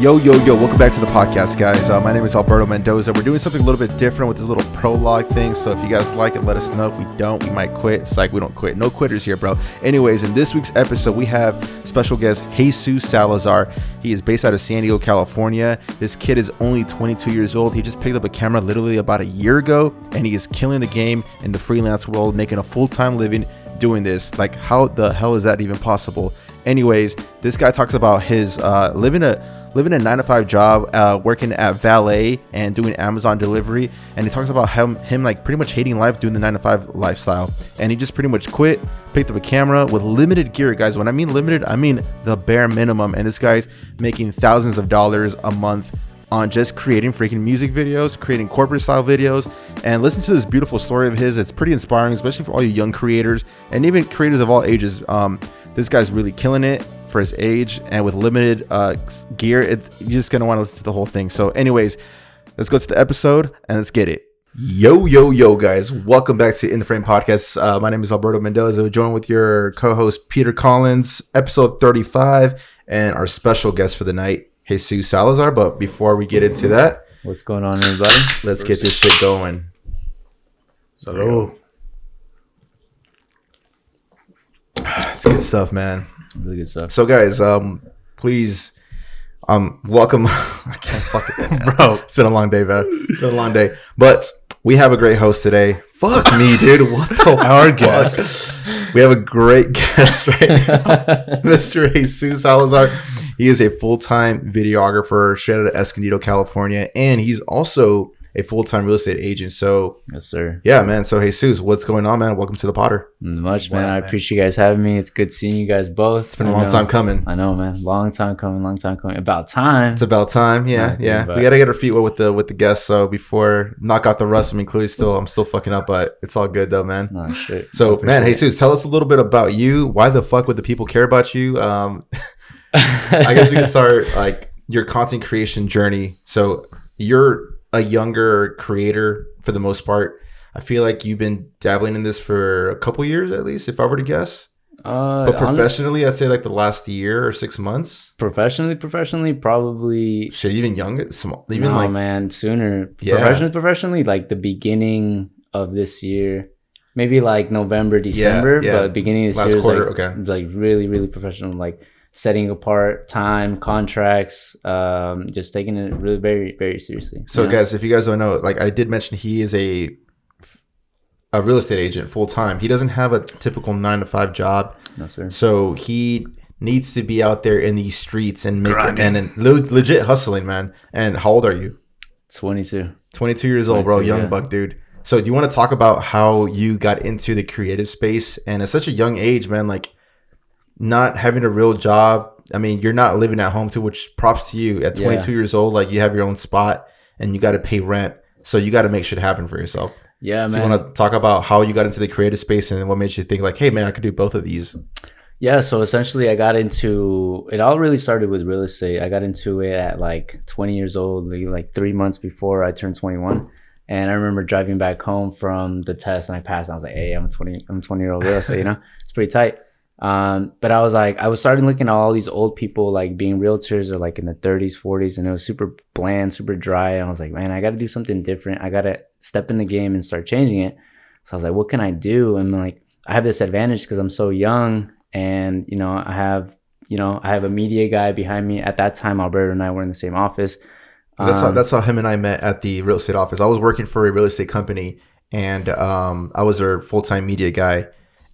Yo, 0.00 0.16
yo, 0.16 0.32
yo, 0.46 0.54
welcome 0.54 0.78
back 0.78 0.90
to 0.90 0.98
the 0.98 1.04
podcast, 1.08 1.58
guys. 1.58 1.90
Uh, 1.90 2.00
my 2.00 2.10
name 2.10 2.24
is 2.24 2.34
Alberto 2.34 2.64
Mendoza. 2.64 3.12
We're 3.12 3.20
doing 3.20 3.38
something 3.38 3.60
a 3.60 3.64
little 3.66 3.86
bit 3.86 3.98
different 3.98 4.28
with 4.28 4.38
this 4.38 4.46
little 4.46 4.64
prologue 4.72 5.26
thing. 5.28 5.54
So 5.54 5.72
if 5.72 5.82
you 5.82 5.90
guys 5.90 6.10
like 6.14 6.36
it, 6.36 6.40
let 6.44 6.56
us 6.56 6.72
know. 6.72 6.88
If 6.88 6.96
we 6.98 7.04
don't, 7.18 7.44
we 7.44 7.50
might 7.50 7.74
quit. 7.74 8.00
It's 8.00 8.16
like 8.16 8.32
we 8.32 8.40
don't 8.40 8.54
quit. 8.54 8.78
No 8.78 8.88
quitters 8.88 9.26
here, 9.26 9.36
bro. 9.36 9.58
Anyways, 9.82 10.22
in 10.22 10.32
this 10.32 10.54
week's 10.54 10.72
episode, 10.74 11.14
we 11.14 11.26
have 11.26 11.70
special 11.84 12.16
guest 12.16 12.44
Jesus 12.56 13.06
Salazar. 13.06 13.70
He 14.02 14.12
is 14.12 14.22
based 14.22 14.46
out 14.46 14.54
of 14.54 14.62
San 14.62 14.80
Diego, 14.84 14.98
California. 14.98 15.78
This 15.98 16.16
kid 16.16 16.38
is 16.38 16.50
only 16.60 16.84
22 16.84 17.30
years 17.30 17.54
old. 17.54 17.74
He 17.74 17.82
just 17.82 18.00
picked 18.00 18.16
up 18.16 18.24
a 18.24 18.30
camera 18.30 18.62
literally 18.62 18.96
about 18.96 19.20
a 19.20 19.26
year 19.26 19.58
ago, 19.58 19.94
and 20.12 20.24
he 20.26 20.32
is 20.32 20.46
killing 20.46 20.80
the 20.80 20.86
game 20.86 21.22
in 21.42 21.52
the 21.52 21.58
freelance 21.58 22.08
world, 22.08 22.34
making 22.34 22.56
a 22.56 22.62
full 22.62 22.88
time 22.88 23.18
living 23.18 23.44
doing 23.76 24.02
this. 24.02 24.38
Like, 24.38 24.54
how 24.54 24.88
the 24.88 25.12
hell 25.12 25.34
is 25.34 25.42
that 25.42 25.60
even 25.60 25.76
possible? 25.76 26.32
Anyways, 26.64 27.16
this 27.42 27.58
guy 27.58 27.70
talks 27.70 27.92
about 27.92 28.22
his 28.22 28.56
uh, 28.58 28.92
living 28.94 29.22
a 29.22 29.59
living 29.74 29.92
a 29.92 29.98
nine 29.98 30.18
to 30.18 30.22
five 30.22 30.46
job, 30.46 30.90
uh, 30.94 31.20
working 31.22 31.52
at 31.52 31.76
valet 31.76 32.40
and 32.52 32.74
doing 32.74 32.94
Amazon 32.94 33.38
delivery. 33.38 33.90
And 34.16 34.26
he 34.26 34.30
talks 34.30 34.50
about 34.50 34.70
him, 34.70 34.96
him 34.96 35.22
like 35.22 35.44
pretty 35.44 35.58
much 35.58 35.72
hating 35.72 35.98
life, 35.98 36.20
doing 36.20 36.34
the 36.34 36.40
nine 36.40 36.54
to 36.54 36.58
five 36.58 36.94
lifestyle. 36.94 37.52
And 37.78 37.90
he 37.90 37.96
just 37.96 38.14
pretty 38.14 38.28
much 38.28 38.50
quit, 38.50 38.80
picked 39.12 39.30
up 39.30 39.36
a 39.36 39.40
camera 39.40 39.86
with 39.86 40.02
limited 40.02 40.52
gear, 40.52 40.74
guys. 40.74 40.98
When 40.98 41.08
I 41.08 41.12
mean 41.12 41.32
limited, 41.32 41.64
I 41.64 41.76
mean 41.76 42.02
the 42.24 42.36
bare 42.36 42.68
minimum. 42.68 43.14
And 43.14 43.26
this 43.26 43.38
guy's 43.38 43.68
making 43.98 44.32
thousands 44.32 44.78
of 44.78 44.88
dollars 44.88 45.34
a 45.44 45.50
month 45.50 45.96
on 46.32 46.48
just 46.48 46.76
creating 46.76 47.12
freaking 47.12 47.40
music 47.40 47.72
videos, 47.72 48.18
creating 48.18 48.48
corporate 48.48 48.80
style 48.80 49.02
videos, 49.02 49.52
and 49.82 50.00
listen 50.00 50.22
to 50.22 50.32
this 50.32 50.44
beautiful 50.44 50.78
story 50.78 51.08
of 51.08 51.18
his. 51.18 51.36
It's 51.36 51.50
pretty 51.50 51.72
inspiring, 51.72 52.12
especially 52.12 52.44
for 52.44 52.52
all 52.52 52.62
you 52.62 52.68
young 52.68 52.92
creators 52.92 53.44
and 53.72 53.84
even 53.84 54.04
creators 54.04 54.40
of 54.40 54.48
all 54.48 54.62
ages. 54.62 55.02
Um, 55.08 55.40
this 55.74 55.88
guy's 55.88 56.10
really 56.10 56.32
killing 56.32 56.64
it 56.64 56.86
for 57.10 57.20
his 57.20 57.34
age 57.36 57.80
and 57.86 58.04
with 58.04 58.14
limited 58.14 58.66
uh, 58.70 58.94
gear. 59.36 59.60
It, 59.60 59.82
you're 60.00 60.10
just 60.10 60.30
gonna 60.30 60.46
want 60.46 60.58
to 60.58 60.60
listen 60.60 60.78
to 60.78 60.84
the 60.84 60.92
whole 60.92 61.06
thing. 61.06 61.28
So, 61.28 61.50
anyways, 61.50 61.96
let's 62.56 62.70
go 62.70 62.78
to 62.78 62.86
the 62.86 62.98
episode 62.98 63.52
and 63.68 63.78
let's 63.78 63.90
get 63.90 64.08
it. 64.08 64.26
Yo, 64.56 65.06
yo, 65.06 65.30
yo, 65.30 65.56
guys! 65.56 65.92
Welcome 65.92 66.36
back 66.36 66.56
to 66.56 66.70
In 66.70 66.80
the 66.80 66.84
Frame 66.84 67.04
podcast. 67.04 67.60
Uh, 67.60 67.78
my 67.78 67.90
name 67.90 68.02
is 68.02 68.10
Alberto 68.10 68.40
Mendoza. 68.40 68.88
Joined 68.90 69.14
with 69.14 69.28
your 69.28 69.72
co-host 69.72 70.28
Peter 70.28 70.52
Collins, 70.52 71.22
episode 71.34 71.80
35, 71.80 72.60
and 72.88 73.14
our 73.14 73.26
special 73.26 73.70
guest 73.70 73.96
for 73.96 74.04
the 74.04 74.12
night, 74.12 74.50
Jesus 74.66 75.08
Salazar. 75.08 75.52
But 75.52 75.78
before 75.78 76.16
we 76.16 76.26
get 76.26 76.42
into 76.42 76.66
that, 76.68 77.06
what's 77.22 77.42
going 77.42 77.62
on, 77.62 77.76
everybody? 77.76 78.12
Let's 78.42 78.64
get 78.64 78.80
this 78.80 78.98
shit 78.98 79.20
going. 79.20 79.66
So, 80.96 81.54
it's 84.76 85.24
good 85.24 85.42
stuff, 85.42 85.72
man. 85.72 86.06
Really 86.36 86.56
good 86.58 86.68
stuff. 86.68 86.92
So, 86.92 87.06
guys, 87.06 87.40
um, 87.40 87.82
please, 88.16 88.78
um, 89.48 89.80
welcome. 89.84 90.26
I 90.28 90.76
can't 90.80 91.02
fucking, 91.02 91.58
bro. 91.76 91.94
It's 91.94 92.16
been 92.16 92.26
a 92.26 92.30
long 92.30 92.50
day, 92.50 92.64
man. 92.64 92.84
It's 93.08 93.20
been 93.20 93.30
a 93.34 93.36
long 93.36 93.52
day, 93.52 93.72
but 93.98 94.30
we 94.62 94.76
have 94.76 94.92
a 94.92 94.96
great 94.96 95.18
host 95.18 95.42
today. 95.42 95.80
Fuck 95.94 96.32
me, 96.38 96.56
dude. 96.58 96.90
What 96.92 97.08
the 97.10 97.36
Our 97.44 97.68
fuck? 97.70 97.78
guest. 97.78 98.94
We 98.94 99.00
have 99.02 99.10
a 99.10 99.16
great 99.16 99.72
guest 99.72 100.26
right 100.28 100.40
now, 100.48 100.78
Mr. 101.44 101.92
Jesus 101.92 102.42
Salazar. 102.42 102.88
He 103.38 103.48
is 103.48 103.60
a 103.60 103.70
full 103.70 103.98
time 103.98 104.52
videographer 104.52 105.36
straight 105.38 105.56
out 105.60 105.66
of 105.66 105.74
Escondido, 105.74 106.18
California, 106.18 106.90
and 106.94 107.20
he's 107.20 107.40
also 107.42 108.12
a 108.36 108.42
full 108.42 108.62
time 108.64 108.84
real 108.86 108.94
estate 108.94 109.18
agent. 109.20 109.52
So, 109.52 110.02
Yes, 110.12 110.26
sir. 110.26 110.60
yeah, 110.64 110.82
man. 110.82 111.04
So, 111.04 111.20
Jesus, 111.20 111.60
what's 111.60 111.84
going 111.84 112.06
on, 112.06 112.18
man? 112.20 112.36
Welcome 112.36 112.56
to 112.56 112.66
the 112.66 112.72
Potter. 112.72 113.08
Much, 113.20 113.70
man. 113.70 113.82
Wow, 113.82 113.88
I 113.88 113.98
man. 114.00 114.04
appreciate 114.04 114.36
you 114.38 114.42
guys 114.44 114.56
having 114.56 114.82
me. 114.82 114.96
It's 114.98 115.10
good 115.10 115.32
seeing 115.32 115.56
you 115.56 115.66
guys 115.66 115.90
both. 115.90 116.26
It's 116.26 116.36
been 116.36 116.46
a 116.46 116.52
long 116.52 116.68
time 116.68 116.86
coming. 116.86 117.24
I 117.26 117.34
know, 117.34 117.54
man. 117.54 117.82
Long 117.82 118.10
time 118.10 118.36
coming. 118.36 118.62
Long 118.62 118.76
time 118.76 118.96
coming. 118.96 119.16
About 119.16 119.48
time. 119.48 119.94
It's 119.94 120.02
about 120.02 120.28
time. 120.30 120.66
Yeah, 120.66 120.96
Yeah, 121.00 121.26
yeah. 121.26 121.36
We 121.36 121.42
gotta 121.42 121.58
get 121.58 121.68
our 121.68 121.74
feet 121.74 121.90
wet 121.90 122.02
with 122.02 122.16
the 122.16 122.32
with 122.32 122.46
the 122.48 122.54
guests. 122.54 122.86
So 122.86 123.08
before 123.08 123.74
knock 123.80 124.06
out 124.06 124.18
the 124.18 124.26
rust, 124.26 124.54
I 124.54 124.56
mean, 124.56 124.66
clearly 124.66 124.88
still 124.88 125.16
I'm 125.16 125.26
still 125.26 125.44
fucking 125.44 125.72
up, 125.72 125.86
but 125.86 126.18
it's 126.22 126.36
all 126.36 126.48
good 126.48 126.70
though, 126.70 126.84
man. 126.84 127.08
no 127.12 127.26
shit. 127.28 127.68
So 127.74 127.98
man, 128.02 128.22
appreciate 128.22 128.40
Jesus, 128.48 128.58
tell 128.58 128.72
us 128.72 128.84
a 128.84 128.88
little 128.88 129.08
bit 129.08 129.18
about 129.18 129.54
you. 129.54 129.86
Why 129.88 130.08
the 130.08 130.22
fuck 130.22 130.46
would 130.46 130.56
the 130.56 130.62
people 130.62 130.86
care 130.86 131.04
about 131.04 131.34
you? 131.34 131.60
Um, 131.60 132.04
I 132.74 133.34
guess 133.34 133.50
we 133.50 133.56
can 133.56 133.66
start 133.76 134.06
like 134.14 134.52
your 134.68 134.84
content 134.84 135.24
creation 135.24 135.66
journey. 135.68 136.12
So 136.24 136.66
you're 136.96 137.49
a 137.72 137.80
younger 137.80 138.54
creator 138.58 139.26
for 139.42 139.52
the 139.52 139.60
most 139.60 139.86
part. 139.86 140.20
I 140.54 140.60
feel 140.60 140.82
like 140.82 141.04
you've 141.04 141.18
been 141.18 141.50
dabbling 141.60 141.94
in 141.94 142.02
this 142.02 142.18
for 142.18 142.70
a 142.70 142.76
couple 142.76 143.04
years 143.04 143.30
at 143.30 143.44
least, 143.44 143.68
if 143.68 143.78
I 143.78 143.86
were 143.86 143.96
to 143.96 144.04
guess. 144.04 144.48
Uh, 144.84 145.26
But 145.26 145.38
professionally, 145.38 146.06
I'd 146.06 146.14
say 146.14 146.26
like 146.26 146.42
the 146.42 146.48
last 146.48 146.88
year 146.88 147.26
or 147.26 147.32
six 147.32 147.58
months. 147.58 148.14
professionally, 148.18 148.74
professionally, 148.74 149.34
probably. 149.34 150.30
Shit, 150.30 150.52
even 150.52 150.74
younger, 150.74 151.10
small, 151.10 151.46
even 151.50 151.68
no, 151.68 151.76
like 151.76 151.90
man. 151.90 152.30
Sooner. 152.30 152.90
Yeah. 153.00 153.16
Professionally, 153.16 153.52
professionally, 153.52 154.04
like 154.04 154.28
the 154.28 154.36
beginning 154.36 155.30
of 155.52 155.74
this 155.74 156.02
year. 156.02 156.48
Maybe 156.96 157.20
like 157.20 157.52
November, 157.52 158.00
December, 158.00 158.60
yeah. 158.62 158.72
but 158.72 158.92
beginning 158.92 159.26
of 159.26 159.30
this 159.30 159.38
Last 159.38 159.52
year 159.52 159.62
quarter, 159.62 159.90
like, 159.90 160.00
okay. 160.00 160.20
like 160.22 160.46
really, 160.52 160.88
really 160.88 161.06
professional. 161.06 161.52
Like 161.52 161.80
setting 162.12 162.50
apart 162.50 163.08
time, 163.08 163.58
contracts, 163.58 164.56
um, 164.64 165.28
just 165.30 165.52
taking 165.52 165.76
it 165.76 165.94
really 165.94 166.18
very, 166.18 166.56
very 166.58 166.80
seriously. 166.80 167.22
So, 167.26 167.42
you 167.42 167.48
know? 167.48 167.52
guys, 167.52 167.74
if 167.74 167.82
you 167.82 167.90
guys 167.90 168.06
don't 168.06 168.18
know, 168.18 168.36
like 168.36 168.60
I 168.60 168.70
did 168.70 168.88
mention, 168.88 169.16
he 169.16 169.40
is 169.40 169.54
a 169.54 169.96
a 171.32 171.40
real 171.40 171.58
estate 171.58 171.78
agent 171.78 172.08
full 172.08 172.26
time. 172.26 172.58
He 172.58 172.66
doesn't 172.66 172.88
have 172.88 173.12
a 173.12 173.20
typical 173.20 173.72
nine 173.72 174.00
to 174.00 174.06
five 174.06 174.32
job, 174.32 174.74
no 174.96 175.06
sir. 175.06 175.30
so 175.30 175.74
he 175.74 176.26
needs 176.58 176.92
to 176.94 177.02
be 177.02 177.22
out 177.22 177.42
there 177.42 177.58
in 177.58 177.76
these 177.76 177.96
streets 177.96 178.44
and 178.44 178.62
make 178.62 178.72
Grinding. 178.72 179.04
and, 179.04 179.16
and 179.16 179.36
le- 179.36 179.72
legit 179.72 180.02
hustling, 180.02 180.44
man. 180.44 180.74
And 180.92 181.16
how 181.18 181.30
old 181.30 181.44
are 181.44 181.54
you? 181.54 181.78
Twenty 182.34 182.64
two. 182.64 182.90
Twenty 183.12 183.34
two 183.34 183.48
years 183.48 183.68
old, 183.68 183.84
bro, 183.84 184.00
young 184.00 184.22
yeah. 184.22 184.26
buck, 184.26 184.50
dude. 184.50 184.76
So, 185.02 185.20
do 185.20 185.26
you 185.26 185.32
want 185.32 185.50
to 185.50 185.54
talk 185.54 185.72
about 185.72 186.02
how 186.02 186.46
you 186.46 186.76
got 186.76 187.02
into 187.02 187.34
the 187.34 187.42
creative 187.42 187.88
space 187.88 188.36
and 188.38 188.62
at 188.62 188.68
such 188.68 188.86
a 188.86 188.90
young 188.92 189.16
age, 189.16 189.48
man? 189.48 189.66
Like 189.66 189.94
not 190.80 191.16
having 191.16 191.44
a 191.44 191.48
real 191.48 191.74
job. 191.74 192.32
I 192.52 192.58
mean, 192.58 192.80
you're 192.80 192.92
not 192.92 193.18
living 193.18 193.38
at 193.38 193.52
home 193.52 193.68
too, 193.70 193.80
which 193.80 194.10
props 194.16 194.50
to 194.50 194.56
you. 194.56 194.82
At 194.82 194.98
Yeah. 194.98 195.04
22 195.04 195.30
years 195.30 195.54
old, 195.54 195.72
like 195.74 195.92
you 195.92 196.00
have 196.00 196.14
your 196.14 196.24
own 196.24 196.34
spot 196.36 196.86
and 197.20 197.34
you 197.34 197.40
got 197.40 197.52
to 197.52 197.58
pay 197.60 197.78
rent. 197.80 198.14
So 198.42 198.56
you 198.58 198.70
got 198.72 198.82
to 198.82 198.88
make 198.88 199.04
shit 199.04 199.18
happen 199.18 199.46
for 199.46 199.58
yourself. 199.58 199.92
Yeah, 200.22 200.46
So 200.48 200.56
man. 200.58 200.64
you 200.64 200.70
want 200.70 200.86
to 200.88 200.92
talk 200.94 201.12
about 201.12 201.44
how 201.44 201.62
you 201.62 201.72
got 201.74 201.86
into 201.86 202.00
the 202.00 202.08
creative 202.08 202.38
space 202.38 202.70
and 202.70 202.88
what 202.88 202.98
made 202.98 203.16
you 203.16 203.24
think 203.24 203.42
like, 203.42 203.56
hey 203.58 203.70
man, 203.70 203.84
I 203.84 203.90
could 203.90 204.02
do 204.02 204.10
both 204.12 204.34
of 204.34 204.42
these. 204.44 204.74
Yeah, 205.38 205.60
so 205.60 205.80
essentially, 205.80 206.28
I 206.28 206.34
got 206.34 206.54
into 206.56 207.48
it. 207.50 207.60
All 207.60 207.78
really 207.78 207.96
started 207.96 208.28
with 208.28 208.42
real 208.42 208.60
estate. 208.62 209.00
I 209.00 209.08
got 209.08 209.22
into 209.22 209.60
it 209.60 209.72
at 209.72 209.98
like 209.98 210.42
20 210.46 210.76
years 210.76 210.96
old, 210.96 211.30
like 211.32 211.74
three 211.74 211.94
months 211.94 212.18
before 212.18 212.62
I 212.62 212.72
turned 212.72 212.96
21. 212.96 213.48
And 213.88 214.10
I 214.10 214.14
remember 214.14 214.44
driving 214.44 214.76
back 214.76 215.00
home 215.00 215.32
from 215.32 215.80
the 215.82 215.94
test, 215.94 216.28
and 216.28 216.36
I 216.36 216.40
passed. 216.40 216.68
And 216.68 216.74
I 216.74 216.76
was 216.76 216.84
like, 216.84 216.92
"Hey, 216.94 217.12
I'm 217.12 217.24
a 217.24 217.28
20, 217.28 217.64
I'm 217.70 217.78
a 217.78 217.80
20 217.80 218.02
year 218.02 218.12
old 218.12 218.24
real 218.24 218.34
estate. 218.36 218.58
You 218.58 218.64
know, 218.64 218.76
it's 219.00 219.12
pretty 219.12 219.30
tight." 219.30 219.58
Um, 220.00 220.52
but 220.60 220.72
I 220.72 220.80
was 220.80 220.94
like, 220.94 221.18
I 221.18 221.28
was 221.28 221.40
starting 221.40 221.66
looking 221.66 221.88
at 221.88 221.92
all 221.92 222.12
these 222.12 222.28
old 222.28 222.56
people 222.56 222.90
like 222.90 223.16
being 223.18 223.38
realtors 223.38 223.90
or 223.90 223.98
like 223.98 224.18
in 224.18 224.24
the 224.24 224.34
30s, 224.34 224.80
40s, 224.80 225.18
and 225.18 225.26
it 225.26 225.30
was 225.30 225.44
super 225.44 225.76
bland, 225.94 226.32
super 226.32 226.56
dry. 226.56 226.92
And 226.92 227.04
I 227.04 227.08
was 227.08 227.20
like, 227.20 227.32
man, 227.32 227.50
I 227.50 227.60
got 227.60 227.70
to 227.70 227.76
do 227.76 227.88
something 227.88 228.22
different. 228.22 228.62
I 228.62 228.70
got 228.70 228.82
to 228.82 229.00
step 229.18 229.50
in 229.50 229.58
the 229.58 229.64
game 229.64 229.94
and 229.94 230.04
start 230.04 230.26
changing 230.26 230.60
it. 230.60 230.76
So 231.24 231.34
I 231.34 231.36
was 231.36 231.44
like, 231.44 231.52
what 231.52 231.68
can 231.68 231.80
I 231.80 231.90
do? 231.90 232.36
And 232.36 232.50
like, 232.50 232.82
I 233.06 233.12
have 233.12 233.24
this 233.24 233.40
advantage 233.40 233.82
because 233.82 233.98
I'm 233.98 234.10
so 234.10 234.30
young, 234.30 234.92
and 235.12 235.64
you 235.68 235.78
know, 235.78 236.02
I 236.04 236.12
have, 236.12 236.56
you 236.88 236.96
know, 236.96 237.20
I 237.22 237.34
have 237.34 237.44
a 237.44 237.50
media 237.50 237.88
guy 237.88 238.12
behind 238.12 238.46
me. 238.48 238.60
At 238.60 238.78
that 238.78 238.94
time, 238.94 239.20
Alberto 239.20 239.52
and 239.52 239.62
I 239.62 239.70
were 239.70 239.82
in 239.82 239.88
the 239.88 239.94
same 239.94 240.14
office. 240.14 240.56
That's 241.18 241.40
how 241.40 241.48
Um, 241.48 241.54
that's 241.54 241.70
how 241.70 241.80
him 241.80 241.98
and 241.98 242.08
I 242.08 242.16
met 242.16 242.40
at 242.40 242.62
the 242.62 242.82
real 242.82 242.96
estate 242.96 243.16
office. 243.16 243.40
I 243.40 243.46
was 243.46 243.58
working 243.58 243.84
for 243.86 244.06
a 244.06 244.12
real 244.12 244.24
estate 244.24 244.48
company 244.48 245.00
and 245.32 245.68
um, 245.68 246.32
I 246.34 246.42
was 246.42 246.58
their 246.58 246.80
full 246.80 247.02
time 247.02 247.26
media 247.26 247.50
guy, 247.50 247.86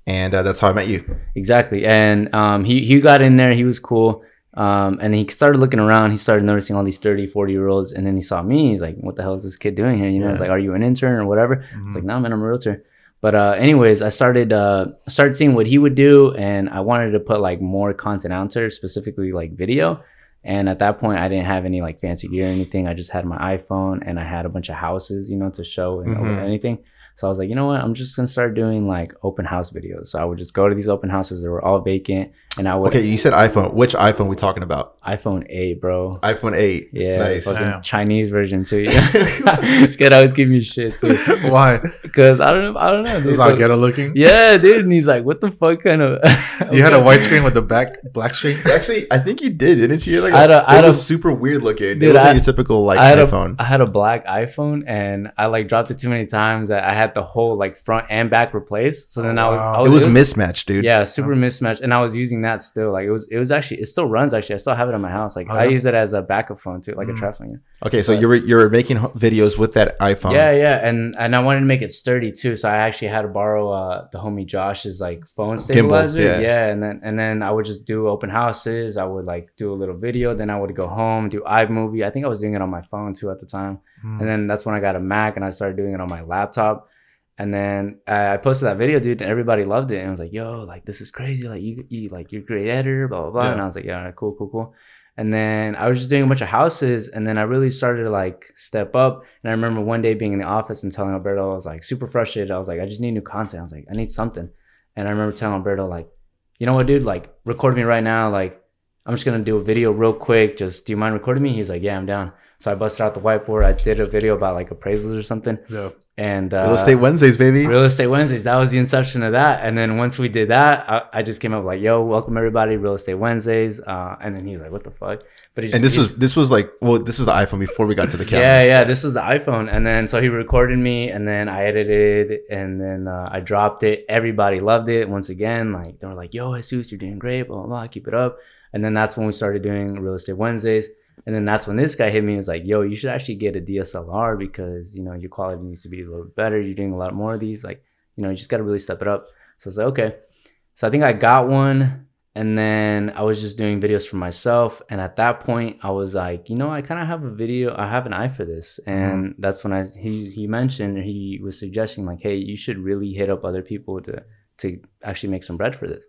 and 0.06 0.34
uh, 0.34 0.42
that's 0.42 0.60
how 0.60 0.68
I 0.68 0.72
met 0.72 0.88
you. 0.88 1.18
Exactly. 1.34 1.84
And 1.86 2.32
um, 2.34 2.64
he, 2.64 2.84
he 2.86 3.00
got 3.00 3.22
in 3.22 3.36
there. 3.36 3.52
He 3.52 3.64
was 3.64 3.78
cool. 3.78 4.22
Um, 4.54 4.98
and 5.02 5.14
he 5.14 5.26
started 5.28 5.58
looking 5.58 5.80
around. 5.80 6.12
He 6.12 6.16
started 6.16 6.44
noticing 6.44 6.76
all 6.76 6.84
these 6.84 6.98
30, 6.98 7.26
40 7.26 7.52
year 7.52 7.68
olds. 7.68 7.92
And 7.92 8.06
then 8.06 8.14
he 8.16 8.22
saw 8.22 8.42
me. 8.42 8.70
He's 8.70 8.80
like, 8.80 8.96
what 8.98 9.16
the 9.16 9.22
hell 9.22 9.34
is 9.34 9.42
this 9.42 9.56
kid 9.56 9.74
doing 9.74 9.98
here? 9.98 10.08
You 10.08 10.20
know, 10.20 10.26
Yeah. 10.26 10.32
it's 10.32 10.40
like, 10.40 10.50
are 10.50 10.58
you 10.58 10.72
an 10.72 10.82
intern 10.82 11.16
or 11.20 11.26
whatever? 11.26 11.56
Mhm. 11.74 11.86
It's 11.88 11.96
like, 11.96 12.04
no, 12.04 12.18
man, 12.20 12.32
I'm 12.32 12.40
a 12.42 12.46
realtor. 12.46 12.84
But 13.20 13.34
uh, 13.34 13.54
anyways, 13.58 14.02
I 14.02 14.10
started 14.10 14.52
uh, 14.52 14.86
started 15.08 15.34
seeing 15.36 15.54
what 15.54 15.66
he 15.66 15.78
would 15.78 15.94
do, 15.94 16.34
and 16.34 16.68
I 16.68 16.80
wanted 16.80 17.10
to 17.12 17.20
put 17.20 17.40
like 17.40 17.60
more 17.62 17.92
content 17.94 18.32
out 18.32 18.52
there, 18.52 18.68
specifically 18.70 19.32
like 19.32 19.52
video. 19.56 20.02
And 20.44 20.68
at 20.68 20.78
that 20.78 20.98
point, 20.98 21.18
I 21.18 21.26
didn't 21.28 21.46
have 21.46 21.64
any 21.64 21.80
like 21.80 21.98
fancy 21.98 22.28
gear 22.28 22.44
or 22.46 22.50
anything. 22.50 22.86
I 22.86 22.94
just 22.94 23.10
had 23.10 23.24
my 23.24 23.56
iPhone, 23.56 24.02
and 24.06 24.20
I 24.20 24.22
had 24.24 24.44
a 24.46 24.48
bunch 24.50 24.68
of 24.68 24.76
houses, 24.76 25.30
you 25.30 25.36
know, 25.38 25.50
to 25.50 25.64
show 25.64 26.00
and 26.00 26.14
Mhm. 26.16 26.38
anything. 26.44 26.78
So 27.16 27.26
I 27.26 27.30
was 27.30 27.38
like, 27.38 27.48
you 27.48 27.54
know 27.54 27.66
what? 27.66 27.80
I'm 27.80 27.94
just 27.94 28.14
gonna 28.14 28.28
start 28.28 28.54
doing 28.54 28.86
like 28.86 29.12
open 29.22 29.46
house 29.46 29.70
videos. 29.70 30.08
So 30.08 30.18
I 30.18 30.24
would 30.24 30.38
just 30.38 30.52
go 30.52 30.68
to 30.68 30.74
these 30.74 30.88
open 30.88 31.10
houses 31.10 31.42
that 31.42 31.50
were 31.50 31.64
all 31.64 31.80
vacant, 31.80 32.32
and 32.58 32.68
I 32.68 32.74
would 32.76 32.88
Okay, 32.88 33.04
you 33.06 33.16
said 33.18 33.32
iPhone. 33.32 33.74
Which 33.74 33.94
iPhone 33.94 34.28
we 34.28 34.36
talking 34.36 34.62
about? 34.62 34.98
iPhone 35.02 35.46
8, 35.48 35.80
bro. 35.80 36.18
iPhone 36.22 36.56
8. 36.56 36.90
Yeah, 36.92 37.18
Nice. 37.18 37.44
fucking 37.44 37.60
Damn. 37.62 37.82
Chinese 37.82 38.30
version 38.30 38.64
too. 38.64 38.78
Yeah. 38.80 39.10
this 39.10 39.96
kid 39.96 40.12
always 40.12 40.32
give 40.32 40.48
me 40.48 40.62
shit 40.62 40.98
too, 40.98 41.16
Why? 41.50 41.80
because 42.02 42.40
I 42.40 42.52
don't 42.52 42.72
know. 42.72 42.80
I 42.80 42.90
don't 42.90 43.04
know. 43.04 43.16
It's 43.18 43.38
dude, 43.38 43.58
ghetto 43.58 43.76
looking. 43.76 44.12
Yeah, 44.16 44.56
dude. 44.58 44.84
And 44.84 44.92
he's 44.92 45.06
like, 45.06 45.24
what 45.24 45.40
the 45.40 45.50
fuck 45.50 45.82
kind 45.82 46.02
of. 46.02 46.18
You 46.72 46.82
had 46.82 46.94
a 46.94 47.00
white 47.00 47.22
screen 47.22 47.44
with 47.44 47.52
the 47.54 47.62
back 47.62 47.96
black 48.12 48.34
screen. 48.34 48.58
Actually, 48.66 49.06
I 49.12 49.18
think 49.18 49.40
you 49.42 49.50
did, 49.50 49.76
didn't 49.76 50.06
you? 50.06 50.14
You 50.14 50.20
Like 50.22 50.32
I 50.32 50.40
had 50.40 50.50
a- 50.50 50.62
I 50.68 50.72
it 50.72 50.76
had 50.76 50.84
a- 50.84 50.88
was 50.88 51.04
super 51.06 51.30
weird 51.30 51.62
looking. 51.62 51.88
it 51.90 51.94
Dude, 52.00 52.14
wasn't 52.14 52.28
I- 52.28 52.32
your 52.32 52.40
typical 52.40 52.82
like 52.84 52.98
I 52.98 53.14
iPhone. 53.14 53.58
A, 53.58 53.62
I 53.62 53.64
had 53.64 53.80
a 53.82 53.86
black 53.86 54.26
iPhone 54.26 54.82
and 54.86 55.30
I 55.36 55.46
like 55.46 55.68
dropped 55.68 55.90
it 55.90 55.98
too 55.98 56.08
many 56.08 56.24
times 56.26 56.70
that 56.70 56.82
I 56.84 56.94
had 56.94 57.14
the 57.14 57.22
whole 57.22 57.56
like 57.56 57.76
front 57.76 58.06
and 58.10 58.30
back 58.30 58.54
replaced. 58.54 59.12
So 59.12 59.20
then 59.22 59.38
I 59.38 59.48
was, 59.50 59.58
Wow. 59.60 59.82
I 59.82 59.86
it 59.86 59.90
was 59.90 60.06
mismatched, 60.06 60.66
dude. 60.66 60.84
yeah, 60.84 61.04
super 61.04 61.34
mismatched, 61.36 61.82
and 61.82 61.92
I 61.92 62.00
was 62.00 62.14
using 62.16 62.40
that 62.46 62.62
still. 62.62 62.90
Like 62.92 63.06
it 63.06 63.10
was, 63.10 63.28
it 63.28 63.38
was 63.38 63.50
actually, 63.50 63.80
it 63.82 63.86
still 63.86 64.06
runs. 64.16 64.32
Actually, 64.32 64.54
I 64.54 64.58
still 64.58 64.74
have 64.74 64.88
it 64.88 64.94
in 64.94 65.00
my 65.00 65.10
house. 65.10 65.36
Like 65.36 65.48
Oh, 65.50 65.54
I 65.54 65.64
use 65.76 65.84
it 65.84 65.94
as 65.94 66.12
a 66.14 66.22
backup 66.22 66.58
phone 66.58 66.80
too, 66.80 66.92
like 67.00 67.08
Mm. 67.08 67.22
a 67.22 67.32
phone. 67.32 67.56
Okay, 67.86 68.00
so 68.02 68.12
But- 68.14 68.20
you 68.20 68.28
were 68.28 68.36
you 68.50 68.56
were 68.56 68.70
making 68.70 68.98
videos 69.26 69.58
with 69.58 69.72
that 69.78 69.98
iPhone. 70.00 70.32
Yeah, 70.32 70.52
yeah, 70.52 70.86
and 70.88 71.14
and 71.18 71.36
I 71.36 71.40
wanted 71.46 71.60
to 71.60 71.66
make 71.66 71.82
it 71.82 71.92
sturdy 71.92 72.32
too, 72.32 72.56
so 72.56 72.68
I 72.68 72.76
actually 72.86 73.08
had 73.08 73.22
to 73.22 73.28
borrow 73.28 73.68
uh, 73.70 74.08
the 74.12 74.18
homie 74.18 74.46
Josh's 74.46 75.00
like 75.00 75.26
phone 75.36 75.58
stabilizer. 75.58 76.20
yeah. 76.22 76.38
yeah, 76.48 76.66
and 76.72 76.82
then 76.82 77.00
and 77.02 77.18
then 77.18 77.42
I 77.42 77.50
would 77.50 77.66
just 77.66 77.86
do 77.86 78.08
open 78.08 78.30
houses. 78.30 78.96
I 78.96 79.04
would 79.04 79.26
like 79.26 79.54
do 79.56 79.72
a 79.72 79.76
little 79.82 79.96
video, 79.96 80.34
then 80.34 80.48
I 80.50 80.58
would 80.60 80.74
go 80.74 80.86
home 80.88 81.28
do 81.28 81.40
iMovie. 81.46 82.04
I 82.04 82.10
think 82.10 82.24
I 82.24 82.28
was 82.28 82.40
doing 82.40 82.54
it 82.54 82.62
on 82.62 82.70
my 82.70 82.82
phone 82.82 83.12
too 83.12 83.30
at 83.30 83.38
the 83.40 83.46
time, 83.46 83.78
Mm. 84.04 84.20
and 84.20 84.28
then 84.28 84.46
that's 84.46 84.64
when 84.66 84.74
I 84.74 84.80
got 84.80 84.94
a 84.94 85.00
Mac 85.00 85.36
and 85.36 85.44
I 85.44 85.50
started 85.50 85.76
doing 85.76 85.92
it 85.94 86.00
on 86.00 86.08
my 86.08 86.22
laptop. 86.22 86.88
And 87.38 87.52
then 87.52 88.00
I 88.06 88.38
posted 88.38 88.66
that 88.66 88.78
video, 88.78 88.98
dude, 88.98 89.20
and 89.20 89.30
everybody 89.30 89.64
loved 89.64 89.90
it. 89.90 89.98
And 89.98 90.08
I 90.08 90.10
was 90.10 90.20
like, 90.20 90.32
"Yo, 90.32 90.64
like 90.66 90.86
this 90.86 91.00
is 91.02 91.10
crazy! 91.10 91.48
Like 91.48 91.62
you, 91.62 91.84
you 91.88 92.08
like 92.08 92.32
you're 92.32 92.42
a 92.42 92.44
great 92.44 92.68
editor, 92.68 93.08
blah 93.08 93.22
blah 93.22 93.30
blah." 93.30 93.44
Yeah. 93.44 93.52
And 93.52 93.60
I 93.60 93.64
was 93.66 93.76
like, 93.76 93.84
"Yeah, 93.84 94.10
cool, 94.12 94.34
cool, 94.38 94.48
cool." 94.48 94.74
And 95.18 95.32
then 95.32 95.76
I 95.76 95.88
was 95.88 95.98
just 95.98 96.10
doing 96.10 96.24
a 96.24 96.26
bunch 96.26 96.42
of 96.42 96.48
houses, 96.48 97.08
and 97.08 97.26
then 97.26 97.38
I 97.38 97.42
really 97.42 97.70
started 97.70 98.04
to 98.04 98.10
like 98.10 98.52
step 98.54 98.94
up. 98.94 99.24
And 99.42 99.50
I 99.50 99.52
remember 99.52 99.80
one 99.80 100.02
day 100.02 100.14
being 100.14 100.32
in 100.32 100.38
the 100.38 100.46
office 100.46 100.82
and 100.82 100.92
telling 100.92 101.12
Alberto, 101.12 101.50
I 101.50 101.54
was 101.54 101.66
like 101.66 101.84
super 101.84 102.06
frustrated. 102.06 102.50
I 102.50 102.58
was 102.58 102.68
like, 102.68 102.80
I 102.80 102.86
just 102.86 103.00
need 103.00 103.14
new 103.14 103.22
content. 103.22 103.60
I 103.60 103.62
was 103.62 103.72
like, 103.72 103.86
I 103.90 103.94
need 103.94 104.10
something. 104.10 104.48
And 104.94 105.08
I 105.08 105.10
remember 105.10 105.34
telling 105.34 105.56
Alberto, 105.56 105.86
like, 105.86 106.08
you 106.58 106.66
know 106.66 106.74
what, 106.74 106.86
dude, 106.86 107.02
like 107.02 107.34
record 107.44 107.76
me 107.76 107.82
right 107.82 108.02
now. 108.02 108.30
Like, 108.30 108.62
I'm 109.06 109.14
just 109.14 109.24
gonna 109.24 109.44
do 109.44 109.56
a 109.56 109.62
video 109.62 109.90
real 109.90 110.12
quick. 110.12 110.56
Just 110.56 110.86
do 110.86 110.92
you 110.92 110.96
mind 110.98 111.14
recording 111.14 111.42
me? 111.42 111.52
He's 111.52 111.70
like, 111.70 111.82
Yeah, 111.82 111.96
I'm 111.96 112.06
down. 112.06 112.32
So 112.58 112.72
I 112.72 112.74
busted 112.74 113.02
out 113.02 113.14
the 113.14 113.20
whiteboard. 113.20 113.64
I 113.64 113.72
did 113.72 114.00
a 114.00 114.06
video 114.06 114.34
about 114.34 114.54
like 114.54 114.70
appraisals 114.70 115.18
or 115.18 115.22
something. 115.22 115.58
Yeah. 115.68 115.90
And 116.18 116.54
uh, 116.54 116.62
Real 116.62 116.74
Estate 116.74 116.94
Wednesdays, 116.94 117.36
baby. 117.36 117.66
Real 117.66 117.84
Estate 117.84 118.06
Wednesdays. 118.06 118.44
That 118.44 118.56
was 118.56 118.70
the 118.70 118.78
inception 118.78 119.22
of 119.22 119.32
that. 119.32 119.62
And 119.62 119.76
then 119.76 119.98
once 119.98 120.18
we 120.18 120.30
did 120.30 120.48
that, 120.48 120.88
I, 120.88 121.02
I 121.12 121.22
just 121.22 121.42
came 121.42 121.52
up 121.52 121.62
like, 121.64 121.82
"Yo, 121.82 122.02
welcome 122.02 122.38
everybody, 122.38 122.76
Real 122.76 122.94
Estate 122.94 123.14
Wednesdays." 123.16 123.80
Uh, 123.80 124.16
and 124.22 124.34
then 124.34 124.46
he's 124.46 124.62
like, 124.62 124.70
"What 124.72 124.82
the 124.82 124.90
fuck?" 124.90 125.24
But 125.54 125.64
he 125.64 125.68
just, 125.68 125.74
and 125.74 125.84
this 125.84 125.92
he- 125.92 126.00
was 126.00 126.16
this 126.16 126.34
was 126.34 126.50
like 126.50 126.70
well, 126.80 126.98
this 126.98 127.18
was 127.18 127.26
the 127.26 127.32
iPhone 127.32 127.58
before 127.58 127.84
we 127.84 127.94
got 127.94 128.08
to 128.10 128.16
the 128.16 128.24
camera. 128.24 128.46
yeah, 128.46 128.64
yeah. 128.64 128.84
This 128.84 129.04
was 129.04 129.12
the 129.12 129.20
iPhone, 129.20 129.70
and 129.70 129.86
then 129.86 130.08
so 130.08 130.22
he 130.22 130.28
recorded 130.28 130.78
me, 130.78 131.10
and 131.10 131.28
then 131.28 131.50
I 131.50 131.64
edited, 131.64 132.40
and 132.50 132.80
then 132.80 133.08
uh, 133.08 133.28
I 133.30 133.40
dropped 133.40 133.82
it. 133.82 134.06
Everybody 134.08 134.60
loved 134.60 134.88
it. 134.88 135.10
Once 135.10 135.28
again, 135.28 135.74
like 135.74 136.00
they 136.00 136.06
were 136.06 136.14
like, 136.14 136.32
"Yo, 136.32 136.54
Jesus, 136.56 136.90
you're 136.90 136.98
doing 136.98 137.18
great." 137.18 137.42
Blah 137.48 137.58
blah. 137.58 137.66
blah 137.66 137.86
keep 137.88 138.08
it 138.08 138.14
up. 138.14 138.38
And 138.72 138.82
then 138.82 138.94
that's 138.94 139.18
when 139.18 139.26
we 139.26 139.32
started 139.32 139.62
doing 139.62 140.00
Real 140.00 140.14
Estate 140.14 140.36
Wednesdays. 140.38 140.88
And 141.26 141.34
then 141.34 141.44
that's 141.44 141.66
when 141.66 141.76
this 141.76 141.96
guy 141.96 142.10
hit 142.10 142.22
me. 142.22 142.32
and 142.32 142.38
was 142.38 142.48
like, 142.48 142.64
"Yo, 142.64 142.82
you 142.82 142.94
should 142.94 143.10
actually 143.10 143.34
get 143.34 143.56
a 143.56 143.60
DSLR 143.60 144.38
because 144.38 144.96
you 144.96 145.02
know 145.02 145.12
your 145.12 145.28
quality 145.28 145.62
needs 145.62 145.82
to 145.82 145.88
be 145.88 146.02
a 146.02 146.08
little 146.08 146.26
better. 146.36 146.60
You're 146.60 146.74
doing 146.74 146.92
a 146.92 146.96
lot 146.96 147.14
more 147.14 147.34
of 147.34 147.40
these. 147.40 147.64
Like, 147.64 147.82
you 148.16 148.22
know, 148.22 148.30
you 148.30 148.36
just 148.36 148.48
got 148.48 148.58
to 148.58 148.62
really 148.62 148.78
step 148.78 149.02
it 149.02 149.08
up." 149.08 149.26
So 149.58 149.68
I 149.68 149.70
was 149.70 149.78
like, 149.78 149.86
"Okay." 149.88 150.16
So 150.74 150.86
I 150.86 150.90
think 150.90 151.02
I 151.02 151.12
got 151.12 151.48
one, 151.48 152.06
and 152.36 152.56
then 152.56 153.10
I 153.16 153.22
was 153.22 153.40
just 153.40 153.56
doing 153.56 153.80
videos 153.80 154.06
for 154.06 154.16
myself. 154.16 154.82
And 154.90 155.00
at 155.00 155.16
that 155.16 155.40
point, 155.40 155.78
I 155.82 155.90
was 155.90 156.14
like, 156.14 156.50
you 156.50 156.54
know, 156.54 156.70
I 156.70 156.82
kind 156.82 157.00
of 157.00 157.08
have 157.08 157.24
a 157.24 157.30
video. 157.30 157.74
I 157.74 157.88
have 157.88 158.04
an 158.04 158.12
eye 158.12 158.28
for 158.28 158.44
this, 158.44 158.78
mm-hmm. 158.86 158.90
and 158.90 159.34
that's 159.38 159.64
when 159.64 159.72
I 159.72 159.84
he 159.98 160.30
he 160.30 160.46
mentioned 160.46 160.98
he 160.98 161.40
was 161.42 161.58
suggesting 161.58 162.04
like, 162.04 162.20
hey, 162.20 162.36
you 162.36 162.56
should 162.56 162.78
really 162.78 163.12
hit 163.12 163.30
up 163.30 163.44
other 163.44 163.62
people 163.62 164.00
to 164.02 164.22
to 164.58 164.80
actually 165.02 165.30
make 165.30 165.44
some 165.44 165.56
bread 165.56 165.74
for 165.74 165.88
this. 165.88 166.06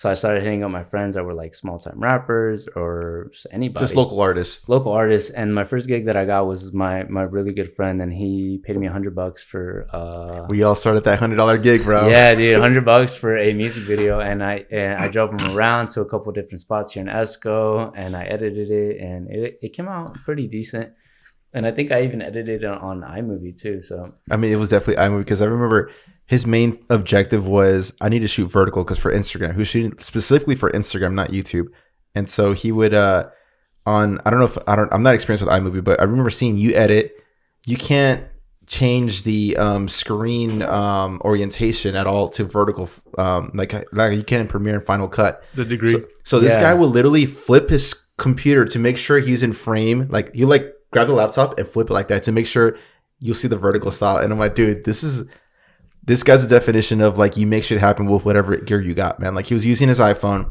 So 0.00 0.08
I 0.08 0.14
started 0.14 0.42
hitting 0.42 0.64
up 0.64 0.70
my 0.70 0.82
friends 0.84 1.14
that 1.16 1.24
were 1.26 1.34
like 1.34 1.54
small 1.54 1.78
time 1.78 2.00
rappers 2.00 2.66
or 2.74 3.28
just 3.34 3.46
anybody. 3.50 3.84
Just 3.84 3.94
local 3.94 4.18
artists. 4.18 4.66
local 4.66 4.92
artists. 4.92 5.28
And 5.28 5.54
my 5.54 5.64
first 5.64 5.86
gig 5.88 6.06
that 6.06 6.16
i 6.16 6.24
got 6.24 6.46
was 6.46 6.72
my 6.72 7.04
my 7.04 7.24
really 7.24 7.52
good 7.52 7.76
friend 7.76 8.00
and 8.00 8.10
he 8.10 8.62
paid 8.64 8.78
me 8.78 8.86
a 8.86 8.90
hundred 8.90 9.14
bucks 9.14 9.42
for 9.42 9.86
uh 9.92 10.46
We 10.48 10.62
all 10.62 10.74
started 10.74 11.04
that 11.04 11.18
hundred 11.18 11.36
dollar 11.36 11.58
gig, 11.58 11.82
bro. 11.82 12.08
yeah 12.08 12.34
dude 12.34 12.58
hundred 12.58 12.86
bucks 12.86 13.14
for 13.14 13.36
a 13.36 13.52
music 13.52 13.82
video. 13.82 14.20
And 14.20 14.42
i 14.42 14.64
and 14.70 14.94
i 15.04 15.06
drove 15.08 15.38
him 15.38 15.54
around 15.54 15.88
to 15.90 16.00
a 16.00 16.08
couple 16.08 16.32
different 16.32 16.60
spots 16.60 16.92
here 16.92 17.02
in 17.02 17.08
esco 17.08 17.92
and 17.94 18.16
i 18.16 18.24
edited 18.24 18.70
it 18.70 19.02
and 19.02 19.28
it, 19.28 19.58
it 19.60 19.70
came 19.74 19.86
out 19.86 20.14
pretty 20.24 20.46
decent. 20.48 20.94
And 21.52 21.66
i 21.66 21.72
think 21.72 21.92
i 21.92 22.04
even 22.04 22.22
edited 22.22 22.62
it 22.62 22.74
on 22.90 23.02
imovie 23.02 23.54
too 23.54 23.82
so. 23.82 24.14
I 24.30 24.38
mean, 24.38 24.50
it 24.50 24.56
was 24.56 24.70
definitely 24.70 25.02
iMovie 25.04 25.18
because 25.26 25.42
I 25.42 25.46
remember 25.56 25.90
his 26.30 26.46
main 26.46 26.78
objective 26.90 27.48
was 27.48 27.92
I 28.00 28.08
need 28.08 28.20
to 28.20 28.28
shoot 28.28 28.46
vertical 28.46 28.84
because 28.84 28.98
for 28.98 29.12
Instagram, 29.12 29.52
he 29.52 29.58
was 29.58 29.68
shooting 29.68 29.98
specifically 29.98 30.54
for 30.54 30.70
Instagram, 30.70 31.12
not 31.14 31.30
YouTube. 31.30 31.66
And 32.14 32.28
so 32.28 32.52
he 32.52 32.70
would 32.70 32.94
uh 32.94 33.28
on 33.84 34.20
I 34.24 34.30
don't 34.30 34.38
know 34.38 34.46
if 34.46 34.56
I 34.68 34.76
don't 34.76 34.92
I'm 34.92 35.02
not 35.02 35.14
experienced 35.16 35.44
with 35.44 35.52
iMovie, 35.52 35.82
but 35.82 35.98
I 36.00 36.04
remember 36.04 36.30
seeing 36.30 36.56
you 36.56 36.72
edit. 36.74 37.16
You 37.66 37.76
can't 37.76 38.24
change 38.68 39.24
the 39.24 39.56
um, 39.56 39.88
screen 39.88 40.62
um, 40.62 41.20
orientation 41.24 41.96
at 41.96 42.06
all 42.06 42.28
to 42.28 42.44
vertical, 42.44 42.88
um, 43.18 43.50
like 43.52 43.72
like 43.92 44.16
you 44.16 44.22
can 44.22 44.42
in 44.42 44.46
Premiere 44.46 44.76
and 44.76 44.84
Final 44.86 45.08
Cut. 45.08 45.42
The 45.56 45.64
degree. 45.64 45.92
So, 45.92 46.04
so 46.22 46.38
this 46.38 46.54
Yeah. 46.54 46.60
guy 46.60 46.74
will 46.74 46.88
literally 46.88 47.26
flip 47.26 47.68
his 47.70 47.92
computer 48.16 48.64
to 48.66 48.78
make 48.78 48.96
sure 48.96 49.18
he's 49.18 49.42
in 49.42 49.52
frame. 49.52 50.06
Like 50.10 50.30
you 50.34 50.46
like 50.46 50.72
grab 50.92 51.08
the 51.08 51.14
laptop 51.14 51.58
and 51.58 51.66
flip 51.66 51.90
it 51.90 51.92
like 51.92 52.06
that 52.08 52.22
to 52.24 52.32
make 52.32 52.46
sure 52.46 52.76
you'll 53.18 53.34
see 53.34 53.48
the 53.48 53.58
vertical 53.58 53.90
style. 53.90 54.18
And 54.18 54.32
I'm 54.32 54.38
like, 54.38 54.54
dude, 54.54 54.84
this 54.84 55.02
is 55.02 55.28
this 56.10 56.22
guy's 56.22 56.42
the 56.46 56.48
definition 56.58 57.00
of 57.00 57.18
like 57.18 57.36
you 57.36 57.46
make 57.46 57.62
shit 57.64 57.78
happen 57.80 58.06
with 58.06 58.24
whatever 58.24 58.56
gear 58.56 58.80
you 58.80 58.94
got, 58.94 59.20
man. 59.20 59.34
Like 59.34 59.46
he 59.46 59.54
was 59.54 59.64
using 59.64 59.88
his 59.88 60.00
iPhone 60.00 60.50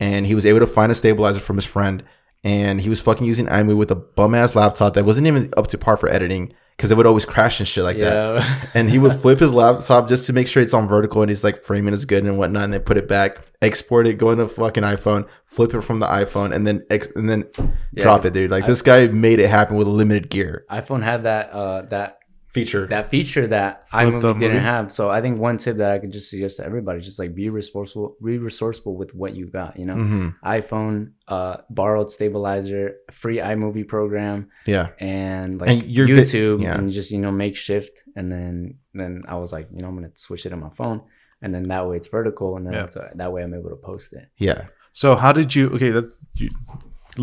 and 0.00 0.26
he 0.26 0.34
was 0.34 0.44
able 0.46 0.60
to 0.60 0.66
find 0.66 0.90
a 0.90 0.94
stabilizer 0.94 1.40
from 1.40 1.56
his 1.56 1.64
friend 1.66 2.02
and 2.42 2.80
he 2.80 2.88
was 2.88 3.00
fucking 3.00 3.26
using 3.26 3.46
iMovie 3.46 3.76
with 3.76 3.90
a 3.90 3.94
bum 4.18 4.34
ass 4.34 4.54
laptop 4.54 4.94
that 4.94 5.04
wasn't 5.04 5.26
even 5.26 5.52
up 5.56 5.66
to 5.68 5.78
par 5.78 5.96
for 5.96 6.08
editing 6.08 6.52
because 6.76 6.90
it 6.90 6.96
would 6.96 7.06
always 7.06 7.24
crash 7.24 7.60
and 7.60 7.68
shit 7.68 7.84
like 7.84 7.96
that. 7.98 8.70
And 8.74 8.90
he 8.90 8.98
would 8.98 9.14
flip 9.22 9.38
his 9.40 9.52
laptop 9.52 10.08
just 10.08 10.26
to 10.26 10.32
make 10.32 10.48
sure 10.48 10.62
it's 10.62 10.74
on 10.74 10.88
vertical 10.88 11.22
and 11.22 11.30
he's 11.30 11.44
like 11.44 11.62
framing 11.64 11.94
is 11.94 12.04
good 12.04 12.24
and 12.24 12.36
whatnot 12.36 12.64
and 12.64 12.72
then 12.72 12.80
put 12.80 12.96
it 12.96 13.06
back 13.08 13.38
export 13.62 14.06
it 14.06 14.14
go 14.18 14.30
into 14.30 14.46
fucking 14.48 14.82
iphone 14.82 15.26
flip 15.46 15.72
it 15.72 15.80
from 15.80 15.98
the 16.00 16.06
iphone 16.06 16.52
and 16.52 16.66
then 16.66 16.84
ex- 16.90 17.08
and 17.16 17.30
then 17.30 17.44
Yeah, 17.92 18.02
drop 18.02 18.24
it 18.26 18.32
dude. 18.34 18.50
Like 18.50 18.64
I- 18.64 18.66
this 18.66 18.82
guy 18.82 19.06
made 19.08 19.38
it 19.38 19.48
happen 19.48 19.76
with 19.76 19.86
limited 19.86 20.28
gear. 20.30 20.64
iphone 20.70 21.02
had 21.02 21.22
that 21.22 21.44
uh 21.50 21.82
that 21.94 22.18
feature 22.54 22.86
that 22.94 23.10
feature 23.10 23.46
that 23.48 23.70
Flip 23.90 24.14
the 24.14 24.18
iMovie 24.18 24.38
didn't 24.42 24.56
movie? 24.58 24.64
have. 24.74 24.84
So 24.92 25.02
I 25.16 25.20
think 25.22 25.34
one 25.48 25.56
tip 25.58 25.76
that 25.82 25.90
I 25.94 25.98
could 26.00 26.12
just 26.18 26.28
suggest 26.30 26.52
to 26.58 26.64
everybody, 26.70 26.98
just 27.00 27.18
like 27.18 27.32
be 27.34 27.46
resourceful, 27.60 28.16
be 28.24 28.38
resourceful 28.38 28.92
with 29.00 29.10
what 29.20 29.34
you 29.38 29.46
got. 29.60 29.70
You 29.80 29.86
know, 29.88 29.96
hmm 29.96 30.28
iPhone, 30.58 30.96
uh, 31.36 31.56
borrowed 31.78 32.10
stabilizer, 32.16 32.84
free 33.20 33.38
iMovie 33.38 33.88
program, 33.94 34.38
yeah 34.74 34.86
and 35.00 35.60
like 35.60 35.70
And 35.70 35.78
your 35.96 36.06
vi- 36.06 36.14
YouTube, 36.14 36.62
yeah. 36.62 36.78
and 36.78 36.92
just 36.98 37.10
you 37.14 37.18
know 37.24 37.32
make 37.44 37.56
shift. 37.66 37.94
And 38.16 38.26
then 38.32 38.52
then 39.00 39.12
I 39.32 39.34
was 39.42 39.50
like, 39.56 39.66
you 39.74 39.80
know, 39.80 39.88
I'm 39.88 39.96
gonna 39.98 40.12
switch 40.14 40.46
it 40.46 40.52
on 40.52 40.60
my 40.60 40.70
phone, 40.80 40.98
and 41.42 41.50
then 41.54 41.64
that 41.72 41.82
way 41.88 41.96
it's 42.00 42.08
vertical, 42.18 42.56
and 42.56 42.64
then 42.66 42.74
Yeah. 42.74 42.84
it's, 42.84 42.96
uh, 42.96 43.10
that 43.20 43.30
way 43.32 43.42
I'm 43.44 43.54
able 43.60 43.70
to 43.76 43.80
post 43.90 44.12
it. 44.20 44.26
yeah 44.48 44.60
So 44.92 45.08
how 45.22 45.32
did 45.38 45.48
you? 45.56 45.64
Okay, 45.74 45.90
that 45.96 46.06
you 46.40 46.48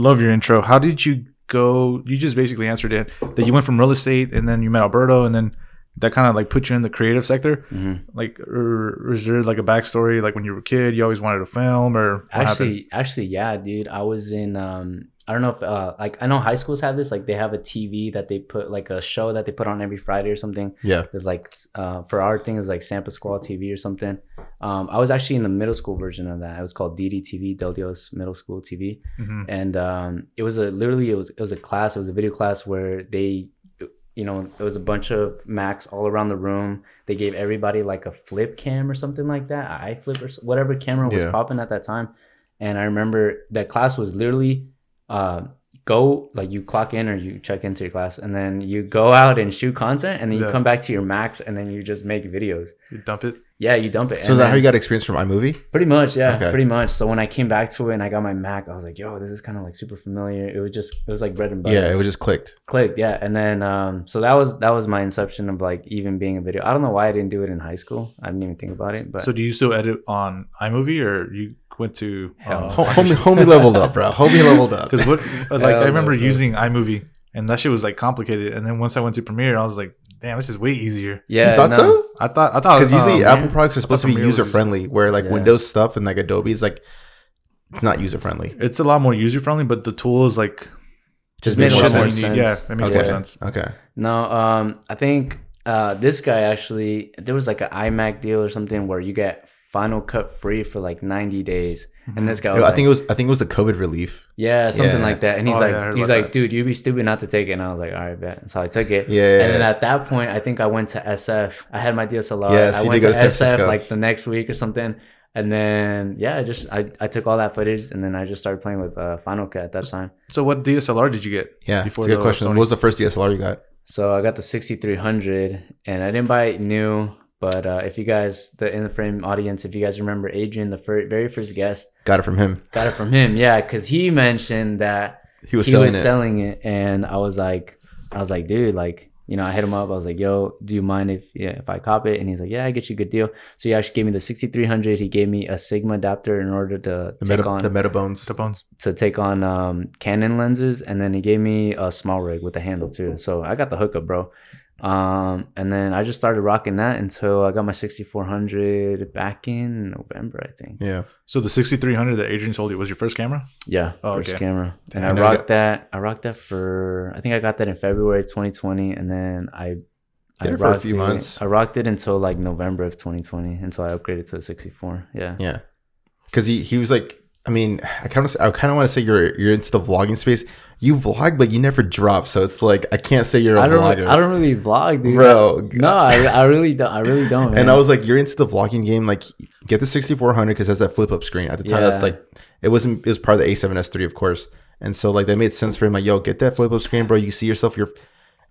love 0.07 0.17
your 0.23 0.31
intro. 0.37 0.61
How 0.61 0.79
did 0.87 0.97
you 1.05 1.13
go? 1.51 2.01
You 2.05 2.17
just 2.17 2.35
basically 2.35 2.67
answered 2.67 2.93
it 2.93 3.09
that 3.35 3.45
you 3.45 3.53
went 3.53 3.65
from 3.65 3.79
real 3.79 3.91
estate 3.91 4.33
and 4.33 4.47
then 4.49 4.63
you 4.63 4.69
met 4.71 4.81
Alberto 4.81 5.25
and 5.25 5.35
then 5.35 5.55
that 5.97 6.13
kind 6.13 6.27
of 6.29 6.35
like 6.35 6.49
put 6.49 6.69
you 6.69 6.75
in 6.75 6.81
the 6.81 6.89
creative 6.89 7.25
sector. 7.25 7.65
Mhm. 7.69 8.03
Like, 8.13 8.39
or 8.39 9.11
is 9.13 9.25
there 9.25 9.43
like 9.43 9.57
a 9.57 9.63
backstory? 9.63 10.21
Like 10.21 10.35
when 10.35 10.45
you 10.45 10.53
were 10.53 10.59
a 10.59 10.63
kid, 10.63 10.95
you 10.95 11.03
always 11.03 11.19
wanted 11.21 11.39
to 11.39 11.45
film, 11.45 11.95
or 11.97 12.09
what 12.17 12.31
happened? 12.31 12.49
Actually, 12.49 12.87
actually, 12.91 13.25
yeah, 13.27 13.57
dude. 13.57 13.87
I 13.89 14.01
was 14.01 14.31
in 14.31 14.55
um 14.55 15.09
I 15.27 15.33
don't 15.33 15.41
know 15.43 15.49
if 15.51 15.61
uh 15.63 15.93
like 15.99 16.17
I 16.21 16.27
know 16.27 16.39
high 16.39 16.55
schools 16.55 16.81
have 16.81 16.95
this, 16.95 17.11
like 17.11 17.25
they 17.25 17.33
have 17.35 17.53
a 17.53 17.57
TV 17.59 18.11
that 18.13 18.27
they 18.27 18.39
put 18.39 18.71
like 18.71 18.89
a 18.89 18.99
show 19.01 19.31
that 19.33 19.45
they 19.45 19.51
put 19.51 19.67
on 19.67 19.81
every 19.81 19.97
Friday 19.97 20.29
or 20.31 20.35
something. 20.35 20.73
yeah 20.83 21.03
There's 21.11 21.25
like 21.25 21.53
uh 21.75 22.03
for 22.09 22.21
our 22.21 22.39
thing 22.39 22.57
is 22.57 22.67
like 22.67 22.81
San 22.81 23.03
Pasqual 23.03 23.39
TV 23.39 23.71
or 23.73 23.77
something. 23.77 24.17
Um 24.61 24.89
I 24.91 24.97
was 24.99 25.11
actually 25.11 25.35
in 25.37 25.43
the 25.43 25.49
middle 25.61 25.75
school 25.75 25.95
version 25.95 26.27
of 26.27 26.39
that. 26.39 26.57
It 26.57 26.61
was 26.61 26.73
called 26.73 26.97
DDTV, 26.97 27.57
Del 27.57 27.71
Dios 27.73 28.11
Middle 28.13 28.33
School 28.33 28.61
TV. 28.61 28.99
Mhm. 29.19 29.45
And 29.47 29.77
um 29.77 30.27
it 30.37 30.43
was 30.43 30.57
a 30.57 30.71
literally 30.71 31.11
it 31.11 31.15
was 31.15 31.29
it 31.29 31.39
was 31.39 31.51
a 31.51 31.57
class, 31.57 31.95
it 31.95 31.99
was 31.99 32.09
a 32.09 32.13
video 32.13 32.31
class 32.31 32.65
where 32.65 33.03
they 33.03 33.49
you 34.15 34.25
know, 34.25 34.41
it 34.59 34.63
was 34.63 34.75
a 34.75 34.79
bunch 34.91 35.09
of 35.09 35.39
Macs 35.47 35.87
all 35.87 36.05
around 36.05 36.27
the 36.27 36.35
room. 36.35 36.83
They 37.05 37.15
gave 37.15 37.33
everybody 37.33 37.81
like 37.81 38.05
a 38.05 38.11
flip 38.11 38.57
cam 38.57 38.91
or 38.91 38.93
something 38.93 39.25
like 39.25 39.47
that, 39.47 39.71
i 39.71 39.95
flip 39.95 40.21
or 40.21 40.27
whatever 40.43 40.75
camera 40.75 41.07
was 41.07 41.23
Yeah. 41.23 41.31
popping 41.31 41.59
at 41.59 41.69
that 41.69 41.83
time. 41.83 42.09
And 42.59 42.77
I 42.77 42.83
remember 42.83 43.21
that 43.51 43.69
class 43.69 43.97
was 43.97 44.13
literally 44.15 44.67
uh, 45.19 45.41
go 45.85 46.29
like 46.35 46.51
you 46.51 46.61
clock 46.61 46.93
in 46.93 47.09
or 47.09 47.15
you 47.15 47.39
check 47.39 47.63
into 47.63 47.83
your 47.85 47.91
class, 47.91 48.17
and 48.23 48.31
then 48.35 48.61
you 48.61 48.83
go 48.83 49.11
out 49.11 49.37
and 49.39 49.53
shoot 49.53 49.75
content, 49.75 50.21
and 50.21 50.31
then 50.31 50.37
you 50.39 50.45
Yeah. 50.45 50.51
come 50.51 50.63
back 50.63 50.81
to 50.83 50.93
your 50.93 51.01
Macs, 51.01 51.39
and 51.45 51.57
then 51.57 51.67
you 51.73 51.81
just 51.83 52.05
make 52.05 52.23
videos. 52.37 52.67
You 52.91 52.99
dump 52.99 53.23
it. 53.23 53.35
Yeah, 53.67 53.75
you 53.75 53.89
dump 53.91 54.11
it. 54.11 54.23
so 54.23 54.29
and 54.29 54.31
is 54.33 54.37
that 54.37 54.43
then- 54.45 54.49
how 54.51 54.55
you 54.55 54.63
got 54.69 54.73
experience 54.73 55.03
from 55.03 55.17
iMovie? 55.23 55.55
Pretty 55.71 55.85
much, 55.85 56.17
yeah, 56.17 56.35
Okay. 56.35 56.49
pretty 56.49 56.65
much. 56.65 56.89
So 56.89 57.05
when 57.11 57.19
I 57.19 57.27
came 57.27 57.47
back 57.47 57.69
to 57.75 57.89
it 57.89 57.93
and 57.95 58.01
I 58.01 58.09
got 58.09 58.23
my 58.23 58.33
Mac, 58.33 58.67
I 58.69 58.73
was 58.73 58.83
like, 58.83 58.97
"Yo, 59.01 59.19
this 59.19 59.29
is 59.29 59.39
kind 59.47 59.55
of 59.57 59.63
like 59.63 59.75
super 59.75 59.97
familiar." 60.05 60.45
It 60.57 60.59
was 60.65 60.71
just, 60.79 60.91
it 61.07 61.11
was 61.15 61.21
like 61.25 61.33
bread 61.35 61.51
and 61.51 61.61
butter 61.63 61.75
Yeah, 61.75 61.91
it 61.93 61.95
was 61.95 62.07
just 62.11 62.19
clicked. 62.19 62.49
clicked 62.71 62.97
yeah 62.97 63.17
and 63.23 63.35
then 63.35 63.61
um 63.73 63.93
so 64.11 64.15
that 64.25 64.33
was 64.39 64.49
that 64.63 64.71
was 64.77 64.87
my 64.95 65.01
inception 65.07 65.43
of 65.49 65.57
like 65.69 65.81
even 65.97 66.17
being 66.23 66.37
a 66.37 66.41
video 66.47 66.61
i 66.67 66.69
don't 66.73 66.81
know 66.85 66.89
why 66.97 67.05
i 67.09 67.11
didn't 67.11 67.29
do 67.37 67.41
it 67.45 67.49
in 67.55 67.59
high 67.59 67.75
school 67.83 68.03
i 68.23 68.27
didn't 68.29 68.43
even 68.47 68.55
think 68.61 68.71
about 68.77 68.93
it 68.95 69.11
but 69.11 69.21
So 69.27 69.31
do 69.37 69.41
you 69.47 69.51
still 69.59 69.73
edit 69.73 69.97
on 70.07 70.31
iMovie, 70.65 71.01
or 71.09 71.15
you 71.33 71.45
went 71.81 71.93
to 71.95 72.33
Hell. 72.37 72.69
uh, 72.69 72.93
homie, 72.95 73.15
homie 73.25 73.45
leveled 73.45 73.75
up, 73.75 73.93
bro. 73.93 74.11
Homie 74.11 74.43
leveled 74.49 74.73
up. 74.73 74.89
Because 74.89 75.05
what, 75.05 75.19
like, 75.51 75.75
I 75.83 75.85
remember 75.91 76.13
no, 76.15 76.21
using 76.31 76.53
iMovie, 76.53 77.01
and 77.33 77.49
that 77.49 77.59
shit 77.59 77.71
was 77.71 77.83
like 77.83 77.97
complicated. 77.97 78.53
And 78.53 78.65
then 78.65 78.79
once 78.79 78.95
I 78.97 79.01
went 79.01 79.15
to 79.15 79.21
Premiere, 79.21 79.57
I 79.57 79.63
was 79.63 79.77
like, 79.77 79.91
"Damn, 80.21 80.37
this 80.37 80.49
is 80.49 80.57
way 80.57 80.71
easier." 80.71 81.15
Yeah, 81.27 81.49
you 81.49 81.55
thought 81.57 81.69
no. 81.71 81.75
so? 81.77 82.05
I 82.19 82.27
thought, 82.27 82.51
I 82.55 82.59
thought, 82.61 82.77
Because 82.79 82.91
usually 82.91 83.23
um, 83.25 83.37
Apple 83.37 83.51
products 83.51 83.75
are 83.77 83.81
supposed 83.81 84.03
to 84.03 84.07
be 84.13 84.21
user 84.29 84.45
friendly, 84.45 84.87
where 84.87 85.11
like 85.11 85.25
Yeah. 85.25 85.31
Windows 85.37 85.63
stuff 85.67 85.97
and 85.97 86.05
like 86.05 86.17
Adobe 86.17 86.51
is 86.51 86.61
like 86.61 86.81
it's 87.73 87.83
not 87.83 87.99
user 87.99 88.19
friendly. 88.19 88.49
it's 88.59 88.79
a 88.79 88.83
lot 88.83 89.01
more 89.01 89.13
user 89.13 89.39
friendly, 89.39 89.65
but 89.65 89.83
the 89.83 89.91
tools 90.03 90.37
like 90.37 90.67
Just 91.41 91.57
made 91.57 91.71
makes 91.71 91.81
more 91.81 91.89
sense. 91.89 92.15
sense. 92.21 92.37
Yeah, 92.37 92.55
that 92.67 92.75
makes 92.75 92.89
okay. 92.89 92.99
more 92.99 93.05
sense. 93.15 93.37
Okay. 93.41 93.67
No, 93.95 94.15
um, 94.41 94.65
I 94.89 94.95
think 94.95 95.39
uh, 95.65 95.93
this 95.95 96.21
guy 96.21 96.41
actually 96.53 97.13
there 97.17 97.33
was 97.35 97.47
like 97.47 97.61
an 97.61 97.69
iMac 97.69 98.21
deal 98.21 98.41
or 98.41 98.49
something 98.49 98.87
where 98.87 98.99
you 98.99 99.13
get 99.13 99.47
Final 99.71 100.01
Cut 100.01 100.31
free 100.39 100.63
for 100.63 100.79
like 100.79 101.01
ninety 101.01 101.43
days, 101.43 101.87
and 102.17 102.27
this 102.27 102.39
guy 102.41 102.53
was 102.53 102.61
I 102.61 102.65
like, 102.67 102.75
think 102.75 102.85
it 102.87 102.89
was. 102.89 103.01
I 103.09 103.13
think 103.13 103.27
it 103.27 103.29
was 103.29 103.39
the 103.39 103.45
COVID 103.45 103.79
relief. 103.79 104.27
yeah, 104.35 104.69
something 104.71 104.99
Yeah. 104.99 105.05
like 105.05 105.21
that, 105.21 105.39
and 105.39 105.47
he's 105.47 105.57
Oh, 105.61 105.65
yeah, 105.65 105.85
like, 105.85 105.95
he's 105.95 106.09
like, 106.09 106.25
that. 106.25 106.31
dude, 106.33 106.51
you'd 106.51 106.65
be 106.65 106.73
stupid 106.73 107.05
not 107.05 107.21
to 107.21 107.27
take 107.27 107.47
it, 107.47 107.53
and 107.53 107.61
I 107.61 107.71
was 107.71 107.79
like, 107.79 107.93
all 107.93 107.99
right, 107.99 108.19
bet. 108.19 108.49
So 108.51 108.59
I 108.61 108.67
took 108.67 108.91
it. 108.91 109.07
Yeah. 109.07 109.39
And 109.43 109.53
then 109.53 109.61
at 109.61 109.79
that 109.81 110.07
point, 110.07 110.29
I 110.29 110.39
think 110.39 110.59
I 110.59 110.67
went 110.67 110.89
to 110.89 110.99
SF. 110.99 111.53
I 111.71 111.79
had 111.79 111.95
my 111.95 112.05
DSLR. 112.05 112.51
Yes, 112.51 112.79
I 112.79 112.83
you 112.83 112.89
went 112.89 113.01
did 113.01 113.07
to 113.07 113.13
go 113.13 113.19
to 113.19 113.25
SF 113.27 113.37
Francisco. 113.37 113.65
like 113.67 113.87
the 113.87 113.95
next 113.95 114.27
week 114.27 114.49
or 114.49 114.53
something. 114.55 114.95
And 115.33 115.49
then 115.49 116.15
yeah, 116.17 116.35
I 116.39 116.43
just 116.43 116.67
I, 116.69 116.91
I 116.99 117.07
took 117.07 117.25
all 117.25 117.37
that 117.37 117.55
footage 117.55 117.91
and 117.91 118.03
then 118.03 118.13
I 118.15 118.25
just 118.25 118.41
started 118.41 118.61
playing 118.61 118.81
with 118.81 118.97
uh, 118.97 119.15
Final 119.15 119.47
Cut 119.47 119.63
at 119.63 119.71
that 119.71 119.87
time. 119.87 120.11
So, 120.29 120.43
what 120.43 120.63
DSLR 120.65 121.09
did 121.09 121.23
you 121.23 121.31
get? 121.31 121.47
Yeah. 121.65 121.83
Before 121.83 122.03
Before 122.03 122.05
a 122.05 122.07
good 122.09 122.17
the 122.17 122.21
question. 122.23 122.47
Sony- 122.47 122.55
What 122.57 122.59
was 122.67 122.69
the 122.71 122.75
first 122.75 122.99
DSLR 122.99 123.31
you 123.31 123.37
got? 123.37 123.61
So 123.85 124.13
I 124.13 124.21
got 124.21 124.35
the 124.35 124.41
6300 124.41 125.63
and 125.85 126.03
I 126.03 126.11
didn't 126.11 126.27
buy 126.27 126.45
it 126.45 126.59
new, 126.61 127.09
but 127.41 127.65
uh, 127.65 127.81
if 127.83 127.97
you 127.97 128.05
guys 128.05 128.51
the 128.59 128.67
in 128.73 128.83
the 128.83 128.89
frame 128.97 129.25
audience, 129.25 129.65
if 129.65 129.75
you 129.75 129.81
guys 129.85 129.99
remember 129.99 130.29
Adrian, 130.29 130.69
the 130.69 130.77
fir- 130.77 131.07
very 131.15 131.27
first 131.27 131.53
guest, 131.55 131.91
Got 132.05 132.19
it 132.21 132.23
from 132.23 132.37
him. 132.37 132.63
got 132.71 132.87
it 132.87 132.91
from 132.99 133.11
him. 133.11 133.35
Yeah, 133.35 133.59
because 133.59 133.85
he 133.87 134.09
mentioned 134.11 134.79
that 134.79 135.07
He 135.51 135.57
was 135.57 135.65
he 135.67 135.71
selling 135.73 135.87
was 135.87 135.95
it. 135.97 136.01
selling 136.09 136.35
it 136.47 136.55
and 136.63 136.99
i 137.05 137.17
was 137.17 137.35
like 137.47 137.67
i 138.13 138.19
was 138.23 138.29
like 138.29 138.45
dude 138.47 138.75
like 138.75 138.99
you 139.29 139.35
know 139.37 139.45
i 139.49 139.51
hit 139.55 139.63
him 139.67 139.73
up 139.73 139.87
i 139.89 139.95
was 139.99 140.05
like 140.05 140.19
yo 140.19 140.53
do 140.67 140.75
you 140.77 140.83
mind 140.93 141.09
if 141.09 141.23
yeah 141.33 141.55
if 141.63 141.67
i 141.75 141.77
cop 141.87 142.05
it 142.11 142.19
and 142.19 142.29
he's 142.29 142.39
like 142.43 142.51
yeah 142.55 142.63
i 142.67 142.69
get 142.77 142.85
you 142.89 142.95
a 142.95 143.01
good 143.01 143.09
deal 143.09 143.27
so 143.57 143.63
he 143.69 143.73
actually 143.73 143.95
gave 143.97 144.05
me 144.05 144.11
the 144.11 144.19
6300 144.19 144.99
he 144.99 145.07
gave 145.17 145.27
me 145.35 145.47
a 145.47 145.57
sigma 145.57 145.93
adapter 145.95 146.39
in 146.41 146.49
order 146.59 146.77
to 146.77 146.95
the 147.19 147.25
take 147.25 147.37
meta, 147.39 147.49
on 147.49 147.59
the 147.67 147.69
Metabones. 147.69 148.25
The 148.25 148.33
bones. 148.35 148.57
to 148.85 148.93
take 148.93 149.17
on 149.17 149.37
um 149.43 149.75
canon 149.99 150.37
lenses 150.37 150.81
and 150.87 151.01
then 151.01 151.11
he 151.17 151.21
gave 151.21 151.39
me 151.39 151.73
a 151.75 151.89
small 151.91 152.21
rig 152.21 152.41
with 152.43 152.55
a 152.55 152.63
handle 152.69 152.89
too 152.89 153.17
so 153.17 153.41
i 153.43 153.55
got 153.55 153.69
the 153.73 153.77
hookup 153.77 154.05
bro 154.05 154.29
um 154.81 155.47
and 155.55 155.71
then 155.71 155.93
i 155.93 156.01
just 156.01 156.17
started 156.17 156.41
rocking 156.41 156.77
that 156.77 156.97
until 156.99 157.43
i 157.45 157.51
got 157.51 157.63
my 157.63 157.71
6400 157.71 159.13
back 159.13 159.47
in 159.47 159.91
november 159.91 160.43
i 160.47 160.51
think 160.51 160.77
Yeah. 160.81 161.03
So 161.25 161.39
the 161.39 161.49
6300 161.49 162.15
that 162.17 162.31
Adrian 162.31 162.53
sold 162.53 162.71
you 162.71 162.77
was 162.77 162.89
your 162.89 162.95
first 162.97 163.15
camera. 163.15 163.45
Yeah, 163.67 163.93
Oh, 164.03 164.15
first 164.15 164.29
okay. 164.29 164.39
camera. 164.39 164.77
And 164.93 165.03
Damn. 165.03 165.17
I 165.17 165.21
rocked 165.21 165.47
that. 165.47 165.87
I 165.93 165.99
rocked 165.99 166.23
that 166.23 166.35
for. 166.35 167.13
I 167.15 167.21
think 167.21 167.33
I 167.35 167.39
got 167.39 167.55
that 167.57 167.69
in 167.69 167.75
February 167.75 168.23
2020, 168.23 168.91
and 168.91 169.09
then 169.09 169.47
I. 169.53 169.75
I 170.41 170.47
Did 170.47 170.57
for 170.59 170.71
a 170.71 170.75
few 170.75 170.95
it- 170.95 170.97
months. 170.97 171.41
I 171.41 171.45
rocked 171.45 171.77
it 171.77 171.87
until 171.87 172.17
like 172.19 172.37
November 172.37 172.83
of 172.83 172.97
2020, 172.97 173.53
until 173.63 173.85
I 173.85 173.89
upgraded 173.95 174.25
to 174.31 174.37
a 174.37 174.41
64. 174.41 175.07
Yeah. 175.13 175.35
Yeah. 175.39 175.59
Because 176.25 176.45
he, 176.47 176.63
he 176.63 176.77
was 176.77 176.91
like, 176.91 177.17
I 177.45 177.51
mean, 177.51 177.79
I 178.03 178.09
kind 178.09 178.25
of 178.25 178.35
I 178.41 178.51
kind 178.51 178.71
of 178.71 178.75
want 178.75 178.89
to 178.89 178.93
say 178.93 178.99
you're 179.01 179.39
you're 179.39 179.53
into 179.53 179.71
the 179.71 179.79
vlogging 179.79 180.17
space. 180.17 180.43
You 180.83 180.95
vlog, 180.95 181.37
but 181.37 181.51
you 181.51 181.59
never 181.59 181.83
drop, 181.83 182.27
so 182.27 182.43
it's 182.43 182.63
like 182.63 182.87
I 182.91 182.97
can't 182.97 183.27
say 183.27 183.37
you're 183.37 183.55
a 183.55 183.61
I 183.61 183.67
don't. 183.67 183.79
vlogger, 183.83 184.07
I 184.07 184.15
don't 184.15 184.31
really 184.31 184.55
vlog, 184.55 185.03
dude. 185.03 185.13
bro. 185.13 185.69
No, 185.73 185.95
I, 185.95 186.23
I 186.25 186.45
really 186.45 186.73
don't. 186.73 186.91
I 186.91 187.01
really 187.01 187.29
don't. 187.29 187.51
Man. 187.51 187.59
And 187.59 187.69
I 187.69 187.75
was 187.75 187.87
like, 187.87 188.03
you're 188.03 188.17
into 188.17 188.35
the 188.35 188.47
vlogging 188.47 188.83
game. 188.83 189.05
Like, 189.05 189.21
get 189.67 189.79
the 189.79 189.85
6400 189.85 190.47
because 190.47 190.67
it 190.67 190.71
has 190.71 190.79
that 190.79 190.89
flip 190.89 191.11
up 191.11 191.23
screen. 191.23 191.49
At 191.49 191.59
the 191.59 191.65
time, 191.65 191.81
that's 191.81 192.01
like, 192.01 192.19
it 192.63 192.69
wasn't, 192.69 193.05
it 193.05 193.09
was 193.09 193.19
part 193.19 193.39
of 193.39 193.45
the 193.45 193.51
A7S3, 193.51 194.05
of 194.05 194.15
course. 194.15 194.47
And 194.79 194.95
so, 194.95 195.11
like, 195.11 195.27
that 195.27 195.37
made 195.37 195.53
sense 195.53 195.77
for 195.77 195.85
him. 195.85 195.93
Like, 195.93 196.03
yo, 196.03 196.19
get 196.19 196.39
that 196.39 196.55
flip 196.55 196.71
up 196.71 196.81
screen, 196.81 197.05
bro. 197.05 197.15
You 197.17 197.29
see 197.29 197.45
yourself, 197.45 197.77
You're 197.77 197.91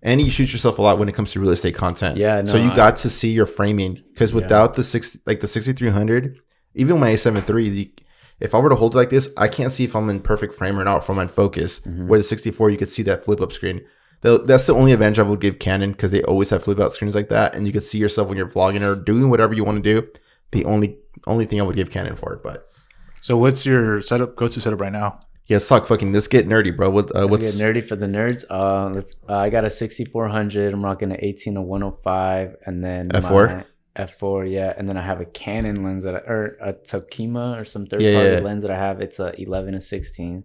and 0.01 0.21
you 0.21 0.29
shoot 0.29 0.53
yourself 0.53 0.79
a 0.79 0.81
lot 0.81 0.97
when 0.99 1.09
it 1.09 1.15
comes 1.15 1.31
to 1.33 1.39
real 1.41 1.51
estate 1.51 1.75
content. 1.75 2.15
Yeah, 2.17 2.43
so 2.45 2.57
no, 2.57 2.63
you 2.63 2.71
I- 2.71 2.75
got 2.77 2.95
to 2.97 3.09
see 3.09 3.31
your 3.31 3.45
framing 3.45 4.01
because 4.13 4.33
without 4.33 4.75
the 4.75 4.83
six, 4.85 5.17
like 5.25 5.41
the 5.41 5.47
6300, 5.47 6.39
even 6.75 6.97
my 6.99 7.11
A7 7.11 7.47
III, 7.53 7.69
the, 7.69 7.91
if 8.41 8.53
I 8.55 8.59
were 8.59 8.69
to 8.69 8.75
hold 8.75 8.93
it 8.93 8.97
like 8.97 9.09
this, 9.09 9.29
I 9.37 9.47
can't 9.47 9.71
see 9.71 9.83
if 9.85 9.95
I'm 9.95 10.09
in 10.09 10.19
perfect 10.19 10.55
frame 10.55 10.79
or 10.79 10.83
not 10.83 11.03
from 11.03 11.15
my 11.17 11.27
focus. 11.27 11.79
Mm-hmm. 11.81 12.07
Where 12.07 12.19
the 12.19 12.23
64, 12.23 12.69
you 12.71 12.77
could 12.77 12.89
see 12.89 13.03
that 13.03 13.23
flip 13.23 13.39
up 13.41 13.51
screen. 13.53 13.81
That's 14.21 14.67
the 14.67 14.73
only 14.75 14.91
advantage 14.91 15.19
I 15.19 15.23
would 15.23 15.39
give 15.41 15.57
Canon 15.59 15.93
because 15.93 16.11
they 16.11 16.21
always 16.23 16.49
have 16.51 16.63
flip 16.63 16.79
out 16.79 16.93
screens 16.93 17.15
like 17.15 17.29
that, 17.29 17.55
and 17.55 17.65
you 17.65 17.71
can 17.73 17.81
see 17.81 17.97
yourself 17.97 18.27
when 18.27 18.37
you're 18.37 18.47
vlogging 18.49 18.81
or 18.81 18.95
doing 18.95 19.29
whatever 19.29 19.53
you 19.53 19.63
want 19.63 19.83
to 19.83 20.01
do. 20.01 20.07
The 20.51 20.65
only 20.65 20.97
only 21.25 21.45
thing 21.45 21.59
I 21.59 21.63
would 21.63 21.75
give 21.75 21.89
Canon 21.91 22.15
for 22.15 22.33
it, 22.33 22.43
but 22.43 22.69
So, 23.21 23.35
what's 23.37 23.65
your 23.65 23.99
setup? 24.01 24.35
Go 24.35 24.47
to 24.47 24.61
setup 24.61 24.79
right 24.79 24.91
now? 24.91 25.19
yeah, 25.47 25.57
suck 25.57 25.87
fucking. 25.87 26.13
Let's 26.13 26.27
get 26.27 26.47
nerdy, 26.47 26.75
bro. 26.75 26.89
What 26.91 27.13
uh, 27.15 27.21
Let's 27.21 27.31
what's 27.31 27.57
get 27.57 27.63
nerdy 27.75 27.83
for 27.83 27.95
the 27.95 28.05
nerds. 28.05 28.45
Uh, 28.49 28.89
let's. 28.93 29.15
Uh, 29.27 29.37
I 29.37 29.49
got 29.49 29.65
a 29.65 29.69
6400. 29.71 30.71
I'm 30.73 30.85
rocking 30.85 31.11
an 31.11 31.17
18 31.19 31.55
to 31.55 31.61
105, 31.61 32.55
and 32.65 32.83
then 32.83 33.09
F4? 33.09 33.57
my- 33.57 33.65
F4, 33.95 34.49
yeah, 34.51 34.73
and 34.77 34.87
then 34.87 34.95
I 34.97 35.01
have 35.05 35.19
a 35.21 35.25
Canon 35.25 35.83
lens 35.83 36.03
that 36.05 36.15
I, 36.15 36.19
or 36.19 36.57
a 36.61 36.73
Tokina 36.73 37.59
or 37.59 37.65
some 37.65 37.85
third 37.85 38.01
Yeah, 38.01 38.13
party 38.13 38.29
yeah. 38.35 38.39
lens 38.39 38.61
that 38.63 38.71
I 38.71 38.77
have. 38.77 39.01
It's 39.01 39.19
a 39.19 39.39
11 39.41 39.73
to 39.73 39.81
16. 39.81 40.43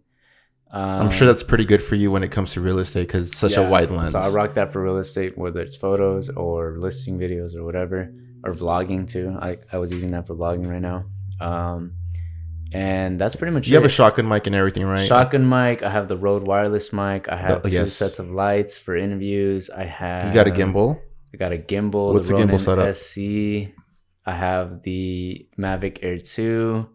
Um, 0.73 0.83
I'm 0.83 1.11
sure 1.13 1.29
that's 1.29 1.45
pretty 1.45 1.65
good 1.65 1.81
for 1.83 1.95
you 1.95 2.11
when 2.11 2.25
it 2.25 2.33
comes 2.33 2.53
to 2.55 2.61
real 2.61 2.81
estate 2.81 3.07
because 3.07 3.29
it's 3.29 3.39
such 3.39 3.57
a 3.57 3.63
wide 3.63 3.91
lens. 3.93 4.13
So 4.13 4.19
I 4.19 4.31
rock 4.31 4.55
that 4.55 4.73
for 4.73 4.83
real 4.83 4.97
estate, 4.99 5.39
whether 5.39 5.61
it's 5.61 5.77
photos 5.77 6.29
or 6.29 6.77
listing 6.79 7.19
videos 7.21 7.55
or 7.55 7.63
whatever, 7.63 8.13
or 8.45 8.53
vlogging 8.53 9.09
too. 9.09 9.37
I 9.41 9.59
I 9.73 9.79
was 9.79 9.93
using 9.93 10.11
that 10.11 10.27
for 10.27 10.35
vlogging 10.35 10.69
right 10.69 10.83
now. 10.83 11.05
Um, 11.41 11.93
and 12.73 13.17
that's 13.19 13.37
pretty 13.37 13.53
much 13.55 13.69
you 13.69 13.75
it. 13.75 13.81
have 13.81 13.85
a 13.85 13.89
shotgun 13.89 14.27
mic 14.27 14.49
and 14.49 14.57
everything, 14.57 14.85
right? 14.85 15.07
Shotgun 15.07 15.49
mic. 15.49 15.85
I 15.85 15.89
have 15.91 16.09
the 16.09 16.17
Rode 16.17 16.43
wireless 16.43 16.93
mic. 16.93 17.29
I 17.29 17.37
have 17.37 17.63
The- 17.63 17.69
two 17.69 17.75
yes. 17.77 17.93
sets 17.93 18.19
of 18.19 18.29
lights 18.33 18.77
for 18.77 18.97
interviews. 18.97 19.71
I 19.71 19.85
have. 19.85 20.27
You 20.27 20.35
got 20.35 20.49
a 20.49 20.51
gimbal. 20.51 21.01
I 21.37 21.39
got 21.39 21.53
a 21.53 21.59
gimbal. 21.59 22.13
What's 22.15 22.29
the 22.29 22.35
the, 22.37 22.43
gimbal 22.43 22.67
Ronin 22.67 22.95
setup? 22.95 22.95
SC. 22.97 23.75
I 24.25 24.33
have 24.35 24.83
the 24.83 25.47
Mavic 25.59 25.99
Air 26.03 26.19
Two. 26.19 26.89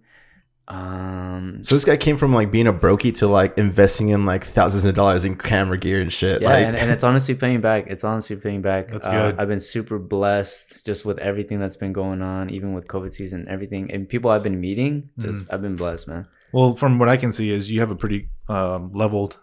Um, 0.68 1.64
So 1.64 1.76
this 1.76 1.84
guy 1.86 1.98
came 1.98 2.18
from 2.18 2.34
like 2.34 2.50
being 2.52 2.68
a 2.68 2.74
brokey 2.74 3.14
to 3.16 3.28
like 3.28 3.58
investing 3.58 4.10
in 4.10 4.26
like 4.26 4.46
thousands 4.46 4.86
of 4.86 4.96
dollars 4.96 5.26
in 5.26 5.36
camera 5.36 5.78
gear 5.78 6.00
and 6.02 6.12
shit. 6.12 6.42
yeah, 6.42 6.50
like, 6.50 6.66
and, 6.68 6.78
and 6.78 6.92
it's 6.92 7.04
honestly 7.04 7.36
paying 7.36 7.62
back. 7.62 7.86
It's 7.88 8.04
honestly 8.04 8.36
paying 8.38 8.62
back. 8.62 8.90
That's 8.90 9.06
Uh, 9.08 9.12
good. 9.32 9.40
I've 9.40 9.48
been 9.50 9.60
super 9.60 10.00
blessed 10.00 10.86
just 10.86 11.04
with 11.06 11.18
everything 11.20 11.60
that's 11.60 11.76
been 11.76 11.94
going 11.94 12.22
on, 12.22 12.50
even 12.50 12.74
with 12.74 12.88
COVID 12.88 13.12
season, 13.12 13.48
everything, 13.50 13.92
and 13.92 14.08
people 14.08 14.32
I've 14.32 14.44
been 14.44 14.60
meeting. 14.62 15.10
Just 15.20 15.44
Mm-hmm. 15.44 15.54
I've 15.54 15.62
been 15.62 15.76
blessed, 15.76 16.08
man. 16.08 16.28
Well, 16.54 16.76
from 16.76 17.00
what 17.00 17.10
I 17.10 17.18
can 17.18 17.32
see, 17.32 17.52
is 17.52 17.70
you 17.72 17.80
have 17.82 17.92
a 17.92 17.96
pretty 17.96 18.30
um, 18.50 18.92
leveled 18.94 19.38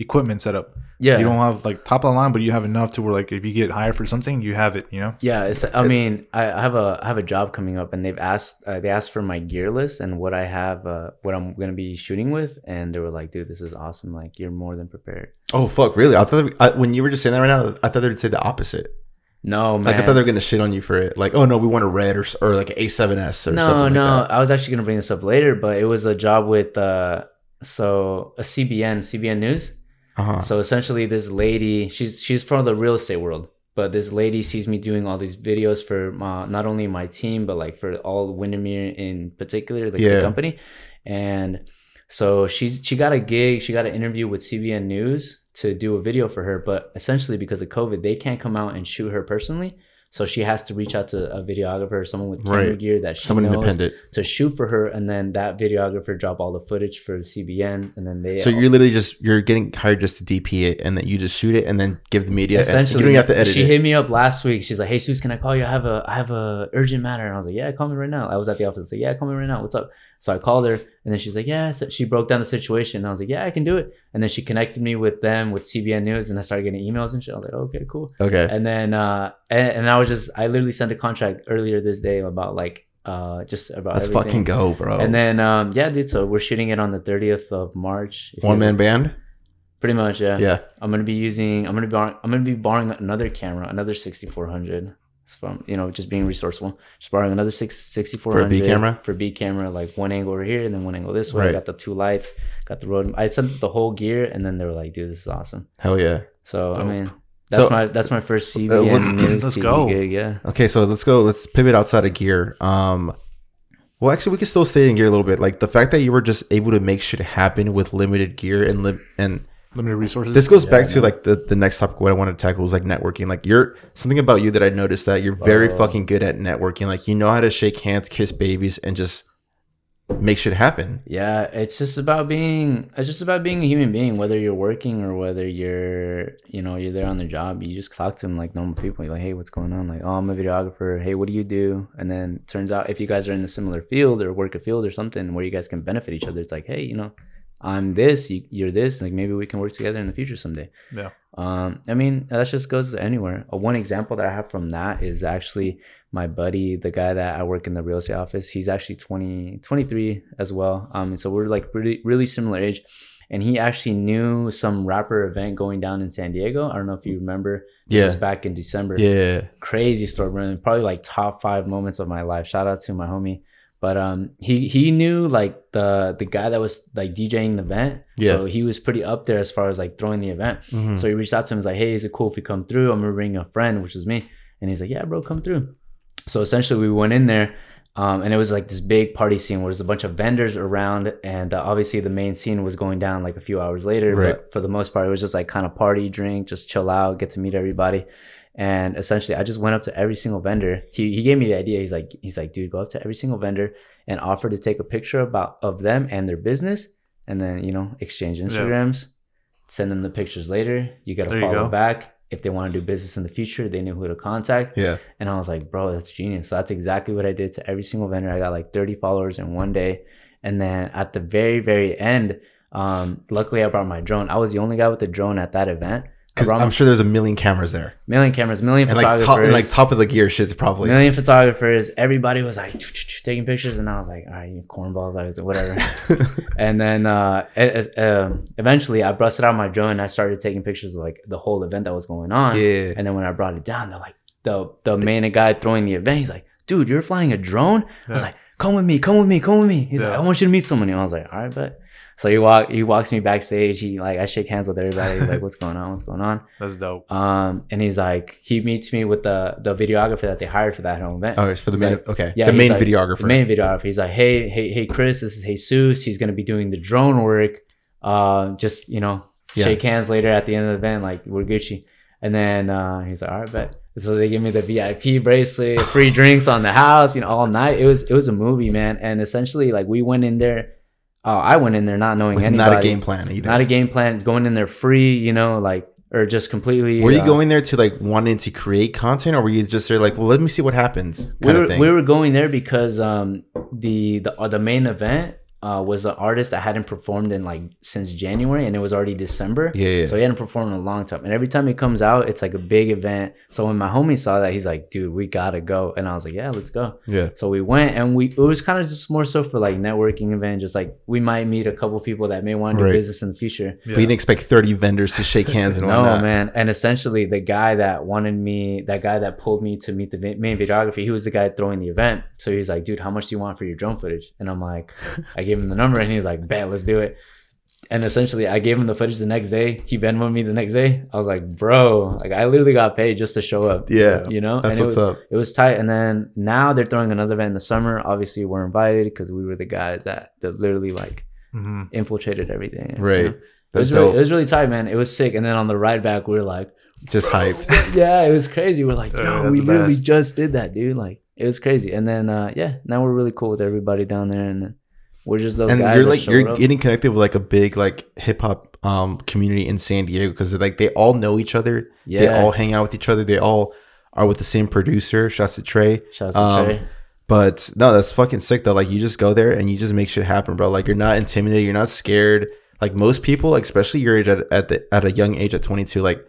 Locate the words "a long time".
300.78-301.22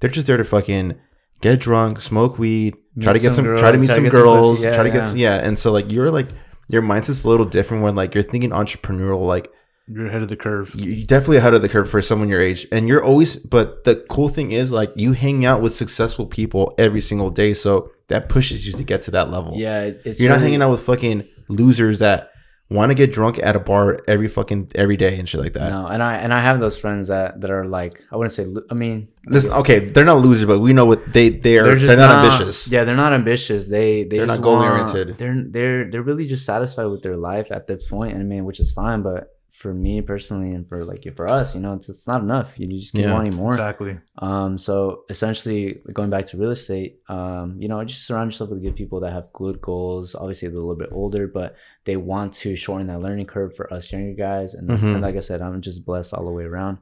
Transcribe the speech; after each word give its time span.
they're 0.00 0.10
just 0.10 0.26
there 0.26 0.36
to 0.36 0.44
fucking 0.44 0.98
get 1.42 1.60
drunk, 1.60 2.00
smoke 2.00 2.38
weed, 2.38 2.74
try 3.00 3.12
Meet 3.12 3.18
to 3.18 3.22
get 3.22 3.32
some 3.34 3.44
some, 3.44 3.56
try 3.56 3.70
to 3.70 3.78
girls, 3.78 3.80
meet 3.80 3.86
try 3.86 3.94
to 3.94 3.94
some 3.94 4.04
get 4.04 4.12
girls, 4.12 4.56
pussy. 4.56 4.68
Yeah, 4.68 4.74
try 4.74 4.82
to 4.82 4.90
get 4.90 4.96
yeah. 4.96 5.04
some, 5.04 5.18
yeah. 5.18 5.34
And 5.36 5.58
so 5.58 5.70
like 5.70 5.92
you're 5.92 6.10
like 6.10 6.28
your 6.72 6.82
mindset's 6.82 7.24
a 7.24 7.28
little 7.28 7.46
different 7.46 7.82
when 7.82 7.94
like 7.94 8.14
you're 8.14 8.24
thinking 8.24 8.50
entrepreneurial, 8.50 9.26
like 9.26 9.52
You're 9.88 10.06
ahead 10.06 10.22
of 10.22 10.28
the 10.28 10.36
curve. 10.36 10.74
you- 10.74 10.90
you're 10.92 11.06
definitely 11.06 11.36
ahead 11.36 11.54
of 11.54 11.62
the 11.62 11.68
curve 11.68 11.88
for 11.90 12.00
someone 12.02 12.28
your 12.28 12.40
age. 12.40 12.66
And 12.72 12.88
you're 12.88 13.02
always 13.04 13.36
but 13.36 13.84
the 13.84 13.96
cool 14.08 14.28
thing 14.28 14.52
is 14.52 14.72
like 14.72 14.90
you 14.96 15.12
hang 15.12 15.44
out 15.44 15.60
with 15.62 15.74
successful 15.74 16.26
people 16.26 16.74
every 16.78 17.00
single 17.00 17.30
day. 17.30 17.52
So 17.52 17.90
that 18.08 18.28
pushes 18.28 18.66
you 18.66 18.72
to 18.74 18.82
get 18.84 19.02
to 19.02 19.10
that 19.12 19.30
level. 19.30 19.54
Yeah, 19.56 19.90
it's 20.04 20.20
you're 20.20 20.30
not 20.30 20.40
hanging 20.40 20.62
out 20.62 20.70
with 20.70 20.82
fucking 20.82 21.24
losers 21.48 21.98
that 22.00 22.30
want 22.72 22.90
to 22.90 22.94
get 22.94 23.12
drunk 23.12 23.38
at 23.42 23.54
a 23.56 23.60
bar 23.60 24.00
every 24.08 24.28
fucking 24.28 24.70
every 24.74 24.96
day 24.96 25.18
and 25.18 25.28
shit 25.28 25.40
like 25.40 25.52
that 25.54 25.70
No, 25.70 25.86
and 25.86 26.02
I 26.02 26.16
and 26.16 26.32
I 26.32 26.40
have 26.40 26.60
those 26.60 26.78
friends 26.78 27.08
that 27.08 27.40
that 27.40 27.50
are 27.50 27.66
like 27.66 28.04
I 28.10 28.16
wouldn't 28.16 28.32
say 28.32 28.44
lo- 28.44 28.66
I 28.70 28.74
mean 28.74 29.08
listen 29.26 29.52
okay 29.52 29.78
they're 29.78 30.04
not 30.04 30.18
losers 30.18 30.46
but 30.46 30.58
we 30.58 30.72
know 30.72 30.84
what 30.84 31.00
they 31.12 31.28
they're 31.28 31.64
they're, 31.64 31.76
just 31.76 31.98
not, 31.98 32.24
ambitious 32.24 32.68
Yeah, 32.68 32.84
they're 32.84 32.96
not 32.96 33.12
ambitious. 33.12 33.68
They 33.68 34.04
they 34.04 34.16
They're 34.16 34.26
just 34.26 34.40
not 34.40 34.44
goal 34.44 34.60
oriented. 34.62 35.18
They're 35.18 35.42
they're 35.54 35.88
they're 35.88 36.02
really 36.02 36.26
just 36.26 36.44
satisfied 36.44 36.86
with 36.86 37.02
their 37.02 37.16
life 37.16 37.52
at 37.52 37.66
this 37.66 37.86
point. 37.88 38.16
I 38.16 38.22
mean, 38.22 38.44
which 38.44 38.60
is 38.60 38.72
fine, 38.72 39.02
but 39.02 39.28
for 39.52 39.74
me 39.74 40.00
personally 40.00 40.50
and 40.56 40.66
for 40.66 40.82
like 40.82 41.06
for 41.14 41.28
us, 41.28 41.54
you 41.54 41.60
know, 41.60 41.74
it's 41.74 41.88
it's 41.90 42.06
not 42.08 42.22
enough. 42.22 42.58
You 42.58 42.66
just 42.68 42.94
keep 42.94 43.02
Yeah, 43.04 43.12
wanting 43.12 43.36
more. 43.36 43.52
Exactly. 43.52 43.98
Um, 44.18 44.56
so 44.56 45.04
essentially, 45.10 45.80
going 45.92 46.08
back 46.08 46.24
to 46.26 46.38
real 46.38 46.50
estate, 46.52 47.00
um, 47.08 47.56
you 47.60 47.68
know, 47.68 47.84
just 47.84 48.06
surround 48.06 48.32
yourself 48.32 48.48
with 48.50 48.62
good 48.62 48.76
people 48.76 49.00
that 49.00 49.12
have 49.12 49.30
good 49.34 49.60
goals. 49.60 50.14
Obviously, 50.14 50.48
they're 50.48 50.56
a 50.56 50.60
little 50.60 50.74
bit 50.74 50.88
older, 50.90 51.28
but 51.28 51.54
they 51.84 51.96
want 51.98 52.32
to 52.42 52.56
shorten 52.56 52.86
that 52.86 53.00
learning 53.02 53.26
curve 53.26 53.54
for 53.54 53.70
us 53.72 53.92
younger 53.92 54.14
guys. 54.14 54.54
And, 54.54 54.70
Mhm. 54.70 54.94
and 54.94 55.02
like 55.02 55.16
I 55.16 55.20
said, 55.20 55.42
I'm 55.42 55.60
just 55.60 55.84
blessed 55.84 56.14
all 56.14 56.24
the 56.24 56.32
way 56.32 56.44
around. 56.44 56.78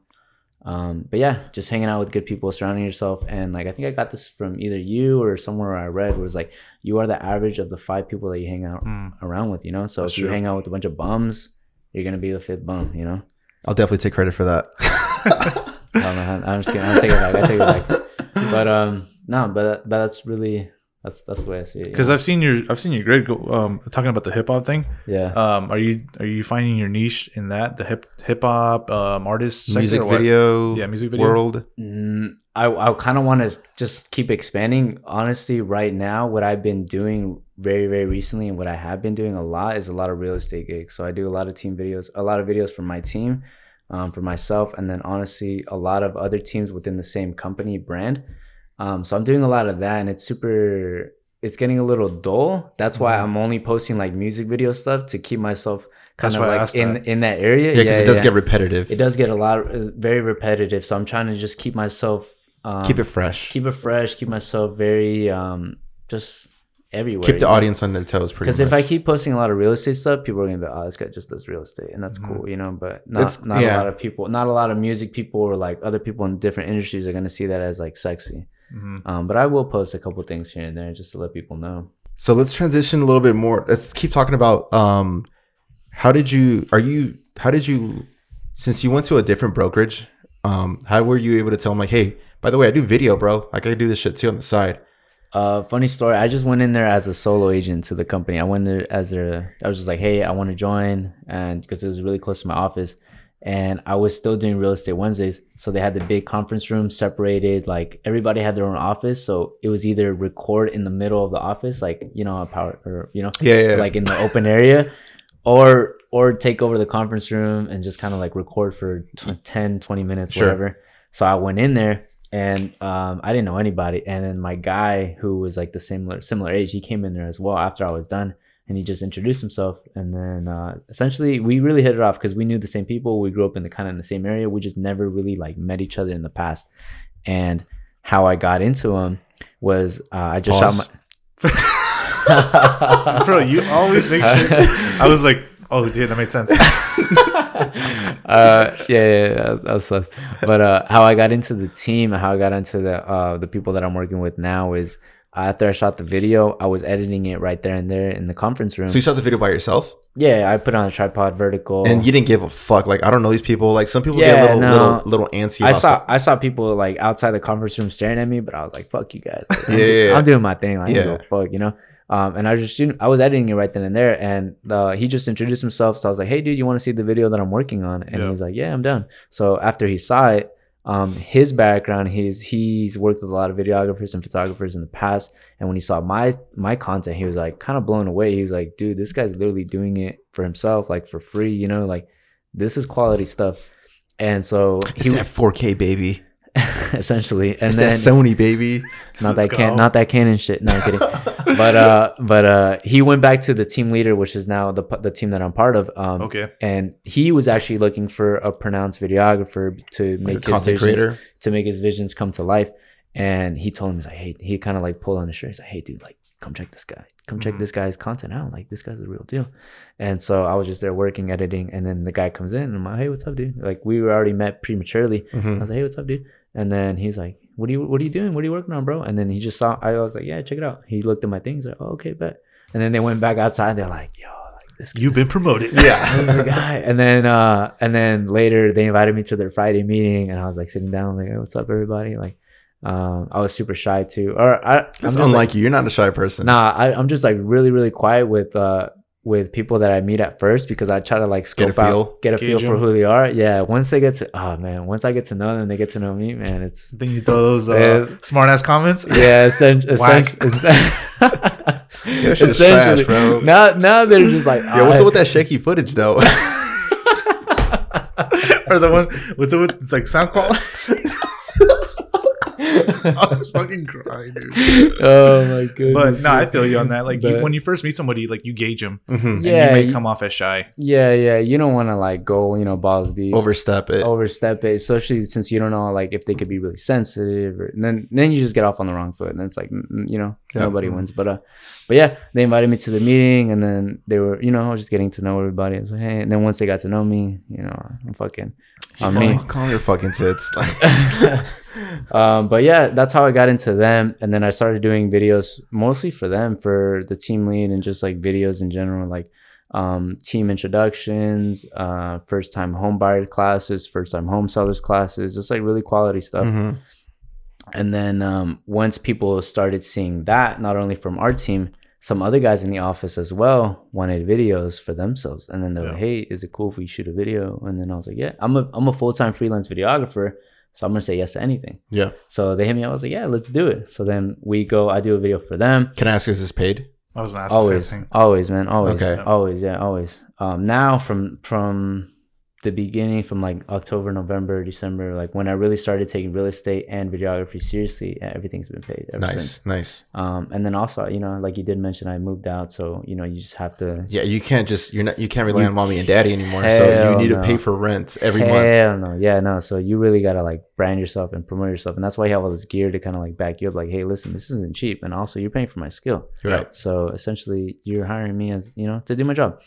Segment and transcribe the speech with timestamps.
[0.65, 3.89] Um, but yeah, just hanging out with good people, surrounding yourself, and like I think
[3.89, 6.53] I got this from either you or somewhere I read was like
[6.83, 9.15] you are the average of the five people that you hang out Mm.
[9.23, 9.65] around with.
[9.65, 10.33] You know, so That's if you true.
[10.35, 11.49] hang out with a bunch of bums,
[11.93, 12.93] you're gonna be the fifth bum.
[12.95, 13.23] You know.
[13.67, 14.67] i'll definitely take credit for that
[15.95, 16.89] No, man, I'm just kidding.
[16.89, 17.35] I take it back.
[17.35, 18.51] I take it back.
[18.53, 20.71] But um, no, but that's really
[21.03, 21.85] that's that's the way I see it.
[21.91, 22.09] Because?
[22.11, 24.87] I've seen your I've seen your grade go um talking about the hip hop thing.
[25.09, 28.89] yeah, Um, are you are you finding your niche in that the hip hip hop
[28.93, 31.27] um artist music video Yeah, music video.
[31.27, 35.01] world Mm, I I kind of want to just keep expanding.
[35.05, 39.15] Honestly, right now, what I've been doing very very recently and what I have been
[39.15, 40.95] doing a lot is a lot of real estate gigs.
[40.95, 43.43] So I do a lot of team videos, a lot of videos for my team,
[43.91, 47.77] um, for myself, and then honestly, a lot of other teams within the same company
[47.79, 48.23] brand.
[48.79, 51.13] Um, so I'm doing a lot of that, and it's super.
[51.43, 52.75] It's getting a little dull.
[52.77, 53.23] That's why Mhm.
[53.23, 55.87] I'm only posting like music video stuff to keep myself
[56.19, 57.07] kind That's of like in that.
[57.13, 57.69] in that area.
[57.73, 58.23] yeah because it does yeah.
[58.25, 60.85] get repetitive It does get a lot, uh, very repetitive.
[60.85, 64.29] So I'm trying to just keep myself, um, keep it fresh keep it fresh, keep
[64.29, 65.77] myself very, um,
[66.09, 66.49] just
[66.93, 67.23] everywhere.
[67.27, 67.49] keep the know?
[67.49, 69.95] audience on their toes pretty Because if I keep posting a lot of real estate
[69.95, 72.19] stuff, people are gonna be, like, oh, this guy just does real estate, and that's
[72.19, 72.27] Mhm.
[72.37, 72.73] cool, you know.
[72.73, 73.77] But not It's- not yeah.
[73.77, 76.39] a lot of people, not a lot of music people or like other people in
[76.39, 78.47] different industries are gonna see that as like sexy.
[78.75, 79.03] Mhm.
[79.05, 81.57] Um, but I will post a couple things here and there just to let people
[81.57, 81.91] know.
[82.17, 83.65] So let's transition a little bit more.
[83.69, 85.25] Let's keep talking about um
[85.93, 88.05] how did you are you how did you
[88.55, 90.07] since you went to a different brokerage,
[90.45, 92.83] um, how were you able to tell them like, hey, by the way, I do
[92.83, 93.49] video, bro.
[93.53, 94.81] Like I do this shit too on the side.
[95.33, 96.17] Uh, funny story.
[96.17, 98.41] I just went in there as a solo agent to the company.
[98.41, 99.49] I went there as a.
[99.65, 102.43] I was just like, hey, I want to join, and because it was really close
[102.43, 102.97] to my office,
[103.41, 105.41] and I was still doing real estate Wednesdays.
[105.55, 107.69] So they had the big conference room separated.
[107.69, 111.31] Like everybody had their own office, so it was either record in the middle of
[111.31, 113.75] the office, like you know, a power or you know, Yeah, yeah.
[113.77, 114.91] like in the open area,
[115.45, 119.31] or or take over the conference room and just kind of like record for tw
[119.45, 120.47] 10, 20 minutes, Sure.
[120.49, 120.77] whatever.
[121.13, 124.07] So I went in there and um, I didn't know anybody.
[124.07, 127.27] And then my guy who was like the similar similar age, he came in there
[127.27, 128.35] as well after I was done,
[128.69, 129.81] and he just introduced himself.
[129.95, 133.21] And then uh, essentially, we really hit it off because we knew the same people.
[133.21, 134.49] We grew up in the kind of in the same area.
[134.49, 136.69] We just never really like met each other in the past.
[137.27, 137.65] And
[138.03, 139.21] how I got into him
[139.61, 140.87] was uh, I just Pause.
[140.87, 140.91] shot
[141.43, 143.25] my.
[143.27, 144.59] Bro, you always make sure.
[145.03, 146.51] I was like, oh, dude, that made sense.
[148.25, 150.09] uh, yeah, yeah, yeah, that was, that was sus.
[150.43, 153.37] But uh, how I got into the team, and how I got into the uh,
[153.39, 154.99] the people that I'm working with now is
[155.35, 158.35] after I shot the video, I was editing it right there and there in the
[158.35, 158.89] conference room.
[158.89, 161.87] So you shot the video by yourself, yeah, I put on a tripod vertical.
[161.87, 162.87] and you didn't give a fuck.
[162.87, 163.73] Like I don't know these people.
[163.73, 164.73] Like some people Yeah, get a little no.
[164.73, 165.65] little little antsy.
[165.65, 166.05] I saw stuff.
[166.09, 168.87] I saw people like outside the conference room staring at me, but I was like,
[168.87, 170.17] "Fuck you guys!" Like, I'm, Yeah, do- yeah, yeah.
[170.19, 170.79] I'm doing my thing.
[170.79, 171.13] Like, I don't Yeah.
[171.17, 171.75] give a fuck, you know.
[172.11, 174.57] Um, and I was just shooting, I was editing it right then and there, and
[174.69, 175.97] uh, he just introduced himself.
[175.97, 177.85] So I was like, "Hey, dude, you want to see the video that I'm working
[177.85, 178.25] on?" And Yeah.
[178.25, 180.51] he was like, "Yeah, I'm done." So after he saw it,
[180.85, 184.89] um, his background, he's he's worked with a lot of videographers and photographers in the
[184.89, 188.35] past, and when he saw my my content, he was like kind of blown away.
[188.35, 191.69] He was like, "Dude, this guy's literally doing it for himself, like for free, you
[191.69, 192.09] know, like
[192.53, 193.59] this is quality stuff."
[194.19, 196.23] And so It's he that 4K baby.
[196.95, 198.83] essentially, and It's then that Sony baby.
[199.21, 200.63] not Let's that can not that Canon shit.
[200.63, 200.99] No, I'm kidding.
[201.57, 204.83] but uh, but uh, he went back to the team leader, which is now the
[205.01, 205.91] the team that I'm part of.
[205.97, 206.51] Um, Okay.
[206.61, 211.19] and he was actually looking for a pronounced videographer to Like make his visions, creator.
[211.41, 212.71] to make his visions come to life.
[213.15, 215.51] And he told him, he's like, hey, he kind of like pulled on his shirt.
[215.51, 217.05] He's like, hey, dude, like, come check this guy.
[217.27, 217.59] Come check Mhm.
[217.59, 218.53] this guy's content out.
[218.53, 219.49] Like, this guy's the real deal.
[219.99, 222.77] And so I was just there working, editing, and then the guy comes in, and
[222.77, 223.57] I'm like, hey, what's up, dude?
[223.61, 225.27] Like, we were already met prematurely.
[225.33, 225.59] I Mhm.
[225.61, 226.25] was like, hey, what's up, dude?
[226.55, 228.33] And then he's like, what are you, what are you doing?
[228.33, 229.03] What are you working on, bro?
[229.03, 230.83] And then he just saw, I was like, yeah, check it out.
[230.87, 232.41] He looked at my things, like, oh, okay, bet.
[232.75, 233.77] And then they went back outside.
[233.77, 234.93] They're like, yo, like this.
[234.97, 235.77] You've this been promoted.
[235.79, 236.77] I was the guy.
[236.77, 240.47] And then uh and then later they invited me to their Friday meeting and I
[240.47, 242.15] was like sitting down like, hey, what's up everybody?
[242.17, 242.37] Like
[242.83, 245.63] Um, I was super shy too, or I, I'm It's just unlike like, you.
[245.63, 246.47] You're not a shy person.
[246.47, 248.89] nah, I, I'm just like really, really quiet with uh
[249.31, 251.87] with people that I meet at first because I try to like Get a scope
[251.87, 252.01] feel.
[252.01, 252.81] out, get a feel Gauge for 'em.
[252.81, 253.27] who they are.
[253.31, 255.89] Yeah, once they get to, oh man, once I get to know them, they get
[255.91, 256.63] to know me, man.
[256.63, 259.07] It's Then you throw those uh, smart ass comments.
[259.09, 260.27] yeah, essen- Whack.
[260.45, 260.93] essen-
[262.05, 263.41] That trash, bro.
[263.41, 264.83] Now, now they're just like, yeah.
[264.87, 266.15] what's "Ah, up with that shaky footage though?
[268.69, 269.71] or the one what's it with?
[269.73, 270.61] It's like sound quality.
[273.05, 274.93] I was fucking crying, dude.
[275.03, 275.95] oh my goodness.
[275.95, 277.05] But no, I feel you on that.
[277.05, 279.01] Like you, when you first meet somebody, like you gauge them.
[279.09, 279.25] Mhm.
[279.37, 280.67] And Yeah, you may y- come off as shy.
[280.77, 281.39] yeah, yeah.
[281.39, 283.35] You don't want to like go, you know, balls deep.
[283.35, 284.03] Overstep it.
[284.05, 287.67] overstep it, especially since you don't know like if they could be really sensitive, or,
[287.67, 290.19] and then then you just get off on the wrong foot, and it's like you
[290.19, 290.63] know Yeah.
[290.63, 291.13] nobody wins.
[291.13, 291.39] But uh,
[291.89, 294.71] but yeah, they invited me to the meeting, and then they were you know I
[294.71, 295.77] was just getting to know everybody.
[295.77, 298.15] I was like, hey, and then once they got to know me, you know, I'm
[298.15, 298.53] fucking
[299.03, 299.35] on me.
[299.39, 300.51] Oh, call your fucking tits.
[302.11, 305.61] Um, but yeah, that's how I got into them, and then I started doing videos
[305.71, 309.31] mostly for them, for the team lead, and just like videos in general, like
[309.73, 315.51] um, team introductions, uh, first time home buyer classes, first time home sellers classes, just
[315.51, 316.47] like really quality stuff.
[316.47, 316.79] mhm.
[317.73, 321.71] And then um, once people started seeing that, not only from our team,
[322.03, 325.49] some other guys in the office as well wanted videos for themselves.
[325.51, 327.91] And then they're like, "Hey, is it cool if we shoot a video?" And then
[327.91, 330.33] I was like, "Yeah, I'm a I'm a full time freelance videographer,
[330.73, 332.11] so I'm gonna say yes to anything." Yeah.
[332.29, 332.85] So they hit me.
[332.85, 332.89] up.
[332.91, 334.89] I was like, "Yeah, let's do it." So then we go.
[334.89, 335.91] I do a video for them.
[335.97, 336.87] Can I ask, is this paid?
[337.15, 339.21] I was not Always, always, man, always, Okay.
[339.21, 340.23] always, yeah, always.
[340.39, 342.13] Um, now from from
[342.63, 346.85] the beginning, from like October, November, December, like when I really started taking real estate
[346.89, 349.65] and videography seriously, everything's been paid ever since.
[349.65, 350.05] Nice, nice.
[350.15, 353.17] Um, and then also, you know, like you did mention, I moved out, so you
[353.17, 354.05] know, you just have to.
[354.09, 356.69] Yeah, you can't just you're not you can't rely on mommy and daddy anymore.
[356.69, 358.67] So you need to pay for rent every month.
[358.67, 359.59] Hell no, yeah, no.
[359.61, 362.45] So you really gotta like brand yourself and promote yourself, and that's why you have
[362.45, 363.75] all this gear to kind of like back you up.
[363.75, 366.29] Like, hey, listen, this isn't cheap, and also you're paying for my skill.
[366.45, 366.75] Right.
[366.75, 369.61] So essentially, you're hiring me as you know to do my job.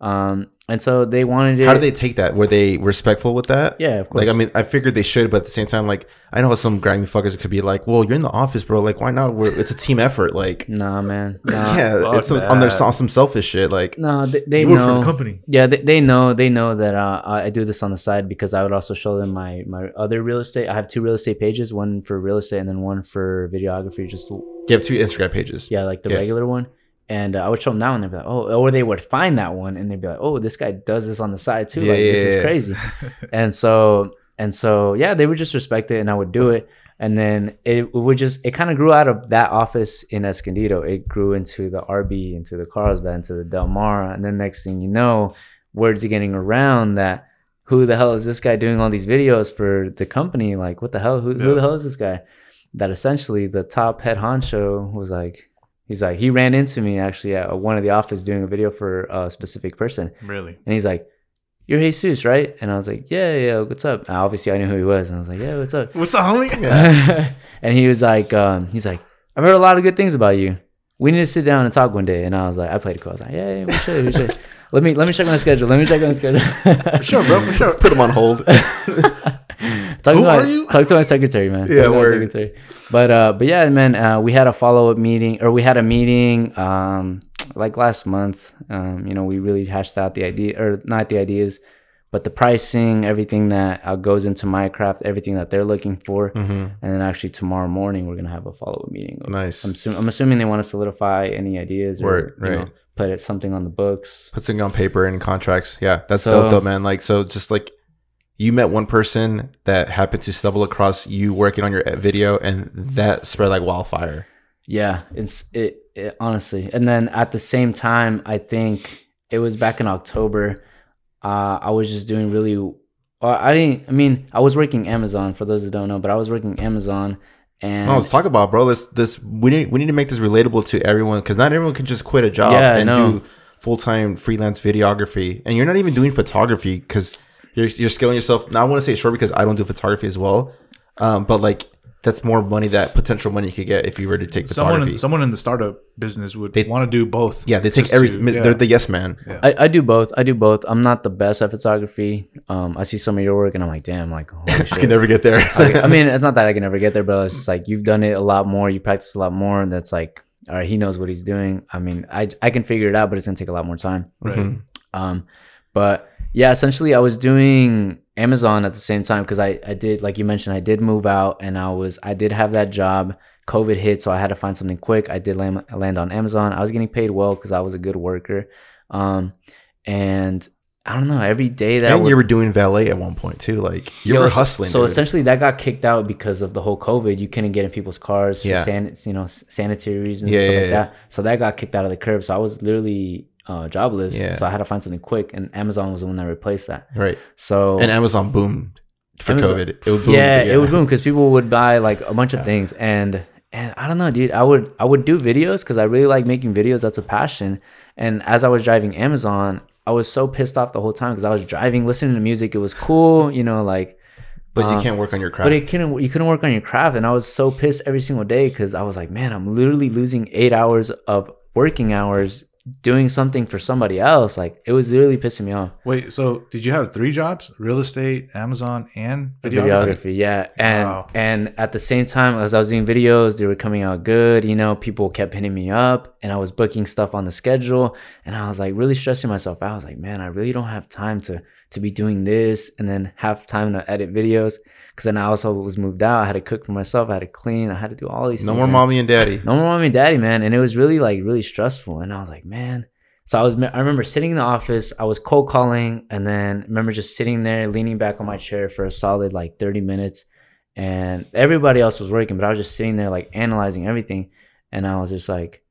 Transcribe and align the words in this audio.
Um, 0.00 0.48
and 0.68 0.80
so 0.80 1.04
they 1.04 1.24
wanted 1.24 1.58
it. 1.60 1.66
How 1.66 1.74
do 1.74 1.80
they 1.80 1.90
take 1.90 2.14
that? 2.16 2.36
Were 2.36 2.46
they 2.46 2.78
respectful 2.78 3.34
with 3.34 3.48
that? 3.48 3.76
Yeah, 3.80 3.96
of 3.96 4.08
course. 4.08 4.20
Like 4.20 4.28
I 4.28 4.32
mean, 4.38 4.50
I 4.54 4.62
figured 4.62 4.94
they 4.94 5.02
should, 5.02 5.28
but 5.30 5.38
at 5.38 5.44
the 5.44 5.50
same 5.50 5.66
time, 5.66 5.88
like 5.88 6.08
I 6.32 6.40
know 6.42 6.54
some 6.54 6.78
grimy 6.78 7.06
fuckers 7.06 7.36
could 7.38 7.50
be 7.50 7.60
like, 7.60 7.88
"Well, 7.88 8.04
you're 8.04 8.14
in 8.14 8.20
the 8.22 8.30
office, 8.30 8.62
bro. 8.62 8.80
Like, 8.80 9.00
why 9.00 9.10
not? 9.10 9.34
We're, 9.34 9.52
it's 9.60 9.72
a 9.72 9.74
team 9.76 9.98
effort. 9.98 10.32
Like, 10.32 10.68
Nah, 10.68 11.02
man. 11.02 11.40
Nah. 11.44 11.74
yeah, 11.76 12.16
it's 12.18 12.28
some, 12.28 12.38
on 12.40 12.60
their 12.60 12.70
some 12.70 13.08
selfish 13.08 13.46
shit. 13.46 13.70
Like, 13.72 13.98
No, 13.98 14.26
they, 14.26 14.42
they 14.46 14.60
You 14.60 14.68
work 14.68 14.80
for 14.80 14.86
know. 14.86 14.98
the 15.00 15.04
company. 15.04 15.40
Yeah, 15.48 15.66
they, 15.66 15.78
they 15.78 16.00
know. 16.00 16.34
They 16.34 16.48
know 16.48 16.74
that 16.76 16.94
uh, 16.94 17.20
I 17.24 17.42
I 17.46 17.50
do 17.50 17.64
this 17.64 17.82
on 17.82 17.90
the 17.90 17.96
side 17.98 18.28
because 18.28 18.54
I 18.54 18.62
would 18.62 18.72
also 18.72 18.94
show 18.94 19.18
them 19.18 19.32
my 19.32 19.64
my 19.66 19.88
other 19.96 20.22
real 20.22 20.38
estate. 20.38 20.68
I 20.68 20.74
have 20.74 20.86
two 20.86 21.02
real 21.02 21.14
estate 21.14 21.40
pages, 21.40 21.74
one 21.74 22.02
for 22.02 22.18
real 22.20 22.36
estate 22.38 22.58
and 22.60 22.68
then 22.68 22.80
one 22.80 23.02
for 23.02 23.50
videography. 23.52 24.08
Just 24.08 24.30
you 24.30 24.44
have 24.70 24.82
two 24.82 24.94
Instagram 24.98 25.32
pages. 25.32 25.68
yeah, 25.68 25.82
like 25.82 26.04
the 26.04 26.10
Yeah. 26.10 26.18
regular 26.18 26.46
one. 26.46 26.68
And 27.10 27.34
uh, 27.34 27.44
I 27.44 27.48
would 27.48 27.60
show 27.60 27.70
them 27.70 27.80
that 27.80 27.90
one. 27.90 28.00
They'd 28.02 28.10
be 28.12 28.16
like, 28.18 28.26
oh, 28.26 28.54
or 28.54 28.70
they 28.70 28.84
would 28.84 29.00
find 29.00 29.36
that 29.38 29.52
one 29.52 29.76
and 29.76 29.90
they'd 29.90 30.00
be 30.00 30.06
like, 30.06 30.20
oh, 30.20 30.38
this 30.38 30.56
guy 30.56 30.70
does 30.70 31.08
this 31.08 31.18
on 31.18 31.32
the 31.32 31.38
side 31.38 31.68
too. 31.68 31.82
Yeah, 31.82 31.92
like 31.92 31.98
this 31.98 32.24
yeah, 32.24 32.32
is 32.32 32.42
crazy. 32.44 32.74
and 33.32 33.52
so 33.52 34.14
and 34.38 34.54
so 34.54 34.94
yeah, 34.94 35.12
they 35.14 35.26
would 35.26 35.36
just 35.36 35.52
respect 35.52 35.90
it 35.90 35.98
and 35.98 36.08
I 36.08 36.14
would 36.14 36.30
do 36.30 36.50
it. 36.50 36.70
And 37.00 37.18
then 37.18 37.58
it 37.64 37.92
would 37.92 38.16
just 38.16 38.46
it 38.46 38.52
kind 38.52 38.70
of 38.70 38.76
grew 38.76 38.92
out 38.92 39.08
of 39.08 39.28
that 39.30 39.50
office 39.50 40.04
in 40.04 40.24
Escondido. 40.24 40.82
It 40.82 41.08
grew 41.08 41.32
into 41.32 41.68
the 41.68 41.82
RB, 41.82 42.36
into 42.36 42.56
the 42.56 42.64
Carlsbad, 42.64 43.16
into 43.16 43.34
the 43.34 43.44
Del 43.44 43.66
Mar, 43.66 44.12
and 44.12 44.24
then 44.24 44.38
next 44.38 44.62
thing 44.62 44.80
you 44.80 44.88
know, 44.88 45.34
words 45.74 46.04
are 46.04 46.08
getting 46.08 46.34
around 46.34 46.94
that 46.94 47.26
who 47.64 47.86
the 47.86 47.96
hell 47.96 48.12
is 48.12 48.24
this 48.24 48.38
guy 48.38 48.54
doing 48.54 48.80
all 48.80 48.90
these 48.90 49.06
videos 49.06 49.52
for 49.52 49.90
the 49.90 50.06
company? 50.06 50.54
Like, 50.54 50.80
what 50.80 50.92
the 50.92 51.00
hell? 51.00 51.20
Who, 51.20 51.34
who 51.34 51.54
the 51.56 51.60
hell 51.60 51.74
is 51.74 51.82
this 51.82 51.96
guy? 51.96 52.22
That 52.74 52.90
essentially 52.90 53.48
the 53.48 53.64
top 53.64 54.00
head 54.00 54.18
honcho 54.18 54.92
was 54.92 55.10
like, 55.10 55.49
he's 55.90 56.00
like, 56.00 56.20
he 56.20 56.30
ran 56.30 56.54
into 56.54 56.80
me 56.80 57.00
actually 57.00 57.34
at 57.34 57.58
one 57.58 57.76
of 57.76 57.82
the 57.82 57.90
office 57.90 58.22
doing 58.22 58.44
a 58.44 58.46
video 58.46 58.70
for 58.70 59.04
a 59.10 59.28
specific 59.28 59.76
person. 59.76 60.12
Really? 60.22 60.56
And 60.64 60.72
he's 60.72 60.86
like, 60.86 61.06
You're 61.66 61.80
Jesus, 61.80 62.24
right? 62.24 62.56
And 62.60 62.70
I 62.70 62.76
was 62.76 62.86
like, 62.86 63.10
Yeah, 63.10 63.34
yeah, 63.34 63.60
what's 63.60 63.84
up? 63.84 64.06
And 64.08 64.16
obviously, 64.16 64.52
I 64.52 64.58
knew 64.58 64.66
who 64.66 64.76
he 64.76 64.84
was. 64.84 65.10
And 65.10 65.16
I 65.16 65.18
was 65.18 65.28
like, 65.28 65.40
Yeah, 65.40 65.58
what's 65.58 65.74
up? 65.74 65.94
What's 65.94 66.14
up, 66.14 66.24
homie? 66.24 66.52
and 67.62 67.76
he 67.76 67.88
was 67.88 68.02
like, 68.02 68.32
um, 68.32 68.68
He's 68.68 68.86
like, 68.86 69.00
I've 69.34 69.44
heard 69.44 69.54
a 69.54 69.58
lot 69.58 69.76
of 69.76 69.82
good 69.82 69.96
things 69.96 70.14
about 70.14 70.38
you. 70.38 70.58
We 70.98 71.10
need 71.10 71.18
to 71.18 71.26
sit 71.26 71.44
down 71.44 71.64
and 71.64 71.72
talk 71.72 71.92
one 71.92 72.04
day. 72.04 72.24
And 72.24 72.36
I 72.36 72.46
was 72.46 72.56
like, 72.56 72.70
I 72.70 72.78
played 72.78 72.96
it 72.96 73.02
cool. 73.02 73.10
I 73.10 73.14
was 73.14 73.20
like, 73.22 73.32
Yeah, 73.32 73.58
yeah 73.58 73.64
we 73.64 73.72
should, 73.72 74.06
we 74.06 74.12
should. 74.12 74.38
Let 74.72 74.84
me 74.84 74.94
let 74.94 75.08
me 75.08 75.12
check 75.12 75.26
my 75.26 75.36
schedule. 75.36 75.66
Let 75.66 75.80
me 75.80 75.84
check 75.84 76.00
my 76.00 76.12
schedule. 76.12 76.38
sure, 77.02 77.24
bro, 77.24 77.44
for 77.44 77.52
sure. 77.52 77.74
Put 77.80 77.92
him 77.92 78.00
on 78.00 78.10
hold. 78.10 78.44
Talk 80.02 80.14
Who 80.14 80.20
to 80.22 80.26
my, 80.26 80.36
are 80.38 80.46
you? 80.46 80.66
Talk 80.66 80.86
to 80.88 80.94
my 80.94 81.02
secretary, 81.02 81.48
man. 81.50 81.66
Yeah, 81.70 81.84
Talk 81.84 81.92
to 81.92 81.98
my 81.98 82.04
secretary. 82.04 82.54
But 82.90 83.10
uh, 83.10 83.32
but 83.34 83.46
yeah, 83.46 83.68
man. 83.68 83.94
Uh, 83.94 84.20
we 84.20 84.32
had 84.32 84.46
a 84.46 84.52
follow 84.52 84.90
up 84.90 84.98
meeting, 84.98 85.42
or 85.42 85.50
we 85.52 85.62
had 85.62 85.76
a 85.76 85.82
meeting, 85.82 86.56
um, 86.58 87.20
like 87.54 87.76
last 87.76 88.06
month. 88.06 88.52
Um, 88.68 89.06
you 89.06 89.14
know, 89.14 89.24
we 89.24 89.38
really 89.38 89.64
hashed 89.64 89.96
out 89.98 90.14
the 90.14 90.24
idea, 90.24 90.60
or 90.60 90.80
not 90.84 91.08
the 91.08 91.18
ideas, 91.18 91.60
but 92.10 92.24
the 92.24 92.30
pricing, 92.30 93.04
everything 93.04 93.50
that 93.50 93.80
uh, 93.84 93.96
goes 93.96 94.26
into 94.26 94.46
my 94.46 94.68
craft, 94.68 95.02
everything 95.04 95.34
that 95.36 95.50
they're 95.50 95.64
looking 95.64 95.96
for, 96.04 96.30
hmm 96.30 96.66
and 96.82 96.92
then 96.92 97.00
actually 97.00 97.30
tomorrow 97.30 97.68
morning 97.68 98.06
we're 98.06 98.16
gonna 98.16 98.28
have 98.30 98.46
a 98.46 98.52
follow 98.52 98.82
up 98.86 98.90
meeting. 98.90 99.20
Nice. 99.28 99.64
I'm, 99.64 99.74
assu- 99.74 99.96
I'm 99.96 100.08
assuming 100.08 100.38
they 100.38 100.44
want 100.44 100.62
to 100.62 100.68
solidify 100.68 101.28
any 101.28 101.58
ideas 101.58 102.00
or 102.02 102.06
Word, 102.06 102.38
you 102.42 102.50
know, 102.50 102.56
right. 102.58 102.68
put 102.96 103.10
it, 103.10 103.20
something 103.20 103.52
on 103.52 103.62
the 103.64 103.70
books. 103.70 104.30
Put 104.32 104.44
something 104.44 104.60
on 104.62 104.72
paper 104.72 105.06
and 105.06 105.20
contracts. 105.20 105.78
Yeah, 105.80 106.02
that's 106.08 106.24
So- 106.24 106.42
dope, 106.42 106.50
dope, 106.50 106.64
man. 106.64 106.82
Like, 106.82 107.00
so 107.02 107.22
just 107.22 107.50
like 107.50 107.70
you 108.40 108.54
met 108.54 108.70
one 108.70 108.86
person 108.86 109.50
that 109.64 109.90
happened 109.90 110.22
to 110.22 110.32
stumble 110.32 110.62
across 110.62 111.06
you 111.06 111.34
working 111.34 111.62
on 111.62 111.72
your 111.72 111.82
video, 111.98 112.38
and 112.38 112.70
that 112.74 113.26
spread 113.26 113.50
like 113.50 113.62
wildfire. 113.62 114.26
Yeah, 114.66 115.02
it's 115.14 115.44
it, 115.52 115.82
it 115.94 116.16
honestly. 116.18 116.70
And 116.72 116.88
then 116.88 117.10
at 117.10 117.32
the 117.32 117.38
same 117.38 117.74
time, 117.74 118.22
I 118.24 118.38
think 118.38 119.06
it 119.28 119.40
was 119.40 119.56
back 119.56 119.78
in 119.78 119.86
October. 119.86 120.64
Uh, 121.22 121.58
I 121.60 121.70
was 121.72 121.90
just 121.90 122.08
doing 122.08 122.30
really. 122.30 122.56
I 123.20 123.52
didn't. 123.52 123.84
I 123.90 123.92
mean, 123.92 124.26
I 124.32 124.40
was 124.40 124.56
working 124.56 124.88
Amazon. 124.88 125.34
For 125.34 125.44
those 125.44 125.62
that 125.64 125.70
don't 125.70 125.88
know, 125.88 125.98
but 125.98 126.10
I 126.10 126.14
was 126.14 126.30
working 126.30 126.58
Amazon, 126.60 127.18
and 127.60 127.88
No, 127.88 127.96
let's 127.96 128.08
talk 128.10 128.24
about, 128.24 128.50
bro. 128.50 128.64
Let's 128.64 128.86
this 128.86 129.22
we 129.22 129.50
need 129.50 129.70
we 129.70 129.80
need 129.80 129.88
to 129.88 129.92
make 129.92 130.08
this 130.08 130.18
relatable 130.18 130.66
to 130.68 130.80
everyone 130.86 131.20
because 131.20 131.36
not 131.36 131.52
everyone 131.52 131.74
can 131.74 131.84
just 131.84 132.04
quit 132.04 132.24
a 132.24 132.30
job 132.30 132.54
Yeah, 132.54 132.78
and 132.78 132.86
know. 132.86 132.94
do 133.20 133.22
full 133.58 133.76
time 133.76 134.16
freelance 134.16 134.58
videography, 134.58 135.42
and 135.44 135.58
you're 135.58 135.66
not 135.66 135.76
even 135.76 135.92
doing 135.92 136.10
photography 136.10 136.80
because 136.80 137.18
you're 137.54 137.66
you're 137.66 137.88
scaling 137.88 138.14
yourself. 138.16 138.50
Now 138.50 138.62
I 138.62 138.64
want 138.64 138.78
to 138.78 138.82
say 138.84 138.92
it 138.92 138.96
short 138.96 139.12
because 139.14 139.32
I 139.32 139.44
don't 139.44 139.56
do 139.56 139.64
photography 139.64 140.06
as 140.06 140.16
well, 140.18 140.54
um, 140.98 141.24
but 141.24 141.40
like 141.40 141.66
that's 142.02 142.24
more 142.24 142.40
money 142.40 142.66
that 142.68 142.94
potential 142.94 143.30
money 143.30 143.46
you 143.48 143.52
could 143.52 143.66
get 143.66 143.84
if 143.84 143.98
you 143.98 144.08
were 144.08 144.16
to 144.16 144.26
take 144.26 144.48
photography. 144.48 144.84
Someone, 144.96 144.98
someone 144.98 145.22
in 145.22 145.30
the 145.32 145.36
startup 145.36 145.80
business 145.98 146.34
would 146.34 146.54
They- 146.54 146.64
want 146.64 146.90
to 146.90 146.96
do 146.96 147.04
both. 147.04 147.46
yeah, 147.46 147.58
they 147.58 147.68
take 147.68 147.84
Just 147.84 147.92
everything. 147.92 148.26
yeah. 148.26 148.40
They're 148.40 148.54
the 148.54 148.64
yes 148.64 148.88
man. 148.88 149.18
I, 149.42 149.54
I 149.58 149.68
do 149.68 149.82
both. 149.82 150.10
I 150.16 150.22
do 150.22 150.32
both. 150.34 150.64
I'm 150.66 150.80
not 150.80 151.02
the 151.02 151.10
best 151.10 151.42
at 151.42 151.50
photography. 151.50 152.30
Um, 152.48 152.78
I 152.78 152.84
see 152.84 152.96
some 152.96 153.18
of 153.18 153.24
your 153.24 153.36
work, 153.36 153.54
and 153.54 153.62
I'm 153.62 153.68
like, 153.68 153.82
damn, 153.82 154.10
like 154.10 154.30
holy 154.30 154.50
shit. 154.50 154.72
I 154.72 154.78
can 154.80 154.88
never 154.88 155.06
get 155.06 155.22
there. 155.22 155.40
I, 155.56 155.82
I 155.82 155.86
mean, 155.94 156.06
it's 156.06 156.22
not 156.22 156.36
that 156.36 156.46
I 156.46 156.54
can 156.54 156.62
never 156.62 156.78
get 156.78 156.94
there, 156.94 157.02
but 157.04 157.26
it's 157.26 157.34
just 157.34 157.48
like 157.48 157.68
you've 157.68 157.84
done 157.84 158.02
it 158.02 158.12
a 158.12 158.20
lot 158.20 158.46
more. 158.46 158.70
You 158.70 158.80
practice 158.80 159.14
a 159.14 159.18
lot 159.18 159.34
more. 159.34 159.60
And 159.60 159.70
that's 159.70 159.92
like, 159.92 160.24
all 160.48 160.54
right, 160.54 160.66
he 160.66 160.78
knows 160.78 160.98
what 160.98 161.10
he's 161.10 161.22
doing. 161.22 161.66
I 161.70 161.80
mean, 161.80 162.06
I 162.10 162.28
I 162.40 162.48
can 162.48 162.62
figure 162.64 162.88
it 162.88 162.94
out, 162.96 163.10
but 163.10 163.18
it's 163.18 163.26
gonna 163.26 163.36
take 163.36 163.48
a 163.48 163.52
lot 163.52 163.66
more 163.66 163.76
time. 163.76 164.10
Right. 164.22 164.38
Mhm. 164.38 164.62
Um, 164.94 165.26
but 165.74 166.08
yeah, 166.32 166.50
essentially, 166.50 166.94
I 166.94 166.98
was 167.00 167.16
doing 167.18 167.98
Amazon 168.16 168.64
at 168.64 168.74
the 168.74 168.80
same 168.80 169.02
time 169.02 169.22
because 169.22 169.38
I 169.38 169.58
I 169.66 169.74
did 169.74 170.02
like 170.02 170.18
you 170.18 170.24
mentioned 170.24 170.54
I 170.56 170.60
did 170.60 170.80
move 170.80 171.06
out 171.06 171.38
and 171.40 171.58
I 171.58 171.70
was 171.72 171.98
I 172.02 172.14
did 172.14 172.32
have 172.32 172.52
that 172.52 172.70
job. 172.70 173.16
COVID 173.48 173.76
hit, 173.78 174.00
so 174.00 174.12
I 174.12 174.18
had 174.20 174.28
to 174.28 174.36
find 174.36 174.56
something 174.56 174.76
quick. 174.76 175.10
I 175.10 175.18
did 175.18 175.34
land, 175.34 175.64
land 175.74 175.98
on 175.98 176.12
Amazon. 176.12 176.52
I 176.52 176.60
was 176.60 176.70
getting 176.70 176.86
paid 176.86 177.10
well 177.10 177.34
because 177.34 177.50
I 177.50 177.58
was 177.60 177.74
a 177.74 177.78
good 177.78 177.96
worker. 177.96 178.48
Um, 178.90 179.32
and 179.84 180.46
I 180.86 180.94
don't 180.94 181.08
know. 181.08 181.20
Every 181.20 181.48
day 181.48 181.80
that 181.80 181.90
and 181.90 182.02
would- 182.04 182.08
you 182.10 182.14
were 182.16 182.22
doing 182.22 182.52
valet 182.52 182.90
at 182.90 182.98
one 182.98 183.16
point 183.16 183.40
too. 183.40 183.60
Like 183.60 184.04
you 184.06 184.14
Yo, 184.14 184.20
were 184.20 184.28
hustling. 184.28 184.68
So 184.70 184.80
dude. 184.82 184.90
essentially, 184.90 185.22
that 185.22 185.40
got 185.40 185.58
kicked 185.58 185.84
out 185.84 186.06
because 186.06 186.42
of 186.42 186.54
the 186.54 186.62
whole 186.62 186.78
COVID. 186.78 187.18
You 187.18 187.26
couldn't 187.26 187.50
get 187.52 187.64
in 187.64 187.72
people's 187.72 187.98
cars 187.98 188.42
for 188.42 188.48
Yeah. 188.48 188.62
san- 188.62 188.94
you 189.04 189.12
know, 189.14 189.26
sanitary 189.26 189.98
reasons, 189.98 190.30
Yeah, 190.30 190.38
and 190.40 190.44
stuff 190.44 190.54
yeah, 190.54 190.60
like 190.60 190.70
yeah. 190.70 190.84
that. 190.84 190.94
So 191.08 191.22
that 191.22 191.38
got 191.40 191.56
kicked 191.56 191.74
out 191.74 191.84
of 191.84 191.90
the 191.90 191.96
curb. 191.96 192.22
So 192.22 192.34
I 192.34 192.38
was 192.38 192.62
literally 192.62 193.26
uh, 193.46 193.68
jobless. 193.68 194.16
Yeah. 194.16 194.36
So 194.36 194.46
I 194.46 194.50
had 194.50 194.58
to 194.58 194.64
find 194.64 194.82
something 194.82 195.00
quick, 195.00 195.32
and 195.34 195.50
Amazon 195.54 195.92
was 195.92 196.00
the 196.02 196.06
one 196.06 196.16
that 196.16 196.26
replaced 196.26 196.66
that. 196.68 196.88
right. 196.96 197.18
So 197.36 197.78
And 197.80 197.90
Amazon 197.90 198.30
boomed 198.32 198.80
for 199.20 199.32
Amazon- 199.32 199.56
COVID. 199.58 199.68
It 199.68 199.86
would 199.90 200.04
boom. 200.04 200.14
yeah, 200.14 200.42
it 200.42 200.56
would 200.58 200.70
boom 200.70 200.84
because 200.84 201.00
people 201.02 201.30
would 201.32 201.48
buy 201.50 201.78
like 201.78 202.00
a 202.02 202.14
bunch 202.14 202.32
of 202.34 202.44
things, 202.44 202.72
and 202.72 203.22
and 203.52 203.74
I 203.76 203.88
don't 203.88 203.98
know, 203.98 204.10
dude. 204.10 204.30
I 204.30 204.42
would 204.42 204.72
I 204.78 204.84
would 204.84 205.04
do 205.04 205.18
videos 205.18 205.60
because 205.62 205.76
I 205.78 205.84
really 205.84 206.06
like 206.06 206.26
making 206.26 206.54
videos. 206.54 206.80
That's 206.82 206.98
a 206.98 207.02
passion. 207.02 207.60
And 207.96 208.22
as 208.22 208.44
I 208.44 208.48
was 208.48 208.62
driving 208.64 208.96
Amazon, 208.96 209.60
I 209.86 209.90
was 209.90 210.10
so 210.10 210.28
pissed 210.28 210.56
off 210.56 210.72
the 210.72 210.80
whole 210.80 210.92
time 210.92 211.12
because 211.12 211.24
I 211.24 211.30
was 211.30 211.44
driving, 211.44 211.86
listening 211.86 212.14
to 212.14 212.20
music. 212.20 212.54
It 212.54 212.58
was 212.58 212.72
cool, 212.74 213.30
you 213.30 213.42
know, 213.42 213.62
like. 213.64 213.96
But 214.54 214.62
you 214.62 214.76
Uh, 214.78 214.82
can't 214.82 214.98
work 214.98 215.12
on 215.12 215.20
your 215.20 215.30
craft. 215.30 215.46
But 215.46 215.52
it 215.52 215.68
couldn't. 215.68 216.00
You 216.02 216.08
couldn't 216.08 216.26
work 216.28 216.42
on 216.44 216.50
your 216.52 216.60
craft, 216.60 216.96
and 216.96 217.04
I 217.06 217.12
was 217.12 217.26
so 217.26 217.50
pissed 217.50 217.82
every 217.86 218.00
single 218.00 218.24
day 218.24 218.48
because 218.48 218.74
I 218.74 218.82
was 218.82 218.96
like, 218.96 219.10
man, 219.10 219.32
I'm 219.32 219.54
literally 219.54 219.90
losing 219.90 220.28
eight 220.32 220.52
hours 220.52 220.90
of 221.06 221.30
working 221.54 221.92
hours 221.92 222.44
doing 222.82 223.08
something 223.08 223.46
for 223.46 223.58
somebody 223.58 223.98
else. 223.98 224.36
Like 224.36 224.62
it 224.66 224.72
was 224.72 224.92
literally 224.92 225.16
pissing 225.16 225.46
me 225.46 225.52
off. 225.52 225.70
Wait, 225.84 226.12
so 226.12 226.44
did 226.50 226.64
you 226.64 226.72
have 226.72 226.92
three 226.92 227.10
jobs? 227.10 227.50
Real 227.58 227.78
estate, 227.80 228.28
Amazon, 228.34 228.88
and 228.94 229.32
videography? 229.42 229.60
videography 229.86 230.16
yeah 230.16 230.48
and 230.58 230.88
Wow. 230.88 231.06
and 231.14 231.54
at 231.56 231.72
the 231.72 231.78
same 231.78 232.04
time 232.04 232.38
as 232.38 232.52
i 232.54 232.58
was 232.58 232.68
doing 232.68 232.84
videos 232.84 233.38
they 233.38 233.46
were 233.46 233.54
coming 233.54 233.82
out 233.82 234.04
good 234.04 234.44
you 234.44 234.54
know 234.54 234.74
people 234.76 235.08
kept 235.10 235.32
hitting 235.34 235.54
me 235.54 235.70
up 235.70 236.16
and 236.22 236.32
i 236.32 236.36
was 236.36 236.52
booking 236.52 236.84
stuff 236.86 237.14
on 237.14 237.24
the 237.24 237.30
schedule 237.30 237.96
and 238.26 238.36
i 238.36 238.46
was 238.48 238.58
like 238.60 238.74
really 238.76 238.94
stressing 238.94 239.30
myself 239.30 239.62
out 239.62 239.72
i 239.72 239.74
was 239.74 239.84
like 239.84 239.98
man 239.98 240.20
i 240.20 240.26
really 240.26 240.52
don't 240.52 240.68
have 240.68 240.88
time 240.88 241.20
to 241.22 241.42
to 241.70 241.80
be 241.80 241.90
doing 241.90 242.24
this 242.24 242.70
and 242.78 242.88
then 242.88 243.12
have 243.16 243.46
time 243.46 243.72
to 243.72 243.90
edit 243.90 244.12
videos 244.12 244.54
because 245.00 245.06
then 245.06 245.16
i 245.16 245.24
also 245.24 245.52
was 245.54 245.78
moved 245.78 246.02
out 246.02 246.22
i 246.22 246.26
had 246.26 246.34
to 246.34 246.40
cook 246.40 246.66
for 246.66 246.72
myself 246.72 247.08
i 247.08 247.14
had 247.14 247.20
to 247.20 247.26
clean 247.26 247.70
i 247.70 247.74
had 247.74 247.88
to 247.88 247.96
do 247.96 248.06
all 248.06 248.28
these 248.28 248.40
things. 248.40 248.46
no 248.46 248.52
things 248.52 248.58
more 248.58 248.66
man. 248.66 248.72
mommy 248.72 248.98
and 248.98 249.08
daddy. 249.08 249.40
No 249.44 249.54
more 249.54 249.64
mommy 249.64 249.86
and 249.86 249.94
daddy, 249.94 250.18
man. 250.18 250.42
And 250.42 250.54
it 250.54 250.58
was 250.58 250.76
really 250.76 250.98
like 250.98 251.22
really 251.22 251.42
stressful. 251.42 252.00
And 252.00 252.12
I 252.12 252.20
was 252.20 252.30
like, 252.30 252.44
man. 252.44 252.86
So 253.24 253.38
I 253.38 253.42
was 253.42 253.54
I 253.54 253.78
remember 253.78 254.02
sitting 254.02 254.30
in 254.30 254.36
the 254.36 254.42
office, 254.42 254.92
I 254.98 255.04
was 255.04 255.18
cold 255.18 255.48
calling, 255.48 256.06
and 256.10 256.26
then 256.26 256.62
I 256.62 256.66
remember 256.66 256.92
just 256.92 257.16
sitting 257.16 257.42
there, 257.44 257.68
leaning 257.68 257.98
back 257.98 258.20
on 258.20 258.26
my 258.26 258.36
chair 258.36 258.68
for 258.68 258.84
a 258.84 258.90
solid 258.90 259.32
like 259.32 259.58
30 259.58 259.80
minutes. 259.80 260.24
And 260.76 261.26
everybody 261.34 261.80
else 261.80 262.00
was 262.00 262.10
working, 262.10 262.36
but 262.36 262.44
I 262.44 262.50
was 262.50 262.58
just 262.58 262.74
sitting 262.76 262.96
there 262.96 263.10
like 263.10 263.30
analyzing 263.34 263.86
everything. 263.86 264.30
And 264.72 264.86
I 264.86 265.00
was 265.00 265.10
just 265.10 265.28
like, 265.28 265.62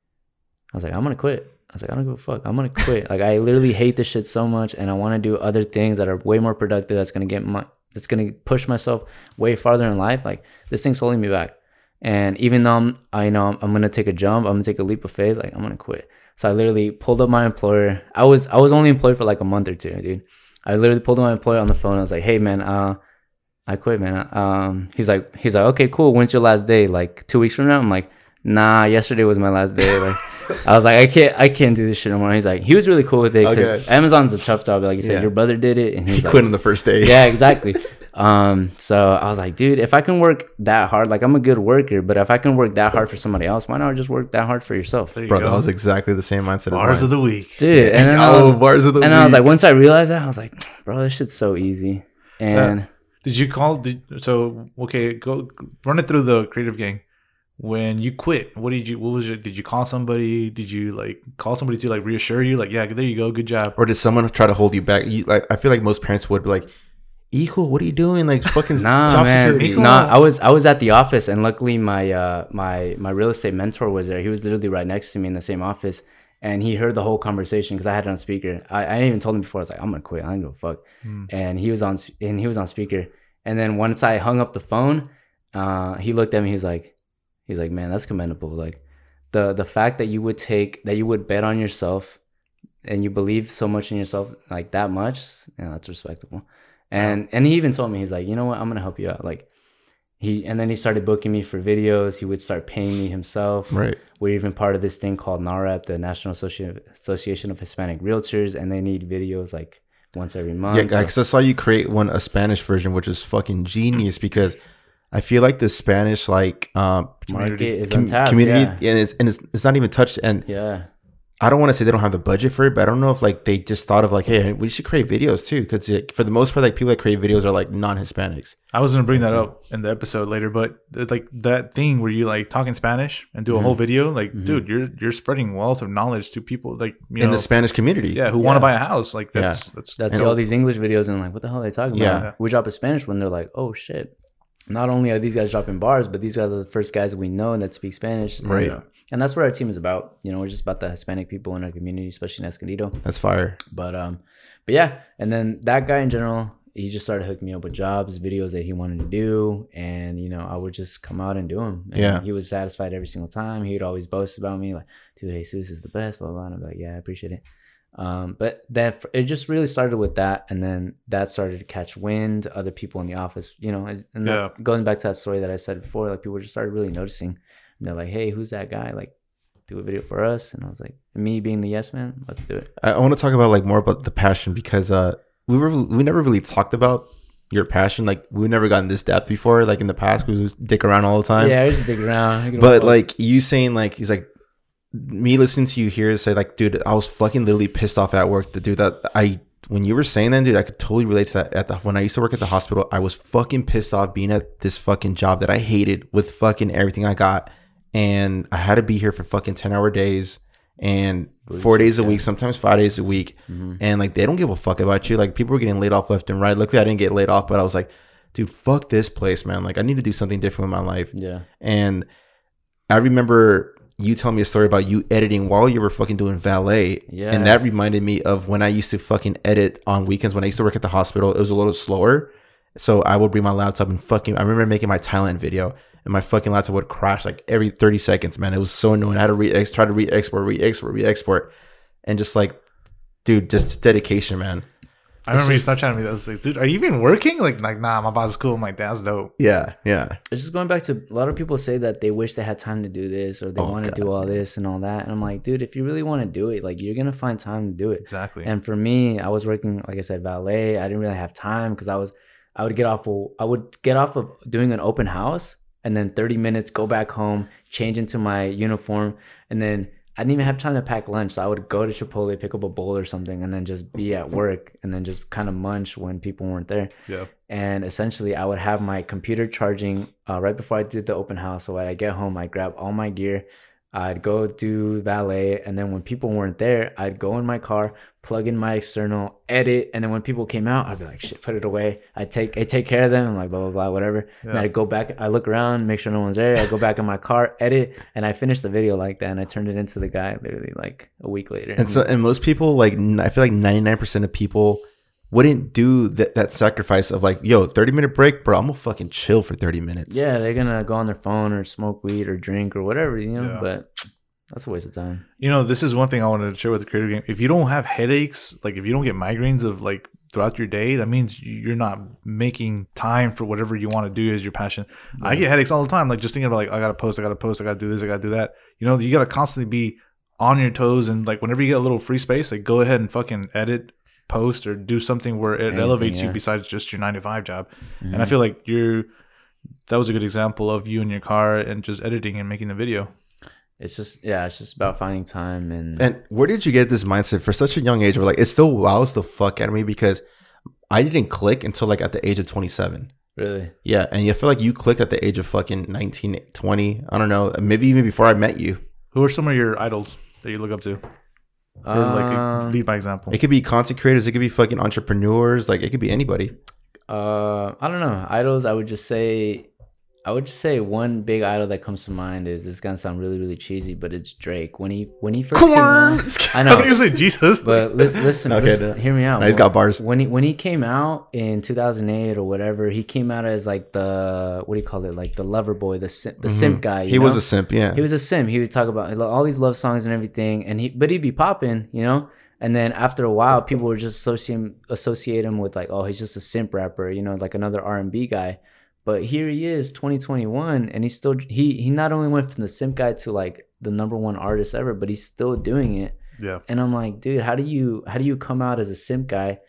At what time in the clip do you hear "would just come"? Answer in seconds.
160.56-161.20